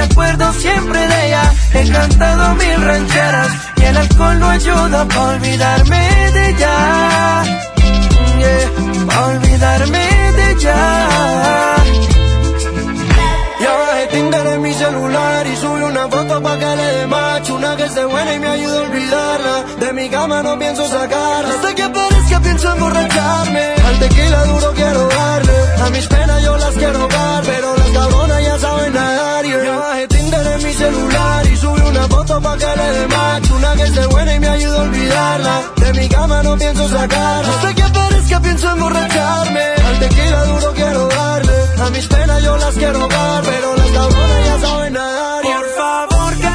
me 0.00 0.06
acuerdo 0.06 0.52
siempre 0.54 0.98
de 0.98 1.26
ella. 1.26 1.54
He 1.74 1.90
cantado 1.90 2.54
mil 2.54 2.82
rancheras 2.82 3.48
y 3.76 3.84
el 3.84 3.96
alcohol 3.96 4.38
no 4.40 4.48
ayuda 4.48 5.04
para 5.08 5.28
olvidarme 5.34 6.30
de 6.32 6.48
ella. 6.50 7.42
Yeah, 8.40 9.28
olvidarme 9.28 10.04
de 10.36 10.50
ella. 10.52 10.76
Ya 13.60 13.72
bajé 13.76 14.06
Tinder 14.06 14.46
en 14.46 14.62
mi 14.62 14.72
celular 14.72 15.46
y 15.46 15.56
subí 15.56 15.82
una 15.82 16.08
foto 16.08 16.42
pa' 16.42 16.58
que 16.58 16.76
le 16.76 16.88
dé 16.96 17.06
macho 17.06 17.54
Una 17.56 17.76
que 17.76 17.84
esté 17.84 18.04
buena 18.06 18.34
y 18.34 18.38
me 18.38 18.48
ayude 18.48 18.78
a 18.78 18.80
olvidarla 18.80 19.64
De 19.80 19.92
mi 19.92 20.08
cama 20.08 20.42
no 20.42 20.58
pienso 20.58 20.88
sacarla 20.88 21.54
Hasta 21.56 21.74
que 21.74 21.88
pienso 22.60 22.76
emborracharme. 22.76 23.74
Al 23.84 23.98
tequila 23.98 24.44
duro 24.44 24.72
quiero 24.74 25.08
darle. 25.08 25.82
A 25.82 25.90
mis 25.90 26.06
penas 26.06 26.42
yo 26.42 26.56
las 26.56 26.74
quiero 26.74 27.08
dar 27.08 27.42
Pero 27.44 27.76
las 27.76 27.90
cabronas 27.90 28.42
ya 28.42 28.58
saben 28.58 28.92
nadar. 28.92 29.44
Yeah. 29.44 29.64
Ya 29.64 29.76
bajé 29.76 30.08
Tinder 30.08 30.46
en 30.46 30.66
mi 30.66 30.72
celular 30.74 31.46
y 31.46 31.56
subí 31.56 31.80
una 31.80 32.08
foto 32.08 32.40
pa' 32.40 32.56
que 32.58 32.66
le 32.66 32.88
dé 32.98 33.06
macho 33.08 33.54
Una 33.56 33.72
que 33.76 33.82
esté 33.82 34.06
buena 34.06 34.34
y 34.34 34.40
me 34.40 34.48
ayude 34.48 34.78
a 34.78 34.82
olvidarla. 34.82 35.60
De 35.76 35.92
mi 36.00 36.08
cama 36.08 36.42
no 36.42 36.56
pienso 36.56 36.88
sacarla 36.88 37.48
Hasta 37.48 37.74
que 37.74 37.82
aparezca 37.82 38.40
pienso 38.40 38.70
emborracharme. 38.70 39.64
Al 39.86 39.98
tequila 39.98 40.44
duro 40.44 40.72
quiero 40.74 41.08
darle. 41.08 41.56
A 41.82 41.90
mis 41.90 42.06
penas 42.06 42.42
yo 42.42 42.56
las 42.56 42.74
quiero 42.74 43.08
dar 43.08 43.42
Pero 43.42 43.76
las 43.76 43.90
cabronas 43.90 44.46
ya 44.46 44.58
saben 44.68 44.92
nadar. 44.92 45.49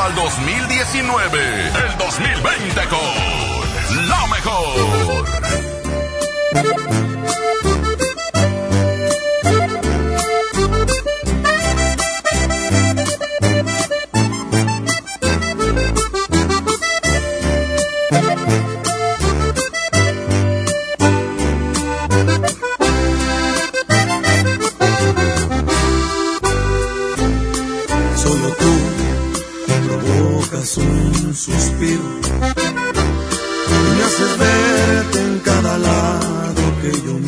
al 0.00 0.14
2019. 0.14 1.68
El 1.68 1.98
2020 1.98 2.88
con 2.88 3.27
y 31.80 31.98
me 33.96 34.04
haces 34.04 34.38
verte 34.38 35.18
en 35.22 35.38
cada 35.40 35.78
lado 35.78 36.62
que 36.82 36.90
yo 36.90 37.14
miro. 37.14 37.27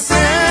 Solo 0.00 0.47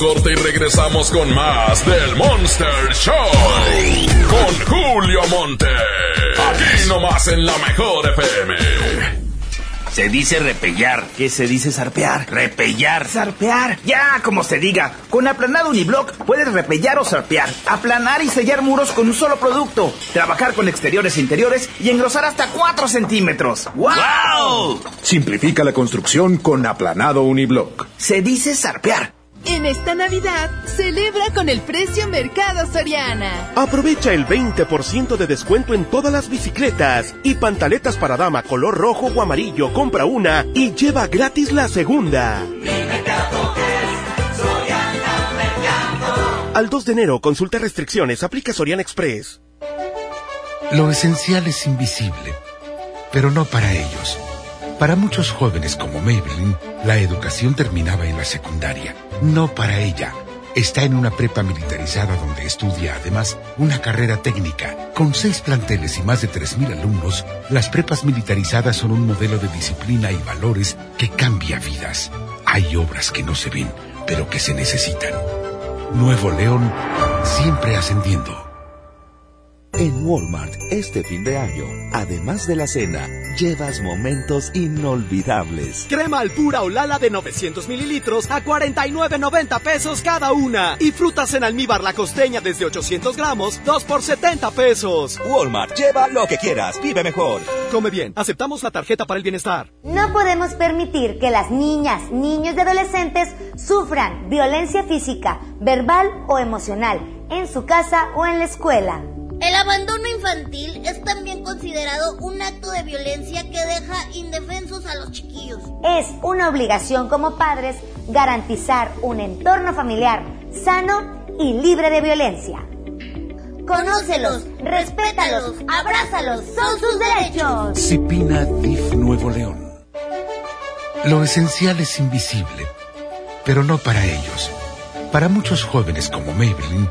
corte 0.00 0.32
y 0.32 0.34
regresamos 0.34 1.10
con 1.10 1.34
más 1.34 1.84
del 1.84 2.16
Monster 2.16 2.94
Show. 2.94 3.14
Con 4.30 4.66
Julio 4.66 5.20
Monte. 5.28 5.66
Aquí 5.66 6.88
nomás 6.88 7.28
en 7.28 7.44
la 7.44 7.52
mejor 7.58 8.08
FM. 8.08 8.54
Se 9.92 10.08
dice 10.08 10.38
repellar. 10.38 11.04
¿Qué 11.18 11.28
se 11.28 11.46
dice 11.46 11.70
zarpear? 11.70 12.30
Repellar. 12.30 13.08
Zarpear. 13.08 13.78
Ya, 13.84 14.22
como 14.24 14.42
se 14.42 14.58
diga. 14.58 14.94
Con 15.10 15.28
aplanado 15.28 15.68
uniblock 15.68 16.14
puedes 16.24 16.50
repellar 16.50 16.98
o 16.98 17.04
zarpear. 17.04 17.50
Aplanar 17.66 18.22
y 18.22 18.28
sellar 18.28 18.62
muros 18.62 18.92
con 18.92 19.06
un 19.06 19.14
solo 19.14 19.36
producto. 19.36 19.92
Trabajar 20.14 20.54
con 20.54 20.66
exteriores 20.66 21.18
e 21.18 21.20
interiores 21.20 21.68
y 21.78 21.90
engrosar 21.90 22.24
hasta 22.24 22.46
4 22.46 22.88
centímetros. 22.88 23.68
¡Wow! 23.74 24.80
Simplifica 25.02 25.62
la 25.62 25.74
construcción 25.74 26.38
con 26.38 26.64
aplanado 26.64 27.22
uniblock. 27.22 27.86
Se 27.98 28.22
dice 28.22 28.56
zarpear. 28.56 29.19
Esta 29.70 29.94
Navidad, 29.94 30.50
celebra 30.66 31.32
con 31.32 31.48
el 31.48 31.60
precio 31.60 32.08
Mercado 32.08 32.66
Soriana. 32.72 33.52
Aprovecha 33.54 34.12
el 34.12 34.26
20% 34.26 35.16
de 35.16 35.28
descuento 35.28 35.74
en 35.74 35.84
todas 35.84 36.12
las 36.12 36.28
bicicletas 36.28 37.14
y 37.22 37.36
pantaletas 37.36 37.96
para 37.96 38.16
dama 38.16 38.42
color 38.42 38.76
rojo 38.76 39.12
o 39.14 39.22
amarillo. 39.22 39.72
Compra 39.72 40.06
una 40.06 40.44
y 40.54 40.74
lleva 40.74 41.06
gratis 41.06 41.52
la 41.52 41.68
segunda. 41.68 42.44
Al 46.52 46.68
2 46.68 46.84
de 46.84 46.92
enero, 46.92 47.20
consulta 47.20 47.60
restricciones, 47.60 48.24
aplica 48.24 48.52
Soriana 48.52 48.82
Express. 48.82 49.40
Lo 50.72 50.90
esencial 50.90 51.46
es 51.46 51.64
invisible, 51.68 52.34
pero 53.12 53.30
no 53.30 53.44
para 53.44 53.72
ellos. 53.72 54.18
Para 54.80 54.96
muchos 54.96 55.30
jóvenes 55.30 55.76
como 55.76 56.00
Maybelline, 56.00 56.56
la 56.84 56.98
educación 56.98 57.54
terminaba 57.54 58.08
en 58.08 58.16
la 58.16 58.24
secundaria. 58.24 58.96
No 59.22 59.54
para 59.54 59.80
ella. 59.80 60.14
Está 60.54 60.82
en 60.82 60.94
una 60.94 61.10
prepa 61.10 61.42
militarizada 61.42 62.16
donde 62.16 62.44
estudia 62.44 62.96
además 62.96 63.36
una 63.58 63.80
carrera 63.80 64.16
técnica. 64.22 64.92
Con 64.94 65.14
seis 65.14 65.40
planteles 65.40 65.98
y 65.98 66.02
más 66.02 66.22
de 66.22 66.30
3.000 66.30 66.78
alumnos, 66.78 67.24
las 67.50 67.68
prepas 67.68 68.04
militarizadas 68.04 68.76
son 68.76 68.90
un 68.92 69.06
modelo 69.06 69.38
de 69.38 69.48
disciplina 69.48 70.10
y 70.10 70.16
valores 70.16 70.76
que 70.98 71.10
cambia 71.10 71.58
vidas. 71.58 72.10
Hay 72.46 72.74
obras 72.76 73.10
que 73.10 73.22
no 73.22 73.34
se 73.34 73.50
ven, 73.50 73.70
pero 74.06 74.28
que 74.28 74.40
se 74.40 74.54
necesitan. 74.54 75.12
Nuevo 75.94 76.30
León, 76.30 76.72
siempre 77.22 77.76
ascendiendo. 77.76 78.50
En 79.74 80.06
Walmart, 80.06 80.52
este 80.70 81.04
fin 81.04 81.24
de 81.24 81.38
año, 81.38 81.64
además 81.92 82.46
de 82.46 82.56
la 82.56 82.66
cena, 82.66 83.06
llevas 83.38 83.80
momentos 83.80 84.50
inolvidables. 84.54 85.86
Crema 85.88 86.20
Alpura 86.20 86.62
o 86.62 86.68
Lala 86.68 86.98
de 86.98 87.10
900 87.10 87.68
mililitros 87.68 88.30
a 88.30 88.44
49.90 88.44 89.60
pesos 89.60 90.02
cada 90.02 90.32
una. 90.32 90.76
Y 90.78 90.92
frutas 90.92 91.34
en 91.34 91.44
almíbar 91.44 91.82
la 91.82 91.92
costeña 91.92 92.40
desde 92.40 92.64
800 92.64 93.16
gramos, 93.16 93.60
2 93.64 93.84
por 93.84 94.02
70 94.02 94.50
pesos. 94.50 95.18
Walmart, 95.26 95.76
lleva 95.76 96.08
lo 96.08 96.26
que 96.26 96.38
quieras, 96.38 96.80
vive 96.82 97.02
mejor. 97.02 97.40
Come 97.70 97.90
bien, 97.90 98.12
aceptamos 98.16 98.62
la 98.62 98.70
tarjeta 98.70 99.06
para 99.06 99.18
el 99.18 99.22
bienestar. 99.22 99.72
No 99.82 100.12
podemos 100.12 100.54
permitir 100.54 101.18
que 101.18 101.30
las 101.30 101.50
niñas, 101.50 102.10
niños 102.10 102.54
y 102.56 102.60
adolescentes 102.60 103.28
sufran 103.56 104.28
violencia 104.28 104.82
física, 104.84 105.40
verbal 105.60 106.08
o 106.28 106.38
emocional 106.38 107.00
en 107.30 107.46
su 107.46 107.64
casa 107.64 108.08
o 108.14 108.26
en 108.26 108.38
la 108.38 108.44
escuela. 108.44 109.02
El 109.40 109.54
abandono 109.54 110.06
infantil 110.06 110.82
es 110.84 111.02
también 111.02 111.42
considerado 111.42 112.16
un 112.18 112.42
acto 112.42 112.70
de 112.70 112.82
violencia 112.82 113.42
que 113.44 113.58
deja 113.58 114.10
indefensos 114.12 114.84
a 114.84 114.94
los 114.96 115.12
chiquillos. 115.12 115.60
Es 115.82 116.06
una 116.22 116.48
obligación 116.48 117.08
como 117.08 117.36
padres 117.36 117.76
garantizar 118.08 118.92
un 119.00 119.18
entorno 119.20 119.72
familiar 119.72 120.22
sano 120.52 121.24
y 121.38 121.54
libre 121.54 121.88
de 121.90 122.00
violencia. 122.02 122.58
Conócelos, 123.66 124.44
respétalos, 124.62 125.54
abrázalos, 125.68 126.44
son 126.54 126.78
sus 126.78 126.98
derechos. 126.98 127.78
Cipina 127.78 128.44
DIF 128.44 128.92
Nuevo 128.94 129.30
León. 129.30 129.70
Lo 131.04 131.24
esencial 131.24 131.80
es 131.80 131.98
invisible, 131.98 132.66
pero 133.46 133.64
no 133.64 133.78
para 133.78 134.04
ellos. 134.04 134.50
Para 135.12 135.28
muchos 135.28 135.64
jóvenes 135.64 136.10
como 136.10 136.32
Maybelline, 136.32 136.90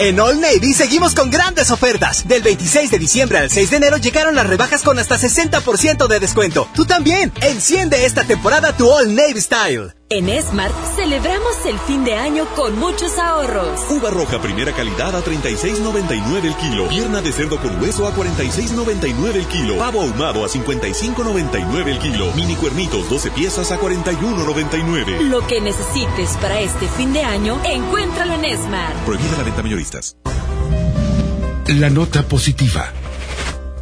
En 0.00 0.20
All 0.20 0.40
Navy 0.40 0.74
seguimos 0.74 1.12
con 1.12 1.28
grandes 1.28 1.72
ofertas. 1.72 2.28
Del 2.28 2.42
26 2.42 2.92
de 2.92 3.00
diciembre 3.00 3.38
al 3.38 3.50
6 3.50 3.70
de 3.70 3.76
enero 3.78 3.96
llegaron 3.96 4.36
las 4.36 4.46
rebajas 4.46 4.82
con 4.82 4.96
hasta 4.98 5.18
60% 5.18 6.06
de 6.06 6.20
descuento. 6.20 6.68
Tú 6.72 6.84
también. 6.84 7.32
Enciende 7.40 8.06
esta 8.06 8.22
temporada 8.22 8.76
tu 8.76 8.88
All 8.88 9.12
Navy 9.12 9.40
Style. 9.40 9.97
En 10.10 10.26
Smart 10.42 10.74
celebramos 10.96 11.66
el 11.66 11.78
fin 11.80 12.02
de 12.02 12.14
año 12.14 12.46
con 12.56 12.78
muchos 12.78 13.18
ahorros. 13.18 13.78
Uva 13.90 14.08
roja 14.08 14.40
primera 14.40 14.72
calidad 14.72 15.14
a 15.14 15.22
36.99 15.22 16.44
el 16.44 16.56
kilo. 16.56 16.88
Pierna 16.88 17.20
de 17.20 17.30
cerdo 17.30 17.58
con 17.58 17.78
hueso 17.78 18.06
a 18.06 18.14
46.99 18.14 19.34
el 19.34 19.46
kilo. 19.46 19.76
Pavo 19.76 20.00
ahumado 20.00 20.46
a 20.46 20.48
55.99 20.48 21.88
el 21.88 21.98
kilo. 21.98 22.32
Mini 22.32 22.56
cuernitos 22.56 23.10
12 23.10 23.32
piezas 23.32 23.70
a 23.70 23.78
41.99. 23.78 25.28
Lo 25.28 25.46
que 25.46 25.60
necesites 25.60 26.38
para 26.38 26.58
este 26.58 26.88
fin 26.88 27.12
de 27.12 27.22
año, 27.22 27.60
encuéntralo 27.64 28.32
en 28.32 28.56
Smart. 28.56 28.96
Prohibida 29.04 29.36
la 29.36 29.42
venta 29.42 29.62
mayoristas. 29.62 30.16
La 31.66 31.90
nota 31.90 32.22
positiva. 32.22 32.94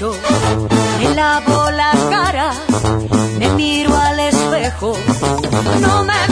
Me 0.00 1.14
lavo 1.14 1.70
la 1.70 1.92
cara, 2.08 2.50
me 3.38 3.50
miro 3.50 3.94
al 3.94 4.20
espejo, 4.20 4.96
no 5.80 6.04
me 6.04 6.31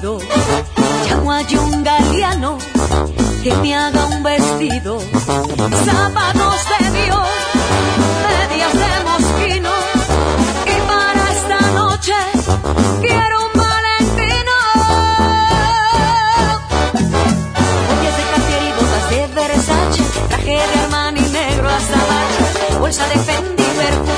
Subido, 0.00 0.18
llamo 1.08 1.32
a 1.32 1.40
un 1.40 1.82
galeano 1.82 2.58
que 3.42 3.54
me 3.54 3.74
haga 3.74 4.06
un 4.06 4.22
vestido, 4.22 5.00
zapatos 5.84 6.60
de 6.78 6.90
Dios, 7.00 7.28
medias 8.24 8.72
de 8.72 8.90
mosquino, 9.04 9.70
y 10.66 10.80
para 10.86 11.32
esta 11.32 11.60
noche 11.72 12.14
quiero 13.00 13.36
un 13.46 13.60
valentino. 13.60 14.54
Joyas 17.88 18.16
de 18.16 18.24
Cartier 18.30 18.62
y 18.62 18.72
botas 18.72 19.10
de 19.10 19.20
Versace, 19.34 20.02
traje 20.28 20.50
de 20.50 20.80
Armani 20.82 21.20
negro 21.20 21.68
hasta 21.68 22.78
bolsa 22.78 23.06
de 23.08 23.18
Fendi, 23.18 23.62
perfume 23.62 24.17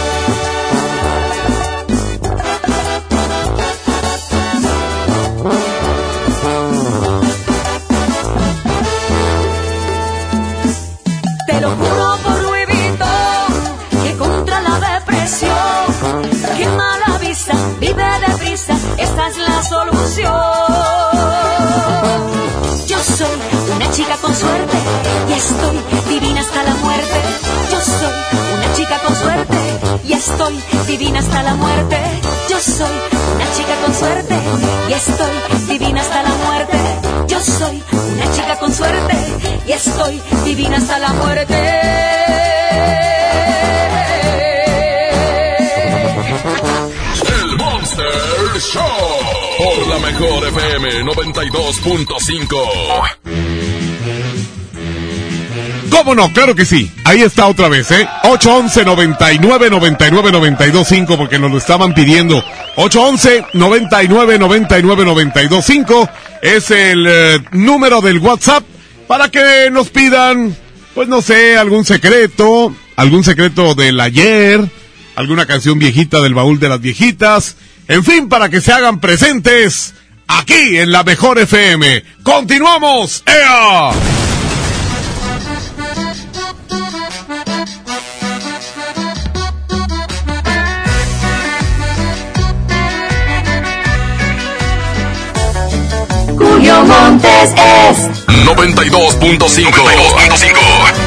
Estoy 25.41 25.77
divina 26.09 26.41
hasta 26.41 26.63
la 26.63 26.75
muerte. 26.75 27.21
Yo 27.71 27.81
soy 27.81 28.13
una 28.55 28.73
chica 28.73 28.99
con 28.99 29.15
suerte 29.15 29.57
y 30.07 30.13
estoy 30.13 30.61
divina 30.87 31.19
hasta 31.19 31.43
la 31.43 31.53
muerte. 31.55 31.97
Yo 32.49 32.59
soy 32.59 32.95
una 33.35 33.51
chica 33.55 33.75
con 33.83 33.93
suerte 33.95 34.35
y 34.89 34.93
estoy 34.93 35.35
divina 35.67 36.01
hasta 36.01 36.23
la 36.23 36.29
muerte. 36.29 36.77
Yo 37.27 37.39
soy 37.39 37.83
una 38.15 38.31
chica 38.33 38.57
con 38.59 38.73
suerte 38.73 39.15
y 39.67 39.71
estoy 39.71 40.19
divina 40.45 40.77
hasta 40.77 40.97
la 40.99 41.13
muerte. 41.13 41.79
El 47.41 47.57
Monster 47.57 48.05
Show 48.59 48.83
por 49.57 49.87
la 49.87 49.97
mejor 49.99 50.47
FM 50.47 51.03
92.5. 51.05 53.70
¿Cómo 55.91 56.15
no? 56.15 56.31
Claro 56.31 56.55
que 56.55 56.65
sí. 56.65 56.89
Ahí 57.03 57.21
está 57.21 57.47
otra 57.47 57.67
vez, 57.67 57.91
¿eh? 57.91 58.07
811 58.23 58.85
99 58.85 59.69
99 59.69 60.31
925 60.31 61.17
porque 61.17 61.37
nos 61.37 61.51
lo 61.51 61.57
estaban 61.57 61.93
pidiendo. 61.93 62.43
811 62.77 63.45
99 63.53 64.39
99 64.39 65.05
925 65.05 66.09
es 66.41 66.71
el 66.71 67.05
eh, 67.07 67.39
número 67.51 68.01
del 68.01 68.19
WhatsApp 68.19 68.63
para 69.05 69.29
que 69.29 69.69
nos 69.69 69.89
pidan, 69.89 70.55
pues 70.95 71.09
no 71.09 71.21
sé, 71.21 71.57
algún 71.57 71.83
secreto, 71.83 72.73
algún 72.95 73.25
secreto 73.25 73.75
del 73.75 73.99
ayer, 73.99 74.61
alguna 75.15 75.45
canción 75.45 75.77
viejita 75.77 76.21
del 76.21 76.33
baúl 76.33 76.59
de 76.59 76.69
las 76.69 76.79
viejitas, 76.79 77.57
en 77.89 78.05
fin, 78.05 78.29
para 78.29 78.47
que 78.47 78.61
se 78.61 78.71
hagan 78.71 79.01
presentes 79.01 79.93
aquí 80.27 80.77
en 80.77 80.93
la 80.93 81.03
mejor 81.03 81.37
FM. 81.37 82.05
¡Continuamos! 82.23 83.23
¡Ea! 83.25 84.20
Es 97.43 97.53
92.5. 98.45 99.39
92.5. 99.39 101.00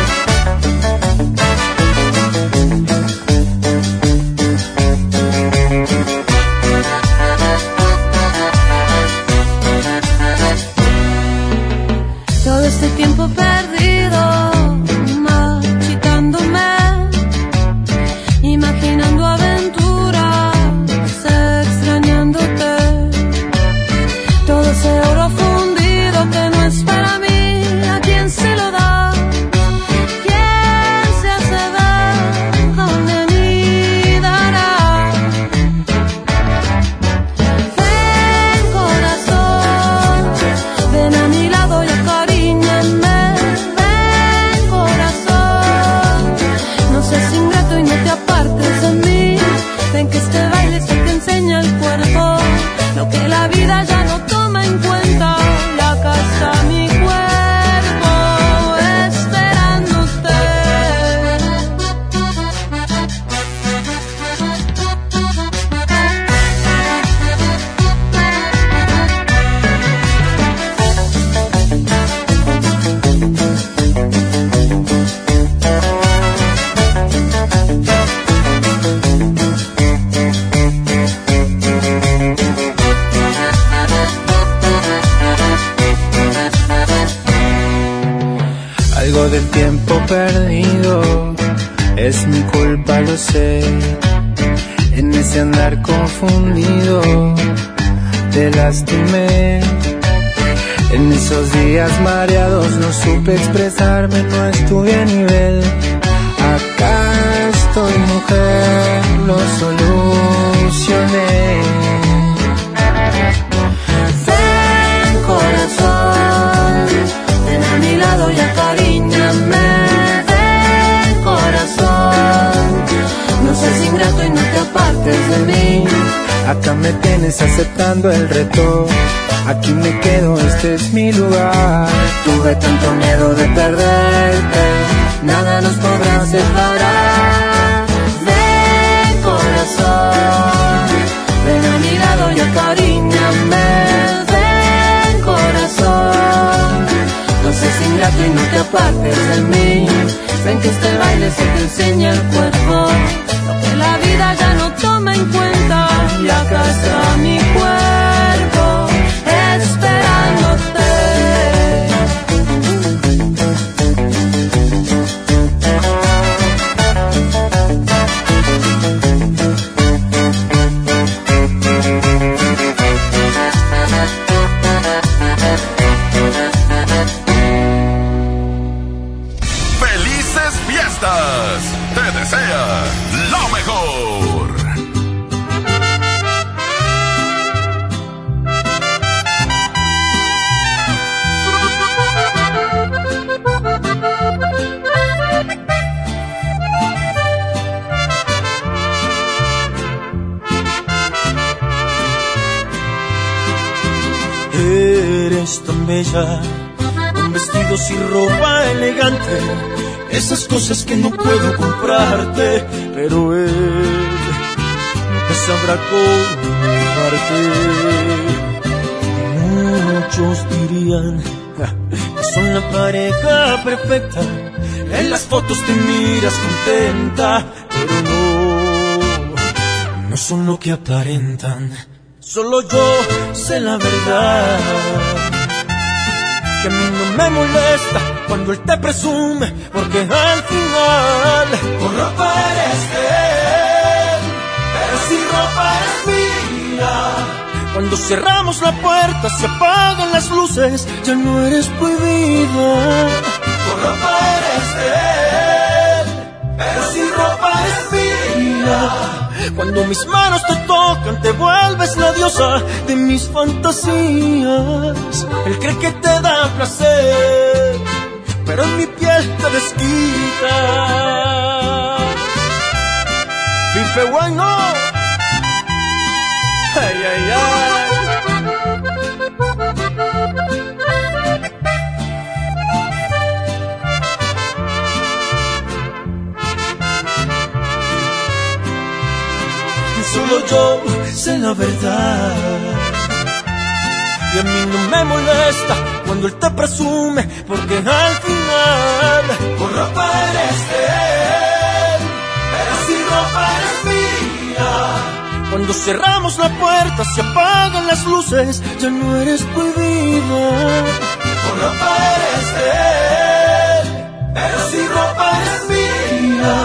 Muchos 220.16 220.48
dirían 220.48 221.20
que 222.16 222.22
son 222.34 222.54
la 222.54 222.60
pareja 222.70 223.64
perfecta, 223.64 224.20
en 224.20 225.10
las 225.10 225.22
fotos 225.22 225.58
te 225.66 225.72
miras 225.72 226.34
contenta, 226.34 227.44
pero 227.68 228.00
no, 228.02 228.98
no 230.10 230.16
son 230.16 230.46
lo 230.46 230.56
que 230.56 230.70
aparentan. 230.70 231.76
Solo 232.20 232.62
yo 232.62 232.94
sé 233.32 233.58
la 233.58 233.76
verdad. 233.76 234.60
Que 236.62 236.68
a 236.68 236.70
mí 236.70 236.84
no 236.96 237.06
me 237.20 237.30
molesta 237.30 238.00
cuando 238.28 238.52
él 238.52 238.60
te 238.60 238.78
presume, 238.78 239.52
porque 239.72 239.98
al 239.98 240.42
final 240.44 241.48
con 241.80 241.98
ropa 241.98 242.32
eres 242.52 242.82
de 242.92 243.04
él, 244.14 244.22
pero 244.74 244.96
sin 245.08 245.24
ropa 245.26 245.64
eres 245.80 246.06
mía. 246.06 247.34
Cuando 247.74 247.96
cerramos 247.96 248.62
la 248.62 248.70
puerta, 248.70 249.28
se 249.28 249.46
apagan 249.46 250.12
las 250.12 250.30
luces, 250.30 250.86
ya 251.02 251.16
no 251.16 251.44
eres 251.44 251.66
prohibida. 251.66 253.09
Con 253.66 253.82
ropa 253.82 254.12
eres 254.36 254.68
de 254.78 254.88
él, 256.01 256.06
pero 256.56 256.80
sin 256.92 257.10
ropa 257.10 257.52
eres 257.64 257.82
mía. 258.38 258.80
Cuando 259.56 259.84
mis 259.86 260.06
manos 260.06 260.40
te 260.46 260.55
tocan, 260.68 261.20
te 261.20 261.32
vuelves 261.32 261.96
la 261.96 262.12
diosa 262.12 262.62
de 262.86 262.94
mis 262.94 263.28
fantasías. 263.28 264.96
Él 265.46 265.59
cree 265.59 265.76
que 265.78 265.90
te 265.90 266.20
da 266.20 266.48
placer, 266.56 267.80
pero 268.46 268.62
en 268.62 268.76
mi 268.78 268.86
piel 268.86 269.36
te 269.36 269.51
desquita. 269.51 270.56
Pipe 273.74 274.10
bueno. 274.12 274.84
Ay, 276.76 276.96
ay, 277.10 277.30
ay. 277.32 277.55
Solo 290.12 290.36
yo 290.46 290.62
sé 291.12 291.38
la 291.38 291.52
verdad. 291.55 292.32
Y 294.34 294.38
a 294.38 294.42
mí 294.42 294.60
no 294.72 294.78
me 294.90 295.05
molesta 295.05 295.74
cuando 296.06 296.26
él 296.28 296.34
te 296.34 296.51
presume, 296.51 297.22
porque 297.48 297.76
al 297.78 298.14
final 298.26 299.24
con 299.59 299.68
ropa 299.76 300.05
eres 300.30 300.59
de 300.70 300.78
él, 300.84 301.13
Cuando 305.55 305.72
cerramos 305.72 306.36
la 306.36 306.48
puerta, 306.59 307.05
se 307.05 307.20
apagan 307.20 307.86
las 307.86 308.05
luces, 308.06 308.60
ya 308.81 308.90
no 308.90 309.16
eres 309.18 309.40
prohibida. 309.55 310.51
Con 311.44 311.60
ropa 311.60 311.97
eres 312.16 312.47
de 312.56 312.70
él, 313.78 313.86
pero 314.35 314.59
sin 314.68 314.86
ropa 314.89 315.26
eres 315.43 315.62
mía. 315.70 316.56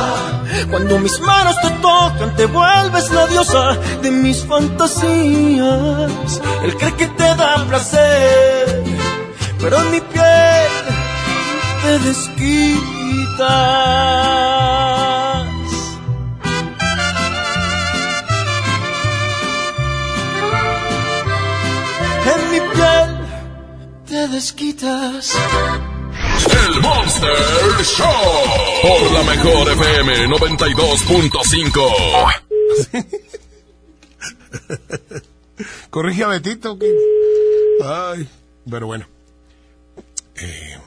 Cuando 0.72 0.98
mis 0.98 1.20
manos 1.20 1.56
te 1.61 1.70
tocan, 1.70 2.36
te 2.36 2.48
vuelves 2.48 3.11
la 3.11 3.28
diosa 3.28 3.78
de 4.02 4.10
mis 4.10 4.44
fantasías. 4.44 6.41
Él 6.64 6.76
cree 6.76 6.95
que 6.95 7.06
te 7.10 7.36
da 7.36 7.64
placer, 7.70 8.84
pero 9.60 9.84
en 9.84 9.91
mi 9.91 10.02
piel 10.02 10.72
te 11.84 11.99
desquitas. 12.07 12.49
En 22.35 22.51
mi 22.51 22.60
piel 22.60 23.18
te 24.07 24.27
desquitas. 24.30 25.35
El 26.68 26.81
Monster 26.81 27.35
Show. 27.84 28.07
Por 28.81 29.11
la 29.11 29.23
mejor 29.23 29.69
FM 29.72 30.27
92.5. 30.27 31.81
Corrige 35.89 36.23
a 36.23 36.27
Betito. 36.27 36.77
que- 36.77 36.93
Ay, 37.84 38.27
pero 38.69 38.88
bueno. 38.88 39.06
Eh, 40.35 40.77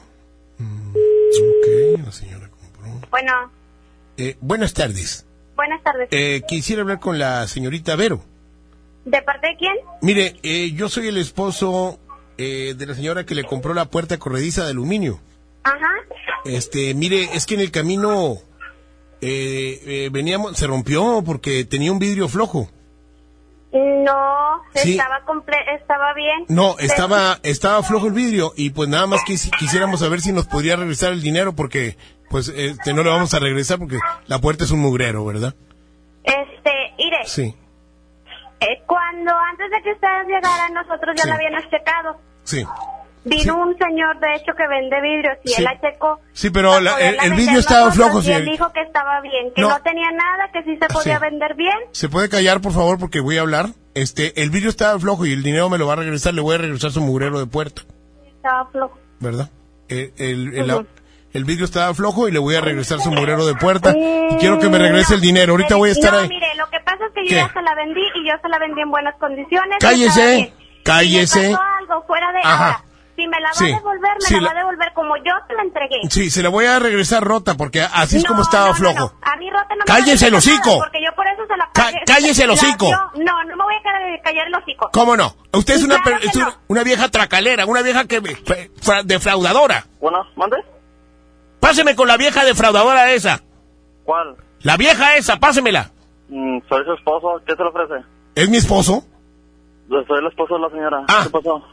mm, 0.57 0.89
ok, 0.95 2.05
la 2.05 2.11
señora 2.11 2.49
compró. 2.49 3.07
Bueno, 3.09 3.51
Eh, 4.17 4.37
buenas 4.41 4.73
tardes. 4.73 5.25
buenas 5.55 5.81
tardes. 5.83 6.07
Eh, 6.11 6.43
quisiera 6.47 6.81
hablar 6.83 6.99
con 6.99 7.17
la 7.19 7.47
señorita 7.47 7.95
Vero. 7.95 8.23
¿De 9.05 9.21
parte 9.21 9.47
de 9.47 9.57
quién? 9.57 9.75
Mire, 10.01 10.35
eh, 10.43 10.71
yo 10.73 10.87
soy 10.89 11.07
el 11.07 11.17
esposo 11.17 11.99
eh, 12.37 12.73
de 12.77 12.85
la 12.85 12.95
señora 12.95 13.25
que 13.25 13.35
le 13.35 13.43
compró 13.43 13.73
la 13.73 13.85
puerta 13.85 14.17
corrediza 14.17 14.63
de 14.63 14.71
aluminio. 14.71 15.19
Ajá. 15.63 15.77
Este, 16.45 16.93
mire, 16.93 17.29
es 17.33 17.45
que 17.45 17.55
en 17.55 17.61
el 17.61 17.71
camino 17.71 18.37
eh, 19.21 19.79
eh, 19.85 20.09
veníamos, 20.11 20.57
se 20.57 20.67
rompió 20.67 21.21
porque 21.25 21.63
tenía 21.65 21.91
un 21.91 21.99
vidrio 21.99 22.27
flojo. 22.27 22.69
No, 23.71 24.61
Sí. 24.75 24.91
estaba 24.91 25.25
comple- 25.25 25.75
estaba 25.79 26.13
bien. 26.13 26.45
No, 26.47 26.77
estaba, 26.77 27.39
estaba 27.43 27.81
flojo 27.81 28.05
el 28.07 28.13
vidrio 28.13 28.53
y 28.55 28.69
pues 28.69 28.87
nada 28.87 29.07
más 29.07 29.21
quisi- 29.21 29.49
quisiéramos 29.57 29.99
saber 30.01 30.21
si 30.21 30.31
nos 30.31 30.45
podría 30.45 30.75
regresar 30.75 31.11
el 31.11 31.21
dinero 31.21 31.53
porque 31.55 31.97
pues 32.29 32.49
este, 32.49 32.93
no 32.93 33.03
le 33.03 33.09
vamos 33.09 33.33
a 33.33 33.39
regresar 33.39 33.79
porque 33.79 33.97
la 34.27 34.39
puerta 34.39 34.63
es 34.63 34.71
un 34.71 34.79
mugrero, 34.79 35.25
¿verdad? 35.25 35.55
Este, 36.23 36.71
Ire, 36.99 37.17
Sí, 37.25 37.55
eh, 38.63 38.83
cuando 38.87 39.31
antes 39.51 39.69
de 39.71 39.81
que 39.83 39.91
ustedes 39.93 40.27
llegaran, 40.27 40.73
nosotros 40.73 41.15
ya 41.15 41.23
Sí. 41.23 41.29
lo 41.29 41.35
habíamos 41.35 41.69
checado. 41.69 42.17
sí. 42.43 42.65
Vino 43.25 43.55
un 43.57 43.73
señor, 43.77 44.19
de 44.19 44.35
hecho, 44.35 44.51
que 44.53 44.67
vende 44.67 44.99
vidrios 44.99 45.37
y 45.45 45.47
Sí. 45.51 45.55
él 45.59 45.63
la 45.63 45.79
checó. 45.79 46.19
Sí, 46.33 46.49
pero 46.49 46.81
la- 46.81 46.99
el, 46.99 47.33
vidrio 47.35 47.59
estaba 47.59 47.89
flojo, 47.89 48.19
Y 48.21 48.29
él 48.33 48.43
dijo 48.43 48.69
que 48.73 48.81
estaba 48.81 49.21
bien, 49.21 49.53
que 49.55 49.61
No. 49.61 49.69
no, 49.69 49.81
tenía 49.81 50.11
nada, 50.11 50.49
que 50.51 50.61
sí 50.63 50.75
se 50.77 50.87
podía 50.89 51.15
Sí. 51.19 51.21
vender 51.21 51.55
bien. 51.55 51.77
¿Se 51.93 52.09
puede 52.09 52.27
callar, 52.27 52.59
por 52.59 52.73
favor, 52.73 52.99
porque 52.99 53.21
voy 53.21 53.37
a 53.37 53.41
hablar? 53.41 53.67
Este, 53.93 54.41
el 54.41 54.49
vidrio 54.49 54.69
estaba 54.69 54.99
flojo 54.99 55.25
y 55.25 55.31
el 55.31 55.41
dinero 55.41 55.69
me 55.69 55.77
lo 55.77 55.87
va 55.87 55.93
a 55.93 55.95
regresar, 55.95 56.33
le 56.33 56.41
voy 56.41 56.55
a 56.55 56.57
regresar 56.57 56.91
su 56.91 56.99
mugrero 56.99 57.39
de 57.39 57.45
puerta, 57.45 57.83
Estaba 58.35 58.69
flojo. 58.71 58.99
¿verdad? 59.21 59.49
El, 59.87 60.11
el, 60.17 60.53
el-. 60.57 60.87
El 61.33 61.45
vidrio 61.45 61.65
estaba 61.65 61.93
flojo 61.93 62.27
y 62.27 62.31
le 62.31 62.39
voy 62.39 62.55
a 62.55 62.61
regresar 62.61 62.99
su 62.99 63.09
mugrero 63.11 63.45
de 63.45 63.55
puerta 63.55 63.91
y 63.95 64.35
quiero 64.39 64.59
que 64.59 64.69
me 64.69 64.77
regrese 64.77 65.15
el 65.15 65.21
dinero. 65.21 65.53
Ahorita 65.53 65.75
voy 65.75 65.89
a 65.89 65.93
estar 65.93 66.13
no, 66.13 66.19
ahí. 66.19 66.29
mire, 66.29 66.47
lo 66.55 66.69
que 66.69 66.79
pasa 66.81 67.05
es 67.07 67.13
que 67.13 67.23
yo 67.25 67.29
¿Qué? 67.29 67.35
ya 67.35 67.51
se 67.53 67.61
la 67.61 67.75
vendí 67.75 68.01
y 68.15 68.27
yo 68.27 68.33
se 68.41 68.49
la 68.49 68.59
vendí 68.59 68.81
en 68.81 68.91
buenas 68.91 69.15
condiciones. 69.19 69.77
Cállese, 69.79 70.53
cállese. 70.83 71.41
Si 71.41 71.47
me 71.49 71.55
pasó 71.57 71.63
algo 71.79 72.03
fuera 72.07 72.31
de 72.31 72.39
Ajá. 72.43 72.65
ahora, 72.65 72.83
si 73.15 73.27
me 73.27 73.39
la 73.39 73.47
va 73.49 73.53
Sí, 73.53 73.63
a 73.71 73.75
devolver, 73.75 74.13
me 74.21 74.27
sí, 74.27 74.33
la, 74.35 74.41
la- 74.41 74.47
va 74.47 74.51
a 74.51 74.57
devolver 74.57 74.93
como 74.93 75.17
yo 75.17 75.31
se 75.47 75.53
la 75.53 75.61
entregué. 75.63 75.95
Sí, 76.09 76.29
se 76.29 76.43
la 76.43 76.49
voy 76.49 76.65
a 76.65 76.79
regresar 76.79 77.23
rota 77.23 77.55
porque 77.55 77.81
así 77.81 78.17
es 78.17 78.23
No, 78.23 78.29
como 78.29 78.41
estaba 78.43 78.65
no, 78.67 78.71
no, 78.71 78.75
flojo. 78.77 78.99
no. 78.99 79.31
A 79.31 79.35
mí 79.37 79.49
rota 79.49 79.67
no 79.69 79.77
me 79.77 79.85
Cállese 79.85 80.27
el 80.27 80.35
hocico. 80.35 80.79
Porque 80.79 80.99
yo 81.03 81.13
por 81.15 81.25
eso 81.27 81.41
se 81.47 81.57
la 81.57 81.69
pagué. 81.73 81.99
cállese 82.05 82.41
el 82.43 82.47
La 82.49 82.53
hocico. 82.53 82.89
No, 82.91 83.43
no 83.45 83.55
me 83.57 83.63
voy 83.63 83.75
a 83.75 83.81
callar- 83.83 84.21
callar 84.23 84.47
el 84.47 84.55
hocico. 84.55 84.89
¿Cómo 84.93 85.15
no? 85.17 85.35
Usted 85.53 85.75
es 85.75 85.83
una, 85.83 86.01
claro 86.01 86.19
es 86.23 86.35
una, 86.35 86.45
no. 86.45 86.53
una 86.67 86.83
vieja 86.83 87.09
tracalera, 87.09 87.65
una 87.65 87.81
vieja 87.81 88.05
que 88.05 88.21
me- 88.21 88.35
fe- 88.35 88.71
fra- 88.81 89.03
defraudadora. 89.03 89.85
Bueno, 89.99 90.25
¿mande? 90.35 90.57
Páseme 91.63 91.95
con 91.95 92.09
la 92.09 92.17
vieja 92.17 92.43
defraudadora 92.43 93.13
esa. 93.13 93.41
¿Cuál? 94.03 94.35
La 94.63 94.75
vieja 94.75 95.15
esa, 95.15 95.39
pásemela. 95.39 95.91
Mm, 96.27 96.57
soy 96.67 96.83
su 96.83 96.91
esposo. 96.91 97.41
¿Qué 97.47 97.55
se 97.55 97.63
le 97.63 97.69
ofrece? 97.69 98.05
¿Es 98.35 98.49
mi 98.49 98.57
esposo? 98.57 99.05
Soy 99.87 100.19
el 100.19 100.27
esposo 100.27 100.55
de 100.55 100.59
la 100.59 100.69
señora. 100.71 101.05
Ah. 101.07 101.21
¿Qué 101.23 101.29
pasó? 101.29 101.63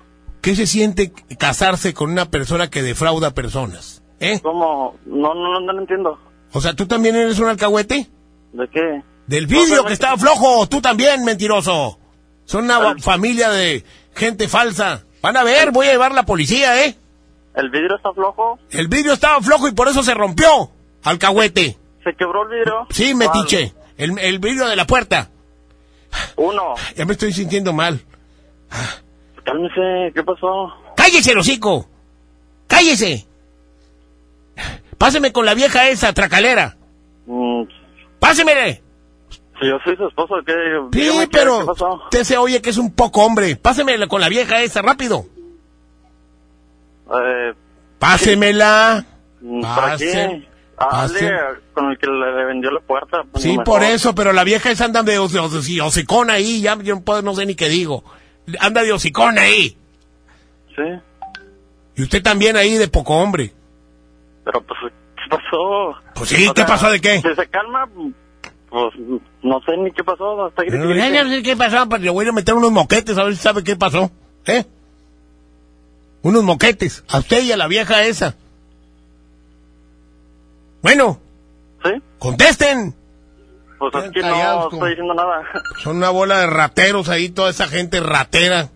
¿Qué 0.42 0.54
se 0.54 0.68
siente 0.68 1.12
casarse 1.36 1.92
con 1.92 2.12
una 2.12 2.26
persona 2.26 2.70
que 2.70 2.82
defrauda 2.82 3.32
personas? 3.32 4.00
¿Eh? 4.20 4.38
¿Cómo? 4.40 4.94
No, 5.06 5.34
no, 5.34 5.60
no, 5.60 5.72
no 5.72 5.80
entiendo. 5.80 6.20
O 6.52 6.60
sea, 6.60 6.74
¿tú 6.74 6.86
también 6.86 7.16
eres 7.16 7.40
un 7.40 7.48
alcahuete? 7.48 8.08
¿De 8.52 8.68
qué? 8.68 9.02
Del 9.26 9.48
No, 9.48 9.58
vidrio 9.58 9.84
que 9.84 9.92
estaba 9.92 10.16
flojo, 10.16 10.68
tú 10.68 10.80
también, 10.80 11.24
mentiroso. 11.24 11.98
Son 12.44 12.62
una 12.66 12.96
familia 13.00 13.50
de 13.50 13.84
gente 14.14 14.46
falsa. 14.46 15.02
Van 15.20 15.36
a 15.36 15.42
ver, 15.42 15.72
voy 15.72 15.88
a 15.88 15.92
llevar 15.92 16.14
la 16.14 16.22
policía, 16.24 16.84
¿eh? 16.84 16.96
¿El 17.60 17.68
vidrio 17.68 17.96
está 17.96 18.12
flojo? 18.14 18.58
El 18.70 18.88
vidrio 18.88 19.12
estaba 19.12 19.40
flojo 19.42 19.68
y 19.68 19.72
por 19.72 19.86
eso 19.88 20.02
se 20.02 20.14
rompió, 20.14 20.70
alcahuete. 21.04 21.76
¿Se 22.02 22.14
quebró 22.14 22.44
el 22.44 22.48
vidrio? 22.48 22.86
Sí, 22.88 23.14
metiche. 23.14 23.74
El, 23.98 24.18
el 24.18 24.38
vidrio 24.38 24.66
de 24.66 24.76
la 24.76 24.86
puerta. 24.86 25.28
Uno. 26.36 26.74
Ya 26.96 27.04
me 27.04 27.12
estoy 27.12 27.34
sintiendo 27.34 27.74
mal. 27.74 28.00
Cálmese, 29.44 30.12
¿qué 30.14 30.22
pasó? 30.22 30.72
¡Cállese, 30.96 31.36
hocico! 31.36 31.86
¡Cállese! 32.66 33.26
Páseme 34.96 35.30
con 35.30 35.44
la 35.44 35.52
vieja 35.52 35.88
esa, 35.88 36.14
tracalera. 36.14 36.76
Mm, 37.26 37.64
¡Pásemele! 38.18 38.82
si 39.60 39.66
yo 39.68 39.76
soy 39.84 39.94
su 39.96 40.06
esposo, 40.06 40.36
¿qué? 40.46 40.54
Sí, 40.92 41.00
dígame 41.00 41.28
pero 41.28 41.60
¿Qué 41.60 41.66
pasó? 41.66 42.00
usted 42.04 42.24
se 42.24 42.38
oye 42.38 42.62
que 42.62 42.70
es 42.70 42.78
un 42.78 42.94
poco 42.94 43.22
hombre. 43.22 43.56
Pásemele 43.56 44.08
con 44.08 44.22
la 44.22 44.30
vieja 44.30 44.62
esa, 44.62 44.80
rápido. 44.80 45.26
Eh, 47.18 47.54
Pásemela. 47.98 49.04
¿Para 49.62 49.96
qué? 49.96 50.06
Pase- 50.12 50.48
A 50.78 51.02
Ale, 51.02 51.12
pase. 51.12 51.32
con 51.74 51.90
el 51.90 51.98
que 51.98 52.06
le 52.06 52.44
vendió 52.46 52.70
la 52.70 52.80
puerta. 52.80 53.22
pues, 53.30 53.42
Sí, 53.42 53.50
mejor. 53.50 53.64
por 53.64 53.82
eso, 53.82 54.14
pero 54.14 54.32
la 54.32 54.44
vieja 54.44 54.70
esa 54.70 54.86
anda 54.86 55.02
de 55.02 55.18
hocicón 55.18 56.30
ahí, 56.30 56.62
ya 56.62 56.76
yo 56.82 56.94
no, 56.96 57.00
puedo- 57.02 57.20
no 57.22 57.34
sé 57.34 57.44
ni 57.46 57.54
qué 57.54 57.68
digo. 57.68 58.02
Anda 58.60 58.82
de 58.82 58.92
hocicón 58.92 59.38
ahí. 59.38 59.76
Sí, 60.74 60.82
Y 61.96 62.02
usted 62.04 62.22
también 62.22 62.56
ahí 62.56 62.74
de 62.78 62.88
poco 62.88 63.14
hombre. 63.16 63.52
pero 64.44 64.62
pues, 64.62 64.78
¿qué 65.16 65.28
pasó? 65.28 65.94
Pues 66.14 66.28
sí, 66.30 66.46
O 66.46 66.54
¿qué 66.54 66.60
sea, 66.62 66.66
pasó 66.66 66.90
de 66.90 67.00
qué? 67.00 67.20
Si 67.20 67.34
se 67.34 67.46
calma, 67.48 67.86
pues 68.70 68.94
no 69.42 69.60
sé 69.66 69.76
ni 69.76 69.90
qué 69.92 70.02
pasó. 70.02 70.46
Hasta 70.46 70.64
No, 70.64 70.86
no 70.86 71.28
sé 71.30 71.42
qué 71.42 71.56
pasó, 71.56 71.86
pero 71.88 72.02
le 72.04 72.10
voy 72.10 72.26
a 72.26 72.32
meter 72.32 72.54
unos 72.54 72.72
moquetes 72.72 73.18
a 73.18 73.24
ver 73.24 73.36
si 73.36 73.42
sabe 73.42 73.62
qué 73.62 73.76
pasó. 73.76 74.10
¿Eh? 74.46 74.64
Unos 76.22 76.44
moquetes. 76.44 77.04
A 77.08 77.18
usted 77.18 77.42
y 77.42 77.52
a 77.52 77.56
la 77.56 77.66
vieja 77.66 78.04
esa. 78.04 78.36
Bueno. 80.82 81.20
¿Sí? 81.84 81.90
Contesten. 82.18 82.94
Pues 83.78 83.94
es 84.04 84.10
que 84.12 84.20
no 84.20 84.64
estoy 84.64 84.90
diciendo 84.90 85.14
nada. 85.14 85.42
Son 85.82 85.96
una 85.96 86.10
bola 86.10 86.40
de 86.40 86.46
rateros 86.46 87.08
ahí, 87.08 87.30
toda 87.30 87.48
esa 87.48 87.66
gente 87.66 88.00
ratera. 88.00 88.68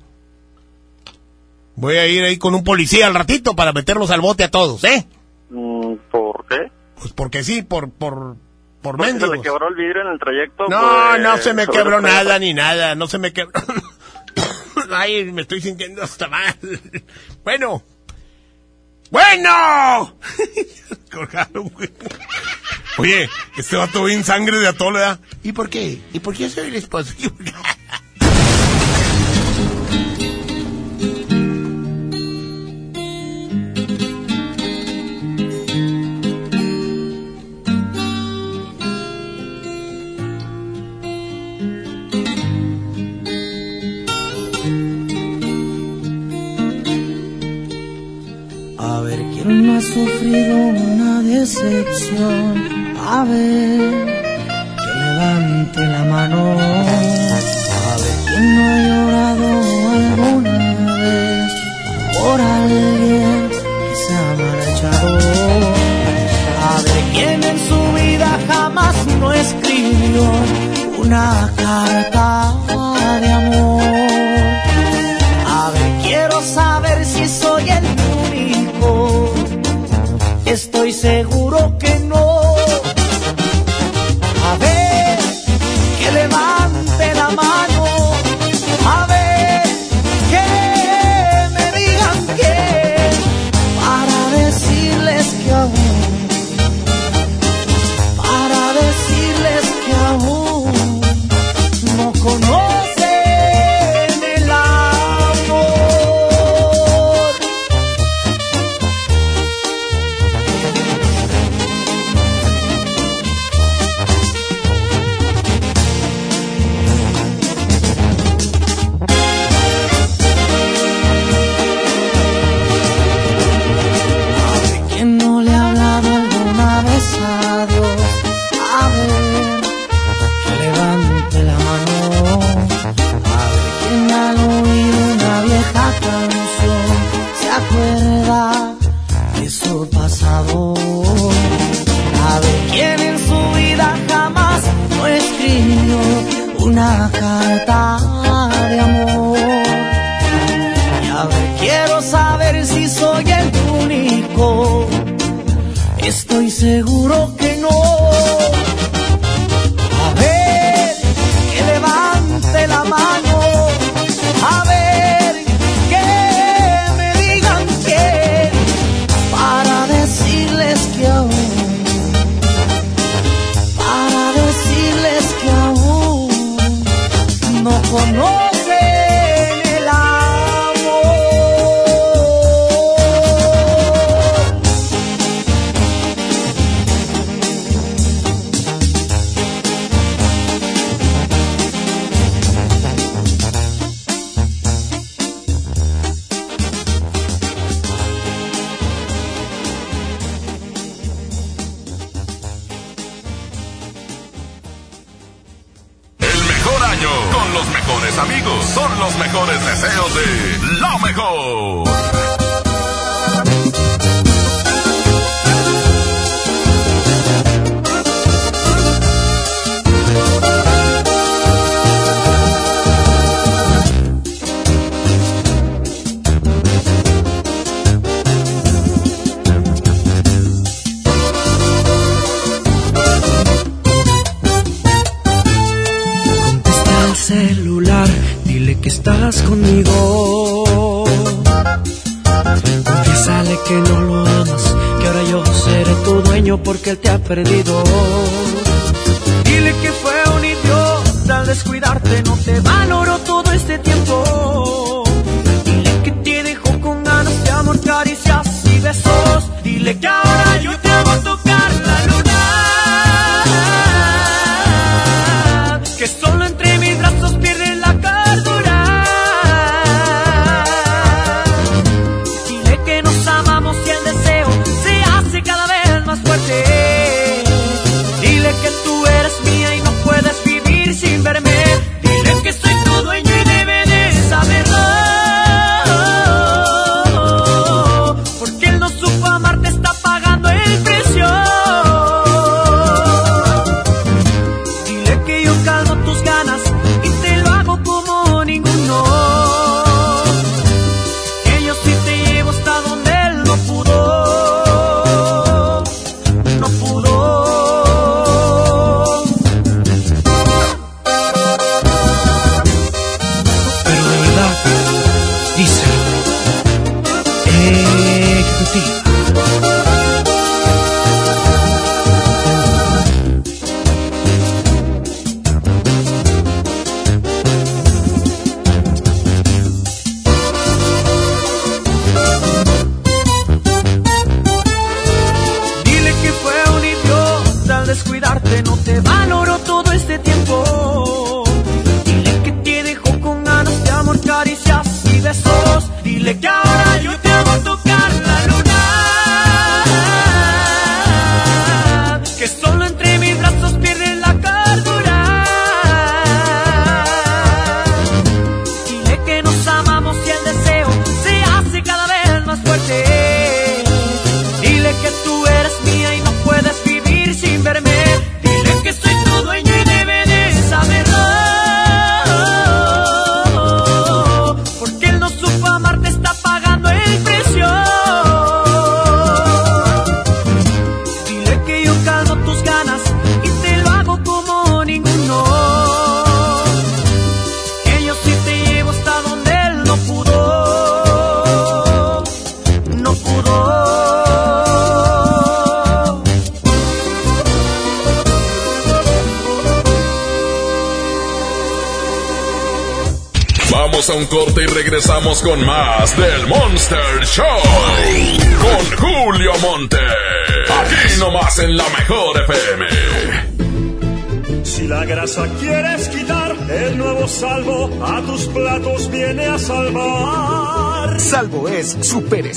Voy 1.77 1.97
a 1.97 2.07
ir 2.07 2.25
ahí 2.25 2.39
con 2.39 2.55
un 2.55 2.65
policía 2.65 3.07
al 3.07 3.15
ratito 3.15 3.55
para 3.55 3.73
meterlos 3.73 4.11
al 4.11 4.23
bote 4.23 4.45
a 4.45 4.51
todos, 4.51 4.83
¿eh? 4.85 5.07
Mm, 5.51 5.97
¿Por 6.11 6.47
qué? 6.47 6.71
Pues 6.99 7.13
porque 7.13 7.43
sí, 7.43 7.63
por, 7.63 7.91
por, 7.91 8.37
por 8.81 8.97
Porque 8.97 9.21
se 9.21 9.27
le 9.27 9.43
quebró 9.43 9.69
el 9.69 9.75
vidrio 9.75 10.03
en 10.03 10.09
el 10.09 10.19
trayecto. 10.19 10.69
No, 10.69 10.81
pues, 10.81 11.23
no 11.23 11.37
se 11.37 11.53
me 11.53 11.67
quebró 11.67 12.01
nada 12.01 12.39
ni 12.39 12.55
nada, 12.55 12.95
no 12.95 13.07
se 13.07 13.19
me 13.19 13.33
quebró. 13.33 13.53
Ay, 14.91 15.25
me 15.33 15.43
estoy 15.43 15.61
sintiendo 15.61 16.03
hasta 16.03 16.29
mal. 16.29 16.57
Bueno. 17.45 17.83
¡Bueno! 19.11 20.19
Colgaron, 21.13 21.69
güey. 21.69 21.91
Oye, 22.99 23.29
este 23.57 23.77
vato 23.77 24.05
bien 24.05 24.25
sangre 24.25 24.59
de 24.59 24.73
¿verdad? 24.73 25.21
¿Y 25.43 25.53
por 25.53 25.69
qué? 25.69 26.01
¿Y 26.13 26.21
por 26.21 26.35
qué 26.35 26.49
soy 26.49 26.69
el 26.69 26.77
esposo? 26.77 27.13
Quién 49.55 49.67
no 49.67 49.79
ha 49.79 49.81
sufrido 49.81 50.57
una 50.57 51.23
decepción. 51.23 52.55
A 52.99 53.25
ver, 53.25 54.07
que 54.79 54.91
levante 55.05 55.81
la 55.87 56.05
mano. 56.05 56.53
A 56.53 57.95
ver 58.03 58.17
quién 58.27 58.57
no 58.57 58.63
ha 58.65 58.79
llorado 58.89 59.47
alguna 59.99 60.95
vez 61.03 61.53
por 62.19 62.41
alguien 62.41 63.49
que 63.51 63.95
se 64.03 64.13
ha 64.17 64.31
marchado. 64.43 65.19
A 66.71 66.83
ver 66.83 67.03
quién 67.13 67.45
en 67.45 67.59
su 67.69 67.81
vida 67.93 68.39
jamás 68.49 68.97
no 69.21 69.33
escribió 69.33 70.25
una 70.99 71.51
carta 71.57 72.55
de 73.21 73.31
amor. 73.33 73.83
A 75.47 75.71
ver, 75.71 75.91
quiero 76.03 76.43
saber 76.43 77.05
si 77.05 77.29
soy 77.29 77.69
el 77.71 78.04
seguro 80.95 81.77
que 81.79 81.99
no. 82.01 82.54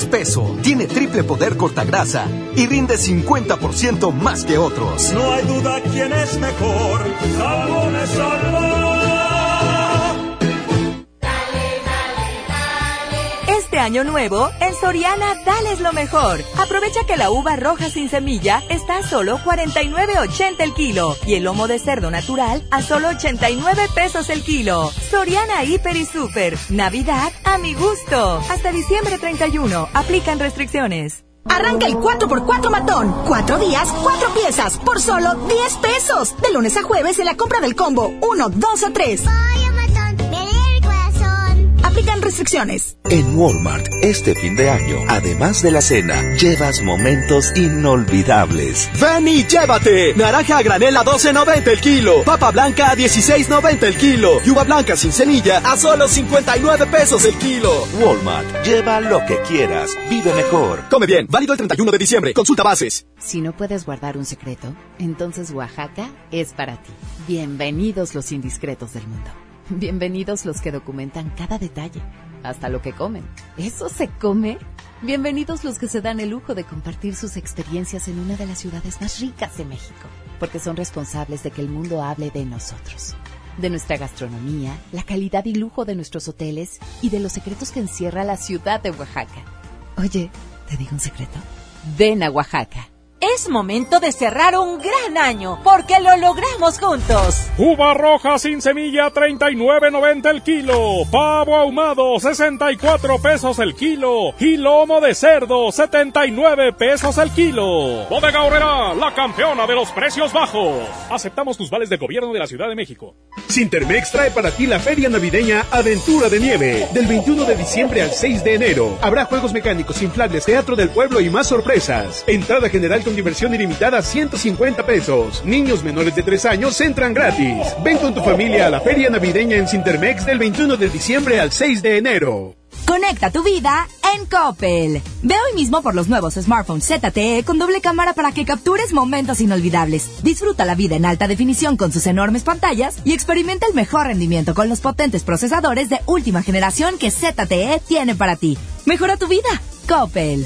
Espeso, 0.08 0.56
tiene 0.64 0.88
triple 0.88 1.26
poder 1.26 1.58
cortagrasa 1.58 2.28
y 2.56 2.66
rinde 2.66 2.96
50% 2.96 4.14
más 4.14 4.46
que 4.46 4.58
otros. 4.58 5.12
No 5.12 5.34
hay 5.34 5.46
duda 5.46 5.82
quién 5.92 6.14
es 6.14 6.40
mejor. 6.40 7.02
Salvo 7.38 8.67
año 13.88 14.04
nuevo, 14.04 14.52
en 14.60 14.76
Soriana, 14.76 15.34
dales 15.46 15.80
lo 15.80 15.94
mejor. 15.94 16.44
Aprovecha 16.58 17.06
que 17.08 17.16
la 17.16 17.32
uva 17.32 17.56
roja 17.56 17.90
sin 17.90 18.10
semilla 18.10 18.62
está 18.70 18.98
a 18.98 19.04
solo 19.04 19.40
49.80 19.40 20.56
el 20.60 20.74
kilo 20.74 21.16
y 21.26 21.36
el 21.36 21.44
lomo 21.46 21.70
de 21.70 21.80
cerdo 21.80 22.12
natural 22.12 22.68
a 22.70 22.82
solo 22.82 23.08
89 23.08 23.84
pesos 23.96 24.30
el 24.30 24.44
kilo. 24.44 24.92
Soriana 25.10 25.64
Hiper 25.64 25.96
y 25.96 26.06
Super. 26.06 26.58
Navidad 26.68 27.32
a 27.46 27.58
mi 27.60 27.76
gusto. 27.76 28.44
Hasta 28.50 28.74
diciembre 28.74 29.18
31. 29.20 29.88
Aplican 29.94 30.40
restricciones. 30.40 31.24
Arranca 31.46 31.88
el 31.88 31.96
4x4 31.96 32.70
matón. 32.70 33.16
Cuatro 33.26 33.58
días, 33.58 33.88
cuatro 34.04 34.34
piezas, 34.34 34.78
por 34.80 35.00
solo 35.00 35.34
10 35.48 35.78
pesos. 35.78 36.36
De 36.42 36.52
lunes 36.52 36.76
a 36.76 36.84
jueves 36.84 37.20
en 37.20 37.26
la 37.26 37.38
compra 37.38 37.62
del 37.62 37.74
combo 37.74 38.12
1, 38.22 38.50
2 38.50 38.84
o 38.84 38.92
3. 38.92 39.24
Restricciones. 42.48 42.98
En 43.10 43.38
Walmart, 43.38 43.88
este 44.02 44.36
fin 44.36 44.56
de 44.56 44.70
año, 44.70 45.00
además 45.08 45.62
de 45.62 45.72
la 45.72 45.82
cena, 45.82 46.36
llevas 46.36 46.82
momentos 46.82 47.52
inolvidables. 47.56 48.90
Ven 49.00 49.28
y 49.28 49.46
llévate. 49.46 50.14
Naranja 50.16 50.58
a 50.58 50.64
granel 50.64 50.98
a 50.98 51.04
12.90 51.04 51.68
el 51.68 51.82
kilo. 51.82 52.24
Papa 52.24 52.52
blanca 52.52 52.92
a 52.92 52.96
16.90 52.96 53.84
el 53.84 53.98
kilo. 53.98 54.42
Y 54.46 54.50
uva 54.50 54.64
blanca 54.64 54.96
sin 54.96 55.12
semilla 55.12 55.60
a 55.60 55.78
solo 55.78 56.08
59 56.08 56.88
pesos 56.88 57.26
el 57.26 57.36
kilo. 57.36 57.88
Walmart, 58.00 58.66
lleva 58.66 59.00
lo 59.02 59.26
que 59.26 59.38
quieras. 59.48 59.92
Vive 60.10 60.34
mejor. 60.34 60.84
Come 60.90 61.06
bien. 61.06 61.28
Válido 61.30 61.54
el 61.54 61.58
31 61.58 61.92
de 61.92 61.98
diciembre. 61.98 62.34
Consulta 62.34 62.64
bases. 62.64 63.06
Si 63.20 63.42
no 63.42 63.56
puedes 63.56 63.86
guardar 63.86 64.18
un 64.18 64.26
secreto, 64.26 64.74
entonces 65.00 65.52
Oaxaca 65.52 66.10
es 66.32 66.54
para 66.54 66.82
ti. 66.82 66.92
Bienvenidos 67.28 68.16
los 68.16 68.32
indiscretos 68.32 68.94
del 68.94 69.08
mundo. 69.08 69.47
Bienvenidos 69.70 70.46
los 70.46 70.62
que 70.62 70.72
documentan 70.72 71.30
cada 71.32 71.58
detalle, 71.58 72.02
hasta 72.44 72.70
lo 72.70 72.82
que 72.82 72.94
comen. 72.94 73.24
¿Eso 73.58 73.90
se 73.90 74.08
come? 74.08 74.58
Bienvenidos 75.02 75.64
los 75.64 75.78
que 75.78 75.90
se 75.90 76.02
dan 76.02 76.20
el 76.20 76.30
lujo 76.30 76.56
de 76.56 76.64
compartir 76.64 77.16
sus 77.16 77.36
experiencias 77.36 78.08
en 78.08 78.18
una 78.20 78.38
de 78.38 78.46
las 78.46 78.60
ciudades 78.60 79.02
más 79.02 79.20
ricas 79.20 79.58
de 79.58 79.66
México, 79.66 80.08
porque 80.40 80.60
son 80.60 80.78
responsables 80.78 81.44
de 81.44 81.52
que 81.52 81.62
el 81.62 81.70
mundo 81.70 82.02
hable 82.02 82.32
de 82.32 82.46
nosotros, 82.46 83.16
de 83.58 83.70
nuestra 83.70 83.98
gastronomía, 83.98 84.78
la 84.94 85.04
calidad 85.04 85.44
y 85.46 85.54
lujo 85.54 85.84
de 85.84 85.96
nuestros 85.96 86.28
hoteles 86.30 86.80
y 87.02 87.10
de 87.10 87.20
los 87.20 87.34
secretos 87.34 87.72
que 87.72 87.82
encierra 87.82 88.24
la 88.24 88.38
ciudad 88.38 88.82
de 88.82 88.92
Oaxaca. 88.92 89.44
Oye, 89.98 90.32
¿te 90.70 90.78
digo 90.78 90.92
un 90.94 91.00
secreto? 91.00 91.38
Ven 91.98 92.24
a 92.24 92.32
Oaxaca. 92.32 92.88
Es 93.20 93.50
momento 93.50 94.00
de 94.00 94.12
cerrar 94.12 94.56
un 94.60 94.78
gran 94.78 95.18
año, 95.18 95.60
porque 95.64 95.96
lo 96.00 96.16
logramos 96.18 96.78
juntos. 96.80 97.48
Uva 97.58 97.96
roja 97.96 98.38
sin 98.38 98.62
semilla 98.62 99.12
39.90 99.12 100.30
el 100.30 100.44
kilo, 100.44 100.78
pavo 101.12 101.56
ahumado 101.56 102.20
64 102.20 103.18
pesos 103.18 103.58
el 103.58 103.74
kilo 103.74 104.36
y 104.40 104.58
lomo 104.58 105.02
de 105.02 105.16
cerdo 105.16 105.72
79 105.72 106.74
pesos 106.74 107.18
el 107.18 107.32
kilo. 107.32 108.06
Bodega 108.08 108.44
Horrera, 108.44 108.94
la 108.94 109.12
campeona 109.16 109.66
de 109.66 109.74
los 109.74 109.90
precios 109.90 110.32
bajos. 110.32 110.88
Aceptamos 111.10 111.58
tus 111.58 111.72
vales 111.72 111.90
de 111.90 111.98
gobierno 111.98 112.32
de 112.32 112.40
la 112.40 112.46
Ciudad 112.46 112.70
de 112.70 112.76
México. 112.76 113.16
Sintermex 113.50 114.12
trae 114.12 114.30
para 114.30 114.52
ti 114.52 114.68
la 114.68 114.80
feria 114.80 115.10
navideña 115.10 115.66
Aventura 115.72 116.30
de 116.30 116.40
Nieve, 116.40 116.88
del 116.94 117.08
21 117.08 117.46
de 117.46 117.56
diciembre 117.56 118.04
al 118.04 118.12
6 118.12 118.44
de 118.44 118.54
enero. 118.54 119.00
Habrá 119.02 119.26
juegos 119.26 119.54
mecánicos, 119.54 120.04
inflables, 120.04 120.46
teatro 120.46 120.76
del 120.76 120.92
pueblo 120.92 121.20
y 121.20 121.32
más 121.32 121.48
sorpresas. 121.48 122.24
Entrada 122.28 122.70
general 122.70 123.04
con 123.08 123.16
diversión 123.16 123.54
ilimitada 123.54 124.02
150 124.02 124.86
pesos. 124.86 125.42
Niños 125.46 125.82
menores 125.82 126.14
de 126.14 126.24
3 126.24 126.46
años 126.46 126.82
entran 126.82 127.14
gratis. 127.14 127.66
Ven 127.82 127.98
con 128.00 128.14
tu 128.14 128.22
familia 128.22 128.68
a 128.68 128.70
la 128.70 128.82
feria 128.82 129.10
navideña 129.10 129.56
en 129.56 129.66
Sintermex 129.66 130.26
del 130.26 130.40
21 130.40 130.76
de 130.76 130.90
diciembre 130.90 131.40
al 131.40 131.54
6 131.54 131.82
de 131.82 131.98
enero. 132.00 132.56
Conecta 132.86 133.32
tu 133.32 133.44
vida 133.44 133.88
en 134.14 134.26
Coppel. 134.26 135.02
Ve 135.22 135.36
hoy 135.36 135.56
mismo 135.56 135.82
por 135.82 135.96
los 135.96 136.10
nuevos 136.10 136.34
smartphones 136.34 136.86
ZTE 136.86 137.44
con 137.46 137.58
doble 137.60 137.80
cámara 137.80 138.12
para 138.12 138.34
que 138.34 138.44
captures 138.44 138.92
momentos 138.92 139.40
inolvidables. 139.40 140.22
Disfruta 140.22 140.66
la 140.66 140.76
vida 140.76 140.98
en 140.98 141.06
alta 141.06 141.30
definición 141.30 141.78
con 141.78 141.94
sus 141.94 142.08
enormes 142.08 142.44
pantallas 142.44 142.98
y 143.06 143.14
experimenta 143.14 143.68
el 143.68 143.74
mejor 143.74 144.08
rendimiento 144.08 144.54
con 144.54 144.68
los 144.68 144.82
potentes 144.82 145.24
procesadores 145.24 145.88
de 145.88 146.02
última 146.08 146.44
generación 146.44 146.98
que 146.98 147.10
ZTE 147.10 147.82
tiene 147.88 148.16
para 148.16 148.36
ti. 148.36 148.58
Mejora 148.86 149.16
tu 149.16 149.28
vida. 149.30 149.62
Coppel. 149.88 150.46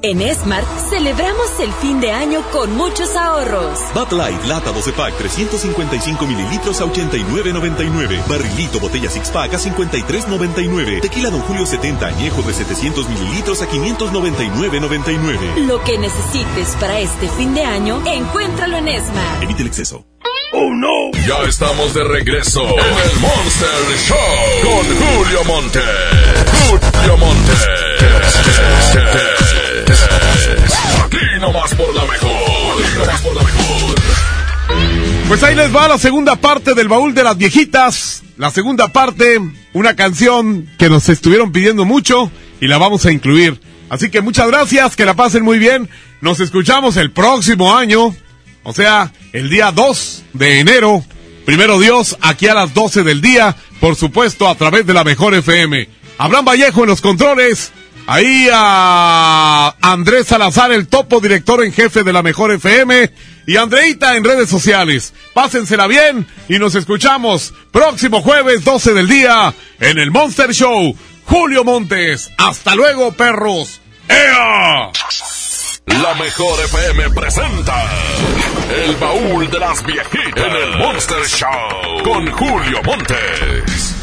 En 0.00 0.20
Smart 0.32 0.64
celebramos 0.90 1.58
el 1.58 1.72
fin 1.72 2.00
de 2.00 2.12
año 2.12 2.42
con 2.52 2.76
muchos 2.76 3.16
ahorros. 3.16 3.80
Bud 3.94 4.12
Light, 4.12 4.44
lata 4.44 4.70
12 4.70 4.92
pack, 4.92 5.16
355 5.16 6.24
mililitros 6.24 6.80
a 6.80 6.84
89.99. 6.84 8.24
Barrilito, 8.28 8.78
botella 8.78 9.10
six 9.10 9.28
pack 9.30 9.54
a 9.54 9.58
53.99. 9.58 11.00
Tequila 11.00 11.30
Don 11.30 11.40
Julio 11.40 11.66
70 11.66 12.06
añejo 12.06 12.42
de 12.42 12.54
700 12.54 13.08
mililitros 13.08 13.60
a 13.60 13.68
599.99. 13.68 15.66
Lo 15.66 15.82
que 15.82 15.98
necesites 15.98 16.76
para 16.78 17.00
este 17.00 17.28
fin 17.30 17.54
de 17.54 17.64
año, 17.64 18.00
encuéntralo 18.06 18.76
en 18.76 18.86
Smart. 19.04 19.42
Evite 19.42 19.62
el 19.62 19.68
exceso. 19.68 20.04
¡Oh, 20.52 20.70
no! 20.72 21.10
Ya 21.26 21.42
estamos 21.48 21.92
de 21.92 22.04
regreso 22.04 22.62
en 22.62 23.10
el 23.10 23.20
Monster 23.20 23.68
Show 24.06 24.16
con 24.62 24.86
Julio 24.96 25.44
Monte. 25.44 25.80
Julio 26.70 27.16
Monte. 27.16 27.52
Aquí 29.90 31.40
nomás 31.40 31.74
por 31.74 31.94
la 31.94 32.04
mejor. 32.04 32.38
Pues 35.28 35.42
ahí 35.42 35.54
les 35.54 35.74
va 35.74 35.88
la 35.88 35.98
segunda 35.98 36.36
parte 36.36 36.74
del 36.74 36.88
baúl 36.88 37.14
de 37.14 37.22
las 37.22 37.36
viejitas. 37.36 38.22
La 38.36 38.50
segunda 38.50 38.88
parte, 38.88 39.40
una 39.72 39.96
canción 39.96 40.68
que 40.78 40.88
nos 40.88 41.08
estuvieron 41.08 41.52
pidiendo 41.52 41.84
mucho 41.84 42.30
y 42.60 42.66
la 42.66 42.78
vamos 42.78 43.06
a 43.06 43.12
incluir. 43.12 43.60
Así 43.90 44.10
que 44.10 44.20
muchas 44.20 44.48
gracias, 44.48 44.96
que 44.96 45.04
la 45.04 45.14
pasen 45.14 45.42
muy 45.42 45.58
bien. 45.58 45.88
Nos 46.20 46.40
escuchamos 46.40 46.96
el 46.96 47.10
próximo 47.10 47.76
año, 47.76 48.14
o 48.62 48.72
sea, 48.74 49.12
el 49.32 49.48
día 49.48 49.72
2 49.72 50.24
de 50.34 50.60
enero. 50.60 51.04
Primero 51.46 51.78
Dios, 51.78 52.16
aquí 52.20 52.46
a 52.46 52.54
las 52.54 52.74
12 52.74 53.02
del 53.04 53.20
día, 53.22 53.56
por 53.80 53.96
supuesto 53.96 54.48
a 54.48 54.54
través 54.54 54.86
de 54.86 54.92
la 54.92 55.04
Mejor 55.04 55.34
FM. 55.34 55.88
Abraham 56.18 56.44
Vallejo 56.44 56.82
en 56.82 56.88
los 56.90 57.00
controles. 57.00 57.72
Ahí 58.10 58.48
a 58.50 59.74
Andrés 59.82 60.28
Salazar, 60.28 60.72
el 60.72 60.88
topo 60.88 61.20
director 61.20 61.62
en 61.62 61.74
jefe 61.74 62.04
de 62.04 62.12
la 62.14 62.22
Mejor 62.22 62.50
FM. 62.52 63.12
Y 63.46 63.58
Andreita 63.58 64.16
en 64.16 64.24
redes 64.24 64.48
sociales. 64.48 65.12
Pásensela 65.34 65.86
bien 65.86 66.26
y 66.48 66.58
nos 66.58 66.74
escuchamos 66.74 67.52
próximo 67.70 68.22
jueves 68.22 68.64
12 68.64 68.94
del 68.94 69.08
día 69.08 69.52
en 69.78 69.98
el 69.98 70.10
Monster 70.10 70.54
Show. 70.54 70.96
Julio 71.26 71.64
Montes. 71.64 72.30
Hasta 72.38 72.74
luego, 72.74 73.12
perros. 73.12 73.82
¡Ea! 74.08 74.90
La 75.86 76.14
Mejor 76.14 76.60
FM 76.64 77.10
presenta 77.10 77.90
El 78.86 78.96
Baúl 78.96 79.50
de 79.50 79.58
las 79.58 79.84
Viejitas 79.84 80.46
en 80.46 80.56
el 80.56 80.78
Monster 80.78 81.26
Show 81.26 82.02
con 82.04 82.30
Julio 82.30 82.82
Montes. 82.84 83.97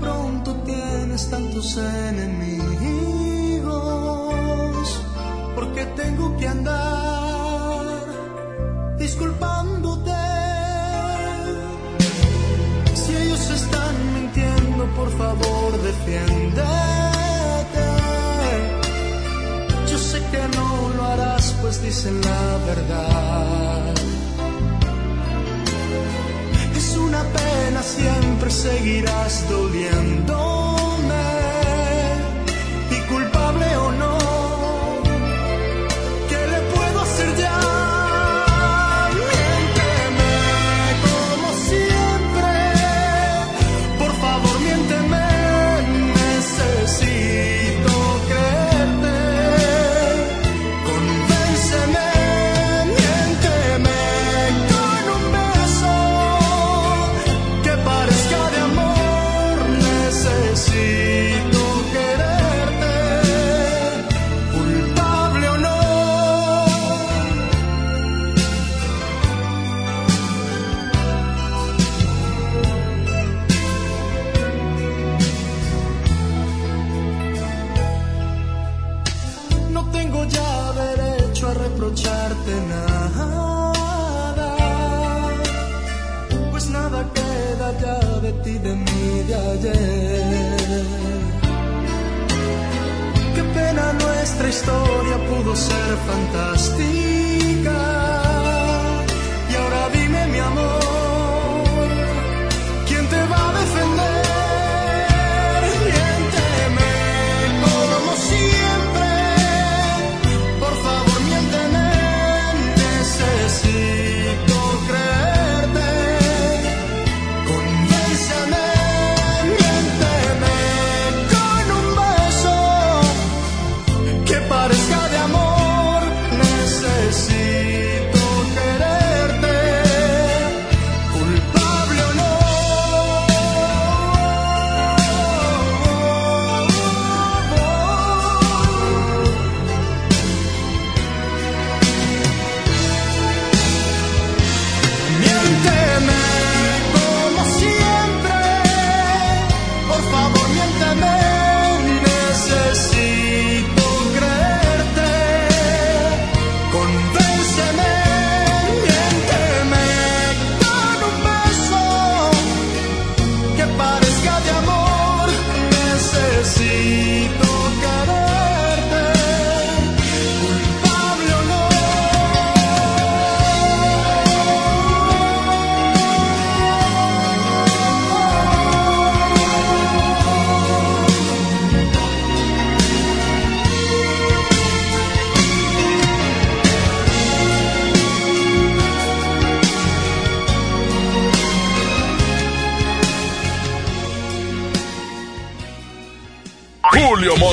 Pronto 0.00 0.54
tienes 0.64 1.28
tantos 1.30 1.76
enemigos, 1.76 2.56
porque 5.54 5.84
tengo 5.86 6.36
que 6.38 6.48
andar 6.48 8.06
disculpándote. 8.98 10.10
Si 12.94 13.16
ellos 13.16 13.50
están 13.50 13.94
mintiendo, 14.14 14.86
por 14.96 15.10
favor, 15.18 15.70
defiéndete. 15.82 16.66
Yo 19.90 19.98
sé 19.98 20.18
que 20.32 20.42
no 20.56 20.90
lo 20.96 21.04
harás, 21.04 21.54
pues 21.60 21.82
dicen 21.82 22.20
la 22.22 22.58
verdad. 22.66 23.99
Pena, 27.24 27.82
siempre 27.82 28.50
seguirás 28.50 29.48
doliéndome. 29.48 30.69
Historia 94.50 95.16
pudo 95.28 95.54
ser 95.54 95.96
fantástica. 96.06 96.99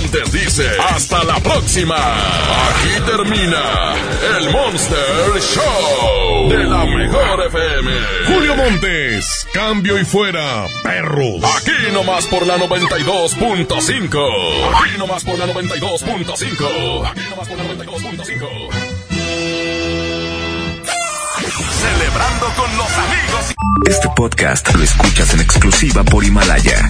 Julio 0.08 0.22
Montes 0.22 0.32
dice, 0.32 0.70
hasta 0.90 1.22
la 1.26 1.38
próxima. 1.42 1.96
Aquí 1.98 3.02
termina 3.06 3.94
el 4.38 4.50
Monster 4.52 5.42
Show 5.42 6.50
de 6.50 6.64
la 6.64 6.86
mejor 6.86 7.46
FM. 7.48 7.92
Julio 8.28 8.56
Montes, 8.56 9.46
cambio 9.54 10.00
y 10.00 10.06
fuera, 10.06 10.66
perros. 10.82 11.44
Aquí 11.58 11.92
nomás 11.92 12.26
por 12.28 12.48
la 12.48 12.58
92.5. 12.58 14.80
Aquí 14.82 14.98
nomás 14.98 15.26
por 15.26 15.38
la 15.40 15.48
92.5. 15.48 17.10
Aquí 17.10 17.22
nomás 17.30 17.48
por 17.50 17.58
la 17.58 17.66
92.5. 17.66 18.70
Celebrando 21.82 22.46
con 22.56 22.78
los 22.78 22.92
amigos. 22.92 23.56
Este 23.86 24.08
podcast 24.16 24.74
lo 24.74 24.84
escuchas 24.84 25.34
en 25.34 25.42
exclusiva 25.42 26.02
por 26.04 26.24
Himalaya. 26.24 26.90